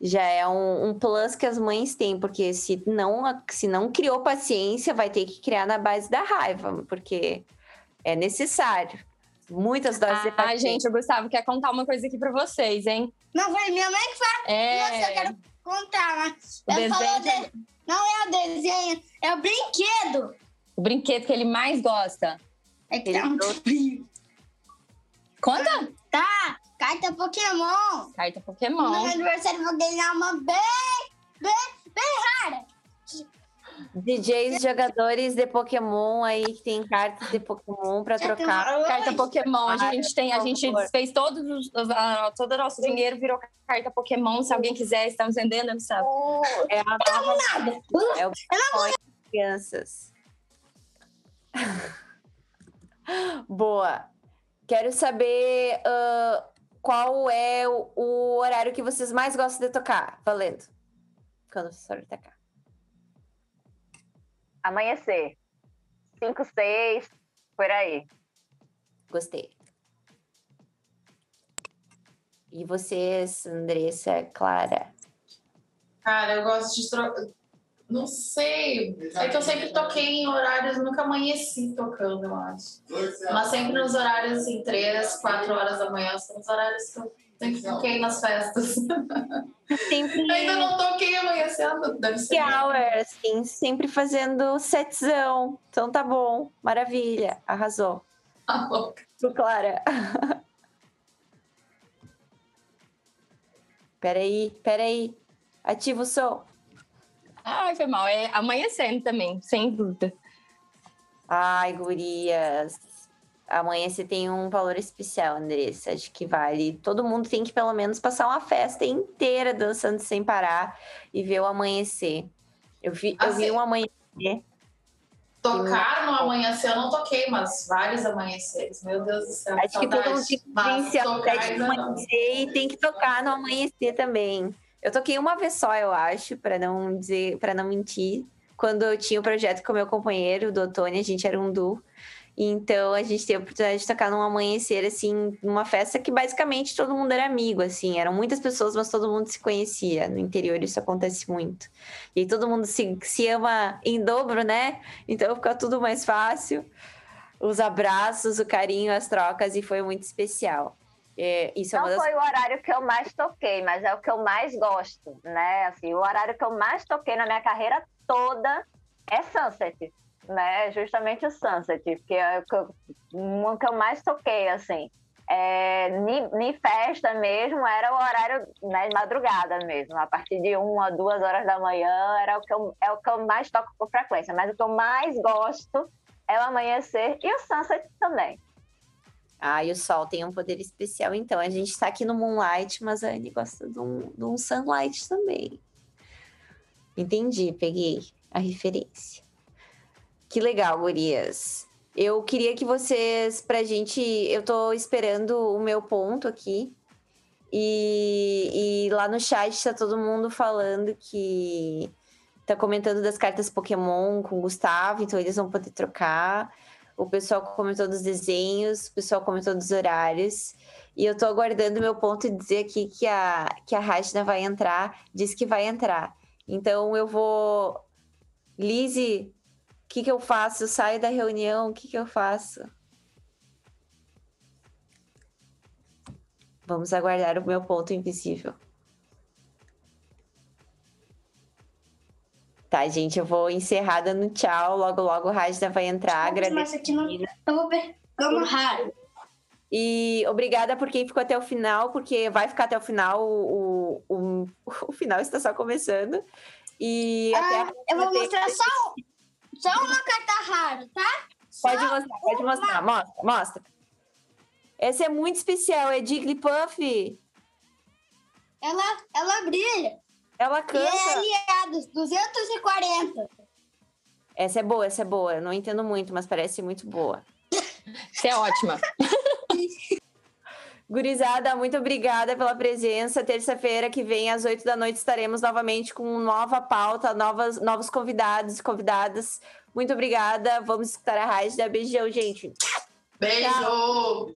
já 0.00 0.22
é 0.22 0.46
um, 0.46 0.88
um 0.88 0.98
plus 0.98 1.34
que 1.34 1.46
as 1.46 1.58
mães 1.58 1.94
têm, 1.94 2.18
porque 2.18 2.52
se 2.52 2.82
não, 2.86 3.22
se 3.50 3.66
não 3.66 3.90
criou 3.90 4.20
paciência, 4.20 4.94
vai 4.94 5.10
ter 5.10 5.24
que 5.24 5.40
criar 5.40 5.66
na 5.66 5.78
base 5.78 6.10
da 6.10 6.22
raiva, 6.22 6.84
porque 6.88 7.44
é 8.04 8.14
necessário. 8.14 8.98
Muitas 9.50 9.98
doses 9.98 10.22
de 10.22 10.28
Ah, 10.28 10.32
paciência. 10.32 10.68
gente, 10.70 10.88
o 10.88 10.92
Gustavo 10.92 11.28
quer 11.28 11.42
contar 11.44 11.70
uma 11.70 11.86
coisa 11.86 12.06
aqui 12.06 12.18
pra 12.18 12.30
vocês, 12.30 12.86
hein? 12.86 13.12
Não, 13.34 13.50
foi 13.52 13.70
minha 13.70 13.90
mãe 13.90 14.00
que 14.00 14.18
fala. 14.18 14.42
Nossa, 14.42 14.94
eu 14.94 15.04
É. 15.06 15.12
quero 15.12 15.36
contar, 15.64 16.16
mas 16.18 16.62
O 16.66 16.94
falou 16.94 17.20
desenho. 17.20 17.44
de- 17.46 17.52
Não 17.86 17.96
é 17.96 18.26
o 18.26 18.30
desenho, 18.30 19.02
é 19.22 19.34
o 19.34 19.38
brinquedo. 19.40 20.34
O 20.76 20.82
brinquedo 20.82 21.24
que 21.26 21.32
ele 21.32 21.44
mais 21.46 21.80
gosta. 21.80 22.38
É 22.90 22.98
que 22.98 23.08
Ele 23.10 23.20
tá 23.20 23.26
muito 23.26 23.54
frio. 23.62 24.08
Conta! 25.40 25.88
Tá, 26.10 26.58
carta 26.78 27.12
Pokémon. 27.12 28.12
Carta 28.14 28.40
No 28.40 28.44
Pokémon. 28.46 28.90
meu 28.90 29.10
aniversário 29.10 29.60
eu 29.60 29.64
vou 29.64 29.78
ganhar 29.78 30.12
uma 30.12 30.32
bem, 30.34 31.10
bem, 31.40 31.54
bem 31.94 32.04
rara. 32.42 32.64
DJs 33.94 34.62
jogadores 34.62 35.34
de 35.34 35.46
Pokémon 35.46 36.24
aí 36.24 36.44
que 36.44 36.62
tem 36.62 36.86
cartas 36.86 37.30
de 37.30 37.40
Pokémon 37.40 38.02
para 38.04 38.18
trocar. 38.18 38.84
Carta 38.84 39.12
Pokémon. 39.14 39.68
A 39.68 39.76
gente 39.92 40.14
tem, 40.14 40.32
a 40.32 40.40
gente 40.40 40.70
fez 40.90 41.12
todos 41.12 41.42
os, 41.42 41.70
todo 42.36 42.52
o 42.52 42.56
nosso 42.56 42.80
dinheiro 42.82 43.18
virou 43.18 43.38
carta 43.66 43.90
Pokémon. 43.90 44.42
Se 44.42 44.52
alguém 44.52 44.74
quiser, 44.74 45.08
estamos 45.08 45.34
vendendo, 45.34 45.68
não 45.68 45.80
sabe? 45.80 46.08
É 46.70 46.80
a 46.80 46.84
nova 46.84 47.36
é 48.18 48.26
o 48.26 48.30
Bitcoin 48.30 48.92
crianças. 49.30 50.12
Boa. 53.48 54.08
Quero 54.66 54.92
saber 54.92 55.80
ah, 55.84 56.44
qual 56.82 57.30
é 57.30 57.68
o, 57.68 57.90
o 57.96 58.38
horário 58.38 58.72
que 58.72 58.82
vocês 58.82 59.12
mais 59.12 59.36
gostam 59.36 59.66
de 59.66 59.72
tocar. 59.72 60.20
Valendo. 60.24 60.64
Quando 61.50 61.72
vocês 61.72 61.86
forem 61.86 62.04
tocar. 62.04 62.37
Amanhecer. 64.68 65.34
5, 66.18 66.44
6, 66.44 67.10
por 67.56 67.70
aí. 67.70 68.06
Gostei. 69.10 69.48
E 72.52 72.66
vocês, 72.66 73.46
Andressa, 73.46 74.24
Clara? 74.24 74.92
Cara, 76.04 76.34
eu 76.34 76.42
gosto 76.42 76.82
de 76.82 76.90
trocar. 76.90 77.28
Não 77.88 78.06
sei. 78.06 78.94
É 79.14 79.30
que 79.30 79.36
eu 79.38 79.40
sempre 79.40 79.72
toquei 79.72 80.04
em 80.04 80.28
horários, 80.28 80.76
nunca 80.76 81.00
amanheci 81.00 81.74
tocando, 81.74 82.24
eu 82.24 82.34
acho. 82.34 82.82
Mas 83.32 83.48
sempre 83.48 83.72
nos 83.72 83.94
horários 83.94 84.40
assim, 84.40 84.62
três, 84.62 85.16
quatro 85.16 85.54
horas 85.54 85.78
da 85.78 85.90
manhã, 85.90 86.18
são 86.18 86.38
os 86.38 86.46
horários 86.46 86.90
que 86.92 86.98
eu 87.00 87.14
sempre 87.38 87.62
toquei 87.62 87.98
nas 87.98 88.20
festas. 88.20 88.74
Sempre 89.88 90.32
Ainda 90.32 90.56
não 90.56 90.78
toquei 90.78 91.14
amanhecendo, 91.18 91.98
deve 91.98 92.18
ser. 92.18 92.40
hour, 92.40 92.74
assim, 92.98 93.44
sempre 93.44 93.86
fazendo 93.86 94.58
setzão. 94.58 95.58
Então 95.68 95.90
tá 95.92 96.02
bom, 96.02 96.50
maravilha, 96.62 97.36
arrasou. 97.46 98.02
Tá 98.46 98.66
louca. 98.66 99.04
Pro 99.20 99.34
Clara. 99.34 99.82
peraí, 104.00 104.50
peraí. 104.62 105.14
Ativa 105.62 106.00
o 106.00 106.06
som. 106.06 106.42
Ai, 107.44 107.76
foi 107.76 107.86
mal. 107.86 108.06
É 108.08 108.30
amanhecendo 108.32 109.02
também, 109.02 109.38
sem 109.42 109.70
dúvida. 109.70 110.12
Ai, 111.28 111.74
gurias. 111.74 112.80
Amanhã 113.48 113.88
você 113.88 114.04
tem 114.04 114.28
um 114.30 114.50
valor 114.50 114.76
especial, 114.76 115.38
Andressa. 115.38 115.92
Acho 115.92 116.10
que 116.12 116.26
vale. 116.26 116.78
Todo 116.82 117.02
mundo 117.02 117.28
tem 117.28 117.42
que 117.42 117.52
pelo 117.52 117.72
menos 117.72 117.98
passar 117.98 118.26
uma 118.26 118.40
festa 118.40 118.84
inteira 118.84 119.54
dançando 119.54 119.98
sem 120.00 120.22
parar 120.22 120.78
e 121.14 121.22
ver 121.22 121.40
o 121.40 121.46
amanhecer. 121.46 122.26
Eu 122.82 122.92
vi, 122.92 123.16
eu 123.20 123.32
vi 123.32 123.44
Assim- 123.44 123.50
um 123.50 123.58
amanhecer. 123.58 124.42
Tocar 125.40 126.06
no 126.06 126.12
amanhecer, 126.18 126.70
eu 126.70 126.76
não 126.76 126.90
toquei, 126.90 127.26
mas 127.30 127.66
vários 127.68 128.04
amanheceres. 128.04 128.82
Meu 128.82 129.02
Deus 129.04 129.24
do 129.24 129.32
céu. 129.32 129.56
Acho 129.58 129.80
que 129.80 129.88
todo 129.88 130.10
mundo 130.10 130.26
tem 130.26 130.38
que 130.38 130.44
vivenciar 130.54 131.06
o 131.06 131.22
amanhecer 131.64 132.34
e 132.40 132.52
tem 132.52 132.68
que 132.68 132.76
tocar 132.76 133.22
no 133.22 133.30
amanhecer 133.30 133.94
também. 133.94 134.54
Eu 134.82 134.92
toquei 134.92 135.16
uma 135.18 135.36
vez 135.36 135.54
só, 135.54 135.74
eu 135.74 135.90
acho, 135.92 136.36
para 136.36 136.58
não 136.58 136.98
dizer, 136.98 137.38
para 137.38 137.54
não 137.54 137.64
mentir. 137.64 138.26
Quando 138.56 138.82
eu 138.82 138.98
tinha 138.98 139.20
o 139.20 139.22
projeto 139.22 139.64
com 139.64 139.72
meu 139.72 139.86
companheiro, 139.86 140.50
do 140.52 140.62
Otônio, 140.62 140.98
a 141.00 141.04
gente 141.04 141.26
era 141.26 141.38
um 141.40 141.52
duo. 141.52 141.80
Então 142.40 142.92
a 142.92 143.02
gente 143.02 143.26
teve 143.26 143.38
a 143.38 143.42
oportunidade 143.42 143.80
de 143.80 143.86
tocar 143.88 144.12
num 144.12 144.22
amanhecer, 144.22 144.84
assim, 144.84 145.36
numa 145.42 145.64
festa 145.64 145.98
que 145.98 146.08
basicamente 146.08 146.76
todo 146.76 146.94
mundo 146.94 147.10
era 147.10 147.26
amigo, 147.26 147.60
assim. 147.60 147.98
Eram 147.98 148.12
muitas 148.12 148.38
pessoas, 148.38 148.76
mas 148.76 148.88
todo 148.88 149.08
mundo 149.08 149.26
se 149.26 149.40
conhecia. 149.40 150.08
No 150.08 150.18
interior 150.18 150.62
isso 150.62 150.78
acontece 150.78 151.28
muito. 151.28 151.68
E 152.14 152.20
aí 152.20 152.26
todo 152.28 152.48
mundo 152.48 152.64
se, 152.64 152.96
se 153.02 153.26
ama 153.26 153.80
em 153.84 154.04
dobro, 154.04 154.44
né? 154.44 154.80
Então 155.08 155.34
fica 155.34 155.52
tudo 155.52 155.80
mais 155.80 156.04
fácil. 156.04 156.64
Os 157.40 157.58
abraços, 157.58 158.38
o 158.38 158.46
carinho, 158.46 158.92
as 158.92 159.08
trocas, 159.08 159.56
e 159.56 159.62
foi 159.62 159.82
muito 159.82 160.04
especial. 160.04 160.76
É, 161.16 161.46
é 161.48 161.62
Não 161.72 161.80
uma 161.80 161.88
das 161.88 161.98
foi 161.98 162.14
o 162.14 162.18
horário 162.18 162.62
que 162.62 162.72
eu 162.72 162.80
mais 162.80 163.12
toquei, 163.12 163.64
mas 163.64 163.82
é 163.82 163.92
o 163.92 164.00
que 164.00 164.08
eu 164.08 164.18
mais 164.18 164.56
gosto, 164.56 165.18
né? 165.24 165.66
Assim, 165.66 165.92
o 165.92 165.98
horário 165.98 166.38
que 166.38 166.44
eu 166.44 166.56
mais 166.56 166.84
toquei 166.84 167.16
na 167.16 167.26
minha 167.26 167.40
carreira 167.40 167.82
toda 168.06 168.64
é 169.10 169.22
Sunset, 169.22 169.92
né? 170.28 170.70
Justamente 170.72 171.26
o 171.26 171.30
Sunset, 171.30 171.82
porque 171.82 172.14
é 172.14 172.38
o 172.38 172.44
que 172.44 172.54
eu, 172.54 173.58
que 173.58 173.70
mais 173.72 174.02
toquei, 174.02 174.48
assim. 174.48 174.90
É, 175.30 175.88
em 175.88 176.52
festa 176.54 177.12
mesmo, 177.14 177.66
era 177.66 177.92
o 177.92 177.96
horário 177.96 178.46
né, 178.62 178.88
de 178.88 178.94
madrugada 178.94 179.58
mesmo. 179.66 179.96
A 179.98 180.06
partir 180.06 180.40
de 180.40 180.56
uma, 180.56 180.90
duas 180.90 181.22
horas 181.22 181.44
da 181.44 181.58
manhã 181.58 182.16
era 182.20 182.38
o 182.38 182.40
que 182.40 182.52
eu, 182.52 182.74
é 182.82 182.90
o 182.90 182.96
que 182.98 183.10
eu 183.10 183.26
mais 183.26 183.50
toco 183.50 183.70
com 183.78 183.88
frequência. 183.88 184.34
Mas 184.34 184.50
o 184.50 184.56
que 184.56 184.62
eu 184.62 184.68
mais 184.68 185.14
gosto 185.20 185.90
é 186.28 186.38
o 186.38 186.42
amanhecer 186.42 187.18
e 187.22 187.34
o 187.34 187.38
Sunset 187.40 187.86
também. 187.98 188.38
Ah, 189.40 189.64
e 189.64 189.70
o 189.70 189.76
sol 189.76 190.06
tem 190.06 190.24
um 190.24 190.32
poder 190.32 190.60
especial, 190.60 191.14
então. 191.14 191.38
A 191.38 191.48
gente 191.48 191.78
tá 191.78 191.86
aqui 191.86 192.04
no 192.04 192.14
Moonlight, 192.14 192.82
mas 192.82 193.04
a 193.04 193.10
Anne 193.10 193.30
gosta 193.30 193.68
de 193.68 193.78
um, 193.78 194.10
de 194.10 194.24
um 194.24 194.36
Sunlight 194.36 195.08
também. 195.08 195.60
Entendi, 196.96 197.52
peguei 197.52 198.00
a 198.30 198.40
referência. 198.40 199.27
Que 200.28 200.40
legal, 200.40 200.78
gurias. 200.78 201.66
Eu 201.96 202.22
queria 202.22 202.54
que 202.54 202.64
vocês, 202.64 203.40
pra 203.40 203.64
gente. 203.64 204.00
Eu 204.00 204.42
tô 204.42 204.72
esperando 204.72 205.36
o 205.54 205.58
meu 205.58 205.82
ponto 205.82 206.28
aqui. 206.28 206.72
E, 207.52 208.86
e 208.86 208.90
lá 208.90 209.08
no 209.08 209.18
chat 209.18 209.62
tá 209.64 209.72
todo 209.72 209.96
mundo 209.96 210.30
falando 210.30 210.94
que. 210.94 211.90
Tá 212.46 212.56
comentando 212.56 213.02
das 213.02 213.18
cartas 213.18 213.50
Pokémon 213.50 214.22
com 214.22 214.38
o 214.38 214.40
Gustavo, 214.40 215.02
então 215.02 215.18
eles 215.18 215.36
vão 215.36 215.50
poder 215.50 215.70
trocar. 215.70 216.50
O 216.96 217.08
pessoal 217.08 217.42
comentou 217.42 217.86
dos 217.86 218.02
desenhos, 218.02 218.86
o 218.86 218.94
pessoal 218.94 219.20
comentou 219.22 219.54
dos 219.54 219.70
horários. 219.70 220.54
E 220.96 221.04
eu 221.04 221.16
tô 221.16 221.26
aguardando 221.26 221.80
meu 221.80 221.94
ponto 221.94 222.26
e 222.26 222.30
dizer 222.30 222.64
aqui 222.64 222.86
que 222.86 223.06
a, 223.06 223.48
que 223.66 223.74
a 223.74 223.80
Rajna 223.80 224.24
vai 224.24 224.42
entrar, 224.42 224.98
diz 225.14 225.34
que 225.34 225.46
vai 225.46 225.66
entrar. 225.66 226.14
Então 226.46 226.96
eu 226.96 227.06
vou. 227.06 227.78
Lizzie, 228.58 229.32
o 229.88 229.90
que, 229.90 230.02
que 230.02 230.12
eu 230.12 230.20
faço? 230.20 230.64
Eu 230.64 230.68
saio 230.68 231.00
da 231.00 231.08
reunião, 231.08 231.70
o 231.70 231.72
que, 231.72 231.88
que 231.88 231.96
eu 231.96 232.06
faço? 232.06 232.60
Vamos 236.66 236.92
aguardar 236.92 237.38
o 237.38 237.46
meu 237.46 237.62
ponto 237.62 237.94
invisível. 237.94 238.52
Tá, 242.68 242.86
gente, 242.86 243.18
eu 243.18 243.24
vou 243.24 243.48
encerrar 243.48 244.02
dando 244.02 244.28
tchau. 244.28 244.76
Logo, 244.76 245.00
logo 245.00 245.30
o 245.30 245.32
Rajna 245.32 245.70
vai 245.70 245.86
entrar. 245.86 246.26
Agradeço. 246.26 246.76
aqui 246.76 246.92
não. 246.92 247.10
Eu 247.10 248.30
vou 248.30 248.44
raro. 248.44 248.92
E 249.72 250.22
obrigada 250.28 250.76
por 250.76 250.90
quem 250.90 251.06
ficou 251.06 251.22
até 251.22 251.36
o 251.38 251.40
final, 251.42 251.92
porque 251.92 252.28
vai 252.28 252.46
ficar 252.46 252.64
até 252.64 252.76
o 252.76 252.82
final. 252.82 253.26
O, 253.26 254.04
o, 254.06 254.46
o 254.86 254.92
final 254.92 255.18
está 255.18 255.40
só 255.40 255.54
começando. 255.54 256.22
E 256.78 257.32
até 257.34 257.60
Ah, 257.60 257.68
a 257.68 257.92
eu 257.94 257.96
vou 257.96 258.12
mostrar 258.12 258.50
só, 258.50 258.94
só 259.58 259.70
uma 259.70 260.00
carta 260.02 260.32
rara, 260.52 260.88
tá? 260.94 261.28
Pode 261.62 261.80
Só 261.80 261.94
mostrar, 261.94 262.18
pode 262.20 262.42
uma. 262.42 262.56
mostrar. 262.56 262.82
Mostra, 262.82 263.14
mostra. 263.24 263.62
Essa 264.78 265.04
é 265.06 265.08
muito 265.08 265.36
especial, 265.36 265.90
é 265.90 266.04
Jigglypuff. 266.04 267.18
Ela, 268.62 268.82
ela 269.14 269.42
brilha. 269.46 269.98
Ela 270.38 270.58
E 270.58 270.60
é 270.60 270.62
canta. 270.62 271.18
aliados, 271.18 271.86
240. 271.86 273.28
Essa 274.36 274.60
é 274.60 274.62
boa, 274.62 274.86
essa 274.86 275.02
é 275.02 275.04
boa. 275.04 275.34
Eu 275.34 275.42
não 275.42 275.52
entendo 275.52 275.82
muito, 275.82 276.14
mas 276.14 276.26
parece 276.26 276.62
muito 276.62 276.86
boa. 276.86 277.24
Você 278.12 278.28
é 278.28 278.36
ótima. 278.36 278.78
Gurizada, 280.90 281.54
muito 281.54 281.76
obrigada 281.76 282.34
pela 282.34 282.54
presença. 282.54 283.22
Terça-feira 283.22 283.90
que 283.90 284.02
vem, 284.02 284.30
às 284.30 284.46
8 284.46 284.64
da 284.64 284.74
noite, 284.74 284.96
estaremos 284.96 285.42
novamente 285.42 285.92
com 285.92 286.18
nova 286.18 286.62
pauta, 286.62 287.12
novas, 287.12 287.60
novos 287.60 287.90
convidados 287.90 288.58
e 288.58 288.62
convidadas. 288.62 289.40
Muito 289.74 289.92
obrigada. 289.92 290.62
Vamos 290.62 290.90
escutar 290.90 291.18
a 291.18 291.26
Rádio. 291.26 291.70
Beijão, 291.70 292.10
gente. 292.10 292.52
Beijo! 293.20 294.34